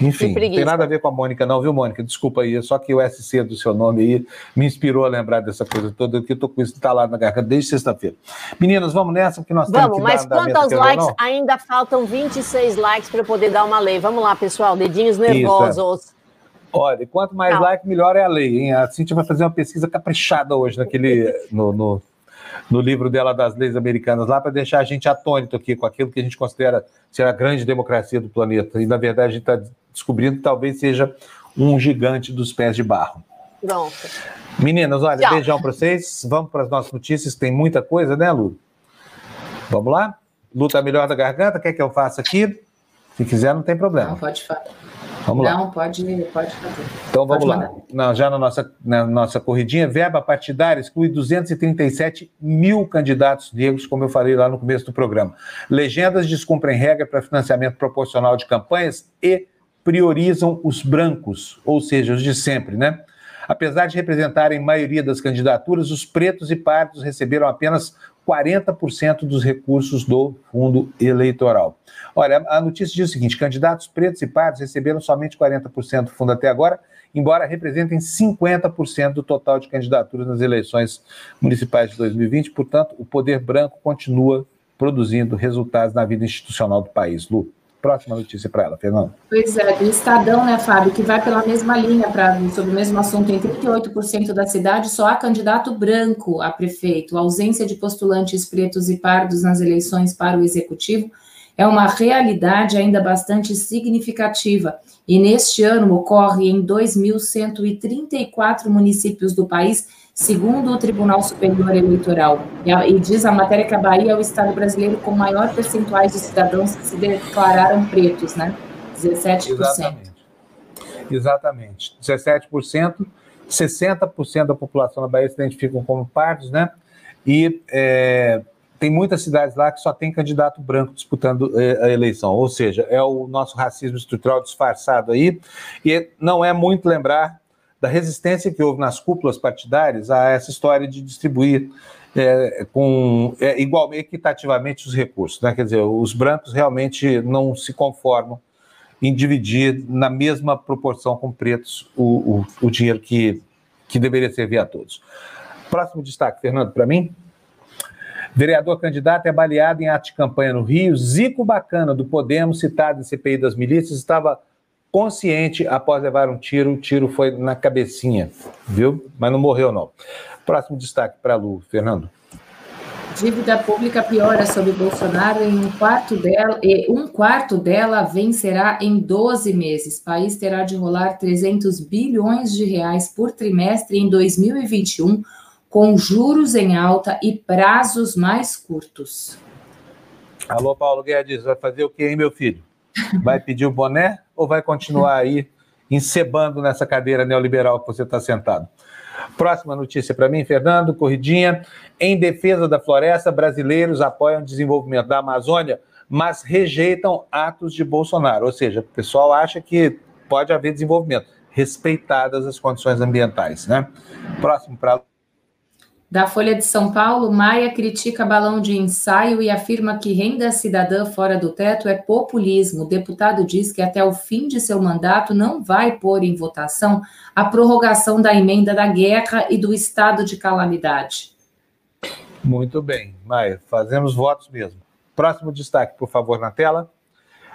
Enfim, 0.00 0.28
não 0.28 0.34
tem 0.34 0.64
nada 0.64 0.84
a 0.84 0.86
ver 0.86 1.00
com 1.00 1.08
a 1.08 1.10
Mônica, 1.10 1.44
não, 1.44 1.60
viu, 1.60 1.72
Mônica? 1.72 2.02
Desculpa 2.02 2.42
aí, 2.42 2.62
só 2.62 2.78
que 2.78 2.94
o 2.94 3.00
SC 3.00 3.42
do 3.42 3.56
seu 3.56 3.74
nome 3.74 4.02
aí 4.02 4.26
me 4.54 4.64
inspirou 4.64 5.04
a 5.04 5.08
lembrar 5.08 5.40
dessa 5.40 5.64
coisa 5.64 5.92
toda, 5.96 6.22
que 6.22 6.32
eu 6.32 6.38
tô 6.38 6.48
com 6.48 6.62
isso 6.62 6.72
instalado 6.72 7.10
na 7.10 7.18
garganta 7.18 7.48
desde 7.48 7.70
sexta-feira. 7.70 8.14
Meninas, 8.60 8.92
vamos 8.92 9.12
nessa, 9.12 9.40
porque 9.40 9.52
nós 9.52 9.68
vamos, 9.68 9.96
temos 9.96 9.98
que 9.98 10.02
mas 10.02 10.26
dar, 10.26 10.52
quantos 10.52 10.72
likes? 10.72 11.06
Ainda 11.18 11.58
faltam 11.58 12.06
26 12.06 12.76
likes 12.76 13.10
para 13.10 13.20
eu 13.20 13.24
poder 13.24 13.50
dar 13.50 13.64
uma 13.64 13.80
lei. 13.80 13.98
Vamos 13.98 14.22
lá, 14.22 14.36
pessoal, 14.36 14.76
dedinhos 14.76 15.18
nervosos. 15.18 16.00
Isso, 16.00 16.14
é. 16.14 16.18
Olha, 16.72 17.06
quanto 17.06 17.34
mais 17.34 17.54
Não. 17.54 17.62
like, 17.62 17.88
melhor 17.88 18.14
é 18.14 18.24
a 18.24 18.28
lei, 18.28 18.58
hein? 18.58 18.74
A 18.74 18.86
Cintia 18.88 19.16
vai 19.16 19.24
fazer 19.24 19.42
uma 19.42 19.50
pesquisa 19.50 19.88
caprichada 19.88 20.54
hoje 20.54 20.76
naquele, 20.76 21.34
no, 21.50 21.72
no 21.72 22.02
no 22.70 22.80
livro 22.80 23.08
dela 23.08 23.32
das 23.32 23.56
leis 23.56 23.76
americanas 23.76 24.26
lá 24.26 24.40
para 24.40 24.50
deixar 24.50 24.80
a 24.80 24.84
gente 24.84 25.08
atônito 25.08 25.56
aqui 25.56 25.76
com 25.76 25.86
aquilo 25.86 26.10
que 26.10 26.20
a 26.20 26.22
gente 26.22 26.36
considera 26.36 26.84
ser 27.10 27.24
a 27.24 27.32
grande 27.32 27.64
democracia 27.64 28.20
do 28.20 28.28
planeta. 28.28 28.80
E, 28.80 28.86
na 28.86 28.96
verdade, 28.96 29.28
a 29.28 29.38
gente 29.38 29.48
está 29.48 29.60
descobrindo 29.98 30.36
que 30.36 30.42
talvez 30.42 30.78
seja 30.78 31.14
um 31.56 31.78
gigante 31.78 32.32
dos 32.32 32.52
pés 32.52 32.76
de 32.76 32.82
barro. 32.82 33.22
Pronto. 33.60 33.94
Meninas, 34.58 35.02
olha, 35.02 35.18
Tchau. 35.18 35.34
beijão 35.34 35.60
para 35.60 35.72
vocês. 35.72 36.26
Vamos 36.28 36.50
para 36.50 36.62
as 36.62 36.70
nossas 36.70 36.92
notícias, 36.92 37.34
tem 37.34 37.52
muita 37.52 37.82
coisa, 37.82 38.16
né, 38.16 38.30
Lu? 38.30 38.58
Vamos 39.68 39.92
lá? 39.92 40.16
Lu 40.54 40.68
tá 40.68 40.80
melhor 40.80 41.06
da 41.06 41.14
garganta, 41.14 41.60
quer 41.60 41.72
que 41.72 41.82
eu 41.82 41.90
faça 41.90 42.20
aqui? 42.20 42.60
Se 43.16 43.24
quiser, 43.24 43.52
não 43.52 43.62
tem 43.62 43.76
problema. 43.76 44.10
Não, 44.10 44.16
pode 44.16 44.44
falar. 44.44 44.64
Vamos 45.26 45.44
lá. 45.44 45.58
Não, 45.58 45.70
pode, 45.70 46.04
pode 46.32 46.50
fazer. 46.54 46.84
Então 47.10 47.26
vamos 47.26 47.44
pode 47.44 47.58
lá. 47.60 47.70
Não, 47.92 48.14
já 48.14 48.30
na 48.30 48.38
nossa, 48.38 48.72
na 48.82 49.04
nossa 49.04 49.38
corridinha, 49.38 49.86
verba 49.86 50.22
partidária 50.22 50.80
exclui 50.80 51.08
237 51.08 52.30
mil 52.40 52.86
candidatos 52.86 53.52
negros, 53.52 53.86
como 53.86 54.04
eu 54.04 54.08
falei 54.08 54.36
lá 54.36 54.48
no 54.48 54.58
começo 54.58 54.86
do 54.86 54.92
programa. 54.92 55.34
Legendas 55.68 56.26
descumprem 56.28 56.78
regra 56.78 57.04
para 57.04 57.20
financiamento 57.20 57.76
proporcional 57.76 58.36
de 58.36 58.46
campanhas 58.46 59.10
e 59.22 59.46
priorizam 59.88 60.60
os 60.62 60.82
brancos, 60.82 61.58
ou 61.64 61.80
seja, 61.80 62.12
os 62.12 62.22
de 62.22 62.34
sempre, 62.34 62.76
né? 62.76 63.00
Apesar 63.48 63.86
de 63.86 63.96
representarem 63.96 64.60
maioria 64.60 65.02
das 65.02 65.18
candidaturas, 65.18 65.90
os 65.90 66.04
pretos 66.04 66.50
e 66.50 66.56
pardos 66.56 67.02
receberam 67.02 67.48
apenas 67.48 67.96
40% 68.28 69.20
dos 69.24 69.42
recursos 69.42 70.04
do 70.04 70.34
fundo 70.52 70.92
eleitoral. 71.00 71.78
Olha, 72.14 72.44
a 72.48 72.60
notícia 72.60 72.94
diz 72.94 73.08
o 73.08 73.12
seguinte: 73.14 73.38
candidatos 73.38 73.86
pretos 73.86 74.20
e 74.20 74.26
pardos 74.26 74.60
receberam 74.60 75.00
somente 75.00 75.38
40% 75.38 76.02
do 76.02 76.10
fundo 76.10 76.32
até 76.32 76.50
agora, 76.50 76.78
embora 77.14 77.46
representem 77.46 77.96
50% 77.96 79.14
do 79.14 79.22
total 79.22 79.58
de 79.58 79.68
candidaturas 79.68 80.26
nas 80.26 80.42
eleições 80.42 81.02
municipais 81.40 81.92
de 81.92 81.96
2020. 81.96 82.50
Portanto, 82.50 82.94
o 82.98 83.06
poder 83.06 83.38
branco 83.38 83.78
continua 83.82 84.46
produzindo 84.76 85.34
resultados 85.34 85.94
na 85.94 86.04
vida 86.04 86.26
institucional 86.26 86.82
do 86.82 86.90
país. 86.90 87.26
Lu. 87.30 87.50
Próxima 87.88 88.16
notícia 88.16 88.50
para 88.50 88.64
ela, 88.64 88.76
Fernanda. 88.76 89.14
Pois 89.30 89.56
é, 89.56 89.78
do 89.78 89.88
Estadão, 89.88 90.44
né, 90.44 90.58
Fábio, 90.58 90.92
que 90.92 91.00
vai 91.00 91.24
pela 91.24 91.46
mesma 91.46 91.74
linha 91.74 92.06
pra, 92.10 92.38
sobre 92.50 92.70
o 92.70 92.74
mesmo 92.74 92.98
assunto. 92.98 93.32
Em 93.32 93.40
38% 93.40 94.34
da 94.34 94.46
cidade 94.46 94.90
só 94.90 95.06
há 95.06 95.16
candidato 95.16 95.74
branco 95.74 96.42
a 96.42 96.50
prefeito. 96.50 97.16
A 97.16 97.20
ausência 97.20 97.64
de 97.64 97.76
postulantes 97.76 98.44
pretos 98.44 98.90
e 98.90 98.98
pardos 98.98 99.42
nas 99.42 99.62
eleições 99.62 100.12
para 100.12 100.36
o 100.36 100.44
executivo 100.44 101.10
é 101.56 101.66
uma 101.66 101.86
realidade 101.86 102.76
ainda 102.76 103.00
bastante 103.00 103.56
significativa. 103.56 104.78
E 105.08 105.18
neste 105.18 105.62
ano 105.62 105.94
ocorre 105.94 106.50
em 106.50 106.62
2.134 106.62 108.66
municípios 108.66 109.34
do 109.34 109.46
país 109.46 109.88
segundo 110.18 110.72
o 110.72 110.78
Tribunal 110.78 111.22
Superior 111.22 111.70
Eleitoral. 111.76 112.42
E, 112.66 112.98
diz 112.98 113.24
a 113.24 113.30
matéria 113.30 113.64
que 113.64 113.72
a 113.72 113.78
Bahia 113.78 114.10
é 114.10 114.16
o 114.16 114.20
estado 114.20 114.52
brasileiro 114.52 114.96
com 114.96 115.12
maior 115.12 115.54
percentuais 115.54 116.12
de 116.12 116.18
cidadãos 116.18 116.74
que 116.74 116.84
se 116.84 116.96
declararam 116.96 117.86
pretos, 117.86 118.34
né? 118.34 118.52
17%. 118.96 119.52
Exatamente. 119.52 120.12
Exatamente. 121.08 121.96
17%, 122.02 123.06
60% 123.48 124.46
da 124.46 124.56
população 124.56 125.04
da 125.04 125.08
Bahia 125.08 125.28
se 125.28 125.34
identificam 125.34 125.84
como 125.84 126.04
pardos, 126.04 126.50
né? 126.50 126.68
E 127.24 127.62
é, 127.70 128.42
tem 128.80 128.90
muitas 128.90 129.22
cidades 129.22 129.54
lá 129.54 129.70
que 129.70 129.80
só 129.80 129.92
tem 129.92 130.10
candidato 130.10 130.60
branco 130.60 130.94
disputando 130.94 131.60
é, 131.60 131.84
a 131.84 131.90
eleição, 131.90 132.32
ou 132.32 132.48
seja, 132.48 132.82
é 132.90 133.00
o 133.00 133.28
nosso 133.28 133.56
racismo 133.56 133.96
estrutural 133.96 134.42
disfarçado 134.42 135.12
aí, 135.12 135.40
e 135.84 136.10
não 136.20 136.44
é 136.44 136.52
muito 136.52 136.88
lembrar 136.88 137.37
da 137.80 137.88
resistência 137.88 138.52
que 138.52 138.62
houve 138.62 138.80
nas 138.80 138.98
cúpulas 138.98 139.38
partidárias 139.38 140.10
a 140.10 140.30
essa 140.30 140.50
história 140.50 140.86
de 140.86 141.00
distribuir 141.00 141.70
é, 142.16 142.66
com 142.72 143.36
é, 143.40 143.60
igual 143.60 143.92
equitativamente 143.94 144.86
os 144.88 144.94
recursos, 144.94 145.40
né? 145.40 145.54
Quer 145.54 145.64
dizer, 145.64 145.80
os 145.80 146.12
brancos 146.12 146.52
realmente 146.52 147.20
não 147.22 147.54
se 147.54 147.72
conformam 147.72 148.40
em 149.00 149.14
dividir 149.14 149.84
na 149.88 150.10
mesma 150.10 150.56
proporção 150.56 151.16
com 151.16 151.30
pretos 151.30 151.88
o, 151.96 152.38
o, 152.62 152.66
o 152.66 152.70
dinheiro 152.70 152.98
que, 152.98 153.40
que 153.86 153.98
deveria 153.98 154.30
servir 154.30 154.58
a 154.58 154.66
todos. 154.66 155.00
Próximo 155.70 156.02
destaque, 156.02 156.40
Fernando, 156.40 156.72
para 156.72 156.86
mim. 156.86 157.14
Vereador 158.34 158.78
candidato 158.80 159.26
é 159.26 159.32
baleado 159.32 159.82
em 159.82 159.88
ato 159.88 160.06
de 160.06 160.14
campanha 160.14 160.52
no 160.52 160.62
Rio. 160.62 160.96
Zico 160.96 161.44
Bacana, 161.44 161.94
do 161.94 162.04
Podemos, 162.04 162.60
citado 162.60 163.00
em 163.00 163.04
CPI 163.04 163.38
das 163.38 163.54
milícias, 163.54 163.98
estava 163.98 164.40
consciente 164.90 165.66
após 165.66 166.02
levar 166.02 166.28
um 166.28 166.38
tiro. 166.38 166.72
O 166.72 166.80
tiro 166.80 167.08
foi 167.08 167.30
na 167.30 167.54
cabecinha, 167.54 168.30
viu? 168.66 169.10
Mas 169.18 169.30
não 169.32 169.38
morreu, 169.38 169.72
não. 169.72 169.90
Próximo 170.44 170.78
destaque 170.78 171.16
para 171.22 171.34
a 171.34 171.36
Lu, 171.36 171.62
Fernando. 171.68 172.08
Dívida 173.20 173.58
pública 173.58 174.00
piora 174.00 174.46
sob 174.46 174.70
Bolsonaro 174.70 175.42
em 175.42 175.58
um 175.58 175.72
quarto 175.72 176.16
dela, 176.16 176.60
e 176.62 176.88
um 176.88 177.08
quarto 177.08 177.58
dela 177.58 178.04
vencerá 178.04 178.78
em 178.80 179.00
12 179.00 179.52
meses. 179.54 179.98
O 179.98 180.04
país 180.04 180.36
terá 180.36 180.62
de 180.62 180.76
rolar 180.76 181.18
300 181.18 181.80
bilhões 181.80 182.52
de 182.52 182.64
reais 182.64 183.08
por 183.08 183.32
trimestre 183.32 183.98
em 183.98 184.08
2021, 184.08 185.22
com 185.68 185.98
juros 185.98 186.54
em 186.54 186.76
alta 186.76 187.18
e 187.20 187.32
prazos 187.32 188.14
mais 188.14 188.56
curtos. 188.56 189.36
Alô, 190.48 190.76
Paulo 190.76 191.02
Guedes, 191.02 191.42
vai 191.42 191.56
fazer 191.56 191.82
o 191.82 191.90
que, 191.90 192.04
hein, 192.04 192.14
meu 192.14 192.30
filho? 192.30 192.62
Vai 193.22 193.40
pedir 193.40 193.66
o 193.66 193.70
boné 193.70 194.18
ou 194.36 194.46
vai 194.46 194.62
continuar 194.62 195.16
aí 195.16 195.48
encebando 195.90 196.60
nessa 196.60 196.86
cadeira 196.86 197.24
neoliberal 197.24 197.80
que 197.80 197.86
você 197.86 198.02
está 198.02 198.20
sentado? 198.20 198.68
Próxima 199.36 199.74
notícia 199.74 200.14
para 200.14 200.28
mim, 200.28 200.44
Fernando, 200.44 200.94
corridinha. 200.94 201.62
Em 201.98 202.18
defesa 202.18 202.68
da 202.68 202.78
floresta, 202.78 203.32
brasileiros 203.32 204.00
apoiam 204.00 204.42
o 204.42 204.44
desenvolvimento 204.44 205.06
da 205.06 205.18
Amazônia, 205.18 205.80
mas 206.08 206.42
rejeitam 206.42 207.24
atos 207.30 207.74
de 207.74 207.84
Bolsonaro. 207.84 208.46
Ou 208.46 208.52
seja, 208.52 208.80
o 208.80 208.82
pessoal 208.82 209.32
acha 209.32 209.60
que 209.60 209.98
pode 210.28 210.52
haver 210.52 210.72
desenvolvimento, 210.72 211.26
respeitadas 211.50 212.46
as 212.46 212.58
condições 212.58 213.00
ambientais. 213.00 213.66
Né? 213.66 213.86
Próximo 214.40 214.76
para 214.76 215.00
da 216.10 216.26
Folha 216.26 216.54
de 216.54 216.64
São 216.64 216.90
Paulo, 216.90 217.30
Maia 217.30 217.70
critica 217.74 218.24
balão 218.24 218.62
de 218.62 218.76
ensaio 218.78 219.42
e 219.42 219.50
afirma 219.50 219.98
que 219.98 220.14
renda 220.14 220.50
cidadã 220.50 221.04
fora 221.04 221.36
do 221.36 221.50
teto 221.50 221.86
é 221.86 221.94
populismo. 221.94 222.84
O 222.84 222.88
deputado 222.88 223.44
diz 223.44 223.72
que 223.72 223.82
até 223.82 224.02
o 224.02 224.14
fim 224.14 224.48
de 224.48 224.58
seu 224.58 224.80
mandato 224.80 225.34
não 225.34 225.62
vai 225.62 225.98
pôr 225.98 226.24
em 226.24 226.34
votação 226.34 227.02
a 227.36 227.44
prorrogação 227.44 228.22
da 228.22 228.34
emenda 228.34 228.74
da 228.74 228.86
guerra 228.86 229.46
e 229.50 229.58
do 229.58 229.74
estado 229.74 230.24
de 230.24 230.38
calamidade. 230.38 231.36
Muito 232.42 232.80
bem, 232.80 233.14
Maia, 233.26 233.60
fazemos 233.66 234.14
votos 234.14 234.48
mesmo. 234.48 234.80
Próximo 235.14 235.52
destaque, 235.52 235.98
por 235.98 236.08
favor, 236.08 236.38
na 236.38 236.50
tela. 236.50 236.90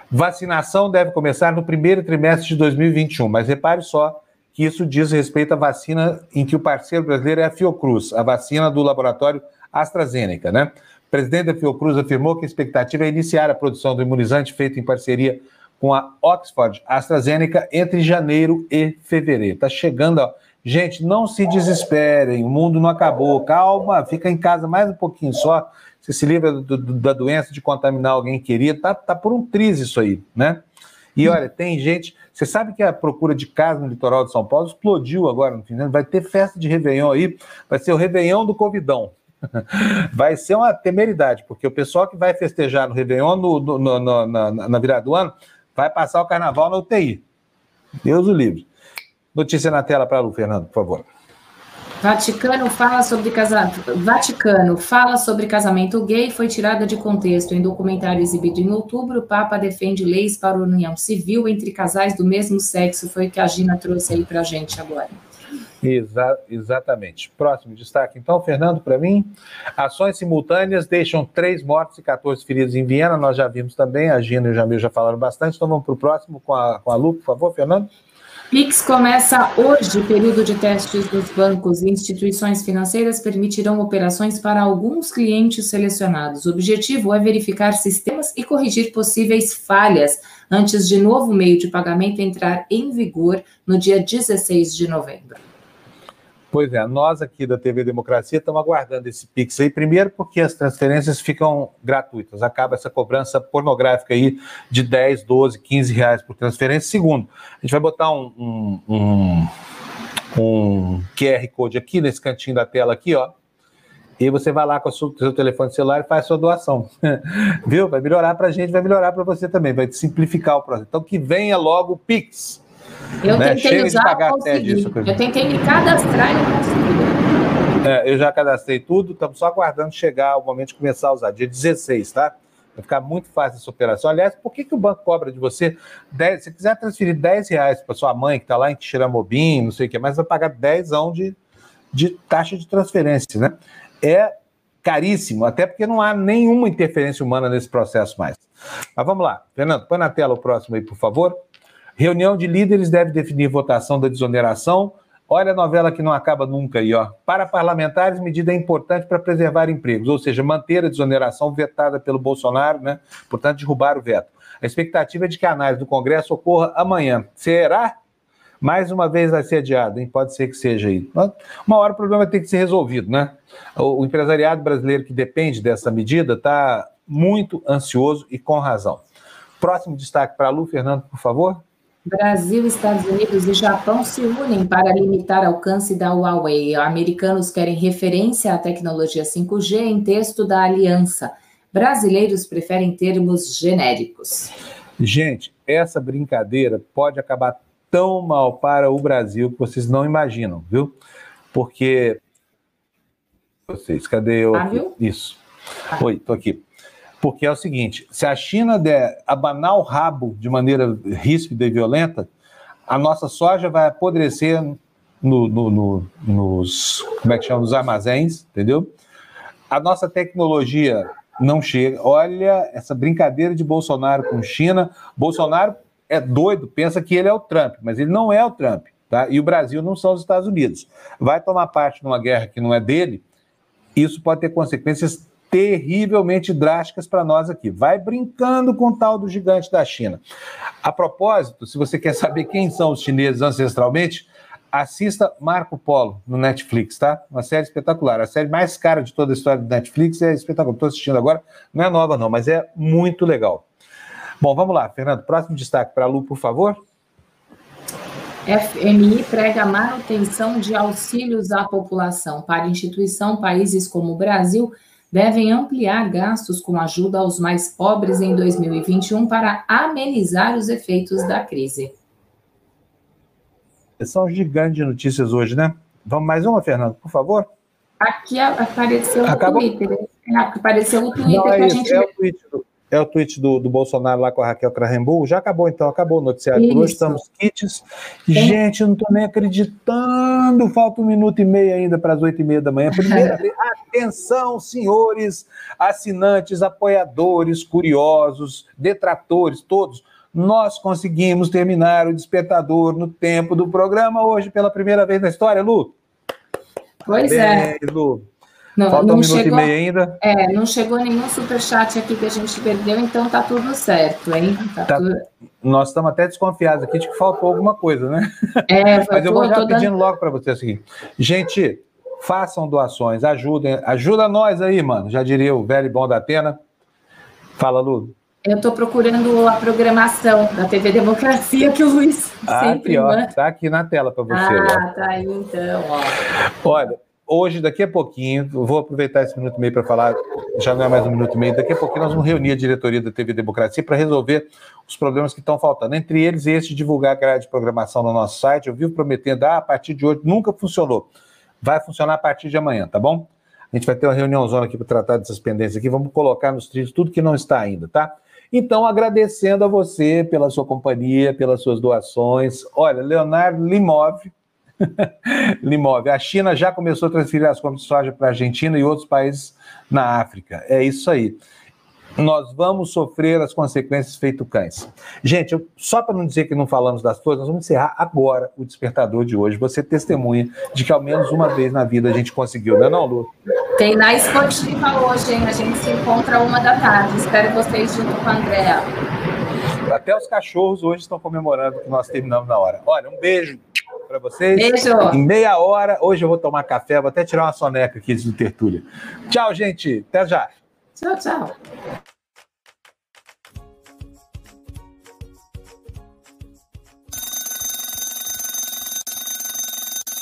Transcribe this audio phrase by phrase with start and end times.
[0.08, 4.22] Vacinação deve começar no primeiro trimestre de 2021, mas repare só
[4.54, 8.22] que isso diz respeito à vacina em que o parceiro brasileiro é a Fiocruz, a
[8.22, 10.70] vacina do laboratório AstraZeneca, né?
[11.08, 14.78] O presidente da Fiocruz afirmou que a expectativa é iniciar a produção do imunizante feito
[14.78, 15.40] em parceria
[15.80, 19.56] com a Oxford AstraZeneca entre janeiro e fevereiro.
[19.56, 20.32] Está chegando, ó.
[20.64, 23.44] Gente, não se desesperem, o mundo não acabou.
[23.44, 25.70] Calma, fica em casa mais um pouquinho só.
[26.00, 28.80] Você se livra do, do, da doença de contaminar alguém querido.
[28.80, 30.62] Tá, tá por um triz isso aí, né?
[31.16, 32.16] E olha, tem gente.
[32.32, 35.62] Você sabe que a procura de casa no litoral de São Paulo explodiu agora no
[35.62, 37.38] fim Vai ter festa de Réveillon aí,
[37.68, 39.12] vai ser o Réveillon do Covidão.
[40.14, 44.26] Vai ser uma temeridade, porque o pessoal que vai festejar no Réveillon no, no, no,
[44.26, 45.34] na, na virada do ano
[45.76, 47.22] vai passar o carnaval na UTI.
[48.02, 48.66] Deus o livre.
[49.34, 51.04] Notícia na tela para Lu, Fernando, por favor.
[52.02, 53.82] Vaticano fala sobre casamento.
[53.96, 57.54] Vaticano fala sobre casamento gay foi tirada de contexto.
[57.54, 62.16] Em documentário exibido em outubro, o Papa defende leis para a união civil entre casais
[62.16, 63.08] do mesmo sexo.
[63.08, 65.08] Foi o que a Gina trouxe aí para a gente agora.
[65.82, 67.30] Exa exatamente.
[67.36, 69.24] Próximo destaque, então, Fernando, para mim.
[69.76, 73.16] Ações simultâneas deixam três mortos e 14 feridos em Viena.
[73.16, 75.56] Nós já vimos também, a Gina e o Jamil já falaram bastante.
[75.56, 77.88] Então vamos para o próximo com a, com a Lu, por favor, Fernando.
[78.50, 80.02] Pix começa hoje.
[80.06, 86.46] Período de testes dos bancos e instituições financeiras permitirão operações para alguns clientes selecionados.
[86.46, 92.20] O objetivo é verificar sistemas e corrigir possíveis falhas antes de novo meio de pagamento
[92.20, 95.53] entrar em vigor no dia 16 de novembro.
[96.54, 100.54] Pois é, nós aqui da TV Democracia estamos aguardando esse Pix aí, primeiro porque as
[100.54, 104.38] transferências ficam gratuitas, acaba essa cobrança pornográfica aí
[104.70, 106.88] de 10, 12, 15 reais por transferência.
[106.88, 107.28] Segundo,
[107.58, 109.48] a gente vai botar um, um, um,
[110.38, 113.32] um QR Code aqui nesse cantinho da tela aqui, ó,
[114.20, 116.88] e você vai lá com o seu, telefone celular e faz sua doação.
[117.66, 117.88] Viu?
[117.88, 120.86] Vai melhorar para a gente, vai melhorar para você também, vai simplificar o processo.
[120.88, 122.63] Então que venha logo o Pix.
[123.22, 123.54] Eu né?
[123.54, 124.74] tentei Chega usar, consegui.
[124.74, 127.88] Disso, eu tentei me cadastrar e não consegui.
[127.88, 131.30] É, eu já cadastrei tudo, estamos só aguardando chegar o momento de começar a usar,
[131.30, 132.34] dia 16, tá?
[132.74, 134.10] Vai ficar muito fácil essa operação.
[134.10, 135.76] Aliás, por que, que o banco cobra de você
[136.10, 136.44] 10?
[136.44, 139.86] Se quiser transferir 10 reais para sua mãe, que está lá em Tiramobim, não sei
[139.86, 141.36] o que, mas vai pagar 10 de,
[141.92, 143.52] de taxa de transferência, né?
[144.02, 144.32] É
[144.82, 148.36] caríssimo, até porque não há nenhuma interferência humana nesse processo mais.
[148.96, 151.34] Mas vamos lá, Fernando, põe na tela o próximo aí, por favor.
[151.96, 154.92] Reunião de líderes deve definir votação da desoneração.
[155.28, 157.10] Olha a novela que não acaba nunca aí, ó.
[157.24, 162.18] Para parlamentares, medida é importante para preservar empregos, ou seja, manter a desoneração vetada pelo
[162.18, 163.00] Bolsonaro, né?
[163.30, 164.30] Portanto, derrubar o veto.
[164.60, 167.24] A expectativa é de que a análise do Congresso ocorra amanhã.
[167.34, 167.96] Será?
[168.60, 170.06] Mais uma vez vai ser adiado, hein?
[170.06, 171.08] Pode ser que seja aí.
[171.66, 173.32] Uma hora o problema tem que ser resolvido, né?
[173.76, 179.00] O empresariado brasileiro que depende dessa medida está muito ansioso e com razão.
[179.60, 181.62] Próximo destaque para a Lu, Fernando, por favor.
[182.06, 186.74] Brasil, Estados Unidos e Japão se unem para limitar alcance da Huawei.
[186.74, 191.32] Americanos querem referência à tecnologia 5G em texto da aliança.
[191.72, 194.52] Brasileiros preferem termos genéricos.
[195.00, 197.58] Gente, essa brincadeira pode acabar
[197.90, 200.94] tão mal para o Brasil que vocês não imaginam, viu?
[201.54, 202.20] Porque.
[203.66, 204.54] Vocês, cadê eu?
[204.54, 204.94] Ah, viu?
[205.00, 205.38] Isso.
[205.90, 206.04] Ah.
[206.04, 206.62] Oi, tô aqui.
[207.24, 211.70] Porque é o seguinte: se a China der abanar o rabo de maneira ríspida e
[211.70, 212.28] violenta,
[212.86, 214.62] a nossa soja vai apodrecer
[215.22, 218.92] no, no, no, nos, como é que chama, nos armazéns, entendeu?
[219.70, 221.08] A nossa tecnologia
[221.40, 221.98] não chega.
[222.02, 224.90] Olha essa brincadeira de Bolsonaro com China.
[225.16, 225.76] Bolsonaro
[226.10, 229.30] é doido, pensa que ele é o Trump, mas ele não é o Trump, tá?
[229.30, 230.86] E o Brasil não são os Estados Unidos.
[231.18, 233.24] Vai tomar parte numa guerra que não é dele,
[233.96, 237.70] isso pode ter consequências terrivelmente drásticas para nós aqui.
[237.70, 240.20] Vai brincando com o tal do gigante da China.
[240.82, 244.26] A propósito, se você quer saber quem são os chineses ancestralmente,
[244.72, 247.22] assista Marco Polo no Netflix, tá?
[247.30, 248.20] Uma série espetacular.
[248.20, 250.74] A série mais cara de toda a história do Netflix é espetacular.
[250.74, 251.40] Estou assistindo agora,
[251.72, 253.68] não é nova não, mas é muito legal.
[254.40, 255.22] Bom, vamos lá, Fernando.
[255.22, 256.76] Próximo destaque para a Lu, por favor.
[258.44, 262.42] FMI prega manutenção de auxílios à população.
[262.42, 264.72] Para instituição, países como o Brasil
[265.14, 271.44] devem ampliar gastos com ajuda aos mais pobres em 2021 para amenizar os efeitos da
[271.44, 271.94] crise.
[274.02, 275.72] São gigantes de notícias hoje, né?
[276.04, 277.46] Vamos mais uma, Fernando, por favor?
[278.00, 279.62] Aqui apareceu Acabou?
[279.62, 280.08] o Twitter.
[280.34, 281.94] Apareceu o Twitter Não, é que a gente.
[281.94, 282.08] É o
[282.50, 285.26] do, é o tweet do, do Bolsonaro lá com a Raquel Krahenbull.
[285.26, 286.64] Já acabou, então, acabou o noticiário.
[286.64, 286.78] Isso.
[286.78, 287.82] Hoje estamos kits.
[288.26, 290.68] Gente, eu não estou nem acreditando.
[290.70, 292.90] Falta um minuto e meio ainda para as oito e meia da manhã.
[292.90, 293.52] Primeira vez.
[293.88, 295.46] Atenção, senhores
[295.78, 300.04] assinantes, apoiadores, curiosos, detratores, todos.
[300.32, 305.62] Nós conseguimos terminar o despertador no tempo do programa hoje pela primeira vez na história,
[305.62, 305.94] Lu.
[307.06, 307.92] Pois Parabéns, é.
[307.92, 308.22] Lu.
[308.76, 310.18] Não, Falta não um minuto chegou, e meio ainda.
[310.20, 314.58] É, não chegou nenhum superchat aqui que a gente perdeu, então tá tudo certo, hein?
[314.74, 315.14] Tá tá, tudo...
[315.62, 318.28] Nós estamos até desconfiados aqui de que faltou alguma coisa, né?
[318.68, 319.98] É, Mas eu, eu vou já pedindo dando...
[319.98, 320.82] logo para você o seguinte.
[321.16, 321.80] Gente,
[322.20, 325.08] façam doações, ajudem, ajuda nós aí, mano.
[325.08, 326.58] Já diria o velho bom da Atena.
[327.56, 328.12] Fala, Lu.
[328.42, 333.26] Eu estou procurando a programação da TV Democracia que o Luiz ah, sempre aqui, ó,
[333.34, 334.34] Tá aqui na tela para você.
[334.34, 334.94] Ah, ó.
[334.94, 336.68] tá aí então, ó.
[336.68, 340.14] Olha, hoje, daqui a pouquinho, vou aproveitar esse minuto e meio para falar,
[340.60, 342.56] já não é mais um minuto e meio, daqui a pouquinho nós vamos reunir a
[342.56, 344.46] diretoria da TV Democracia para resolver
[344.86, 345.94] os problemas que estão faltando.
[345.94, 348.68] Entre eles, esse de divulgar a grade de programação no nosso site.
[348.68, 351.08] Eu vivo prometendo, ah, a partir de hoje, nunca funcionou.
[351.60, 353.26] Vai funcionar a partir de amanhã, tá bom?
[353.72, 355.88] A gente vai ter uma reuniãozona aqui para tratar dessas pendências aqui.
[355.88, 358.14] Vamos colocar nos trilhos tudo que não está ainda, tá?
[358.52, 362.62] Então, agradecendo a você pela sua companhia, pelas suas doações.
[362.76, 364.20] Olha, Leonardo Limov,
[365.62, 368.84] Limov, a China já começou a transferir as compras de soja para a Argentina e
[368.84, 369.54] outros países
[369.90, 370.64] na África.
[370.68, 371.36] É isso aí.
[372.16, 374.88] Nós vamos sofrer as consequências feito cães.
[375.22, 378.52] Gente, eu, só para não dizer que não falamos das coisas, nós vamos encerrar agora
[378.56, 379.56] o despertador de hoje.
[379.56, 382.90] Você testemunha de que ao menos uma vez na vida a gente conseguiu, não é
[382.90, 383.28] não, Lu?
[383.78, 385.44] Tem na esportiva hoje, hein?
[385.44, 387.16] A gente se encontra uma da tarde.
[387.16, 388.80] Espero vocês junto com a Andréa.
[389.92, 392.80] Até os cachorros hoje estão comemorando que nós terminamos na hora.
[392.86, 393.58] Olha, um beijo
[394.14, 394.56] para vocês.
[394.56, 394.96] Beijo.
[395.12, 398.32] Em meia hora, hoje eu vou tomar café, vou até tirar uma soneca aqui do
[398.32, 398.82] Tertúlia.
[399.28, 400.04] Tchau, gente.
[400.08, 400.48] Até já.
[400.94, 402.04] Tchau, tchau.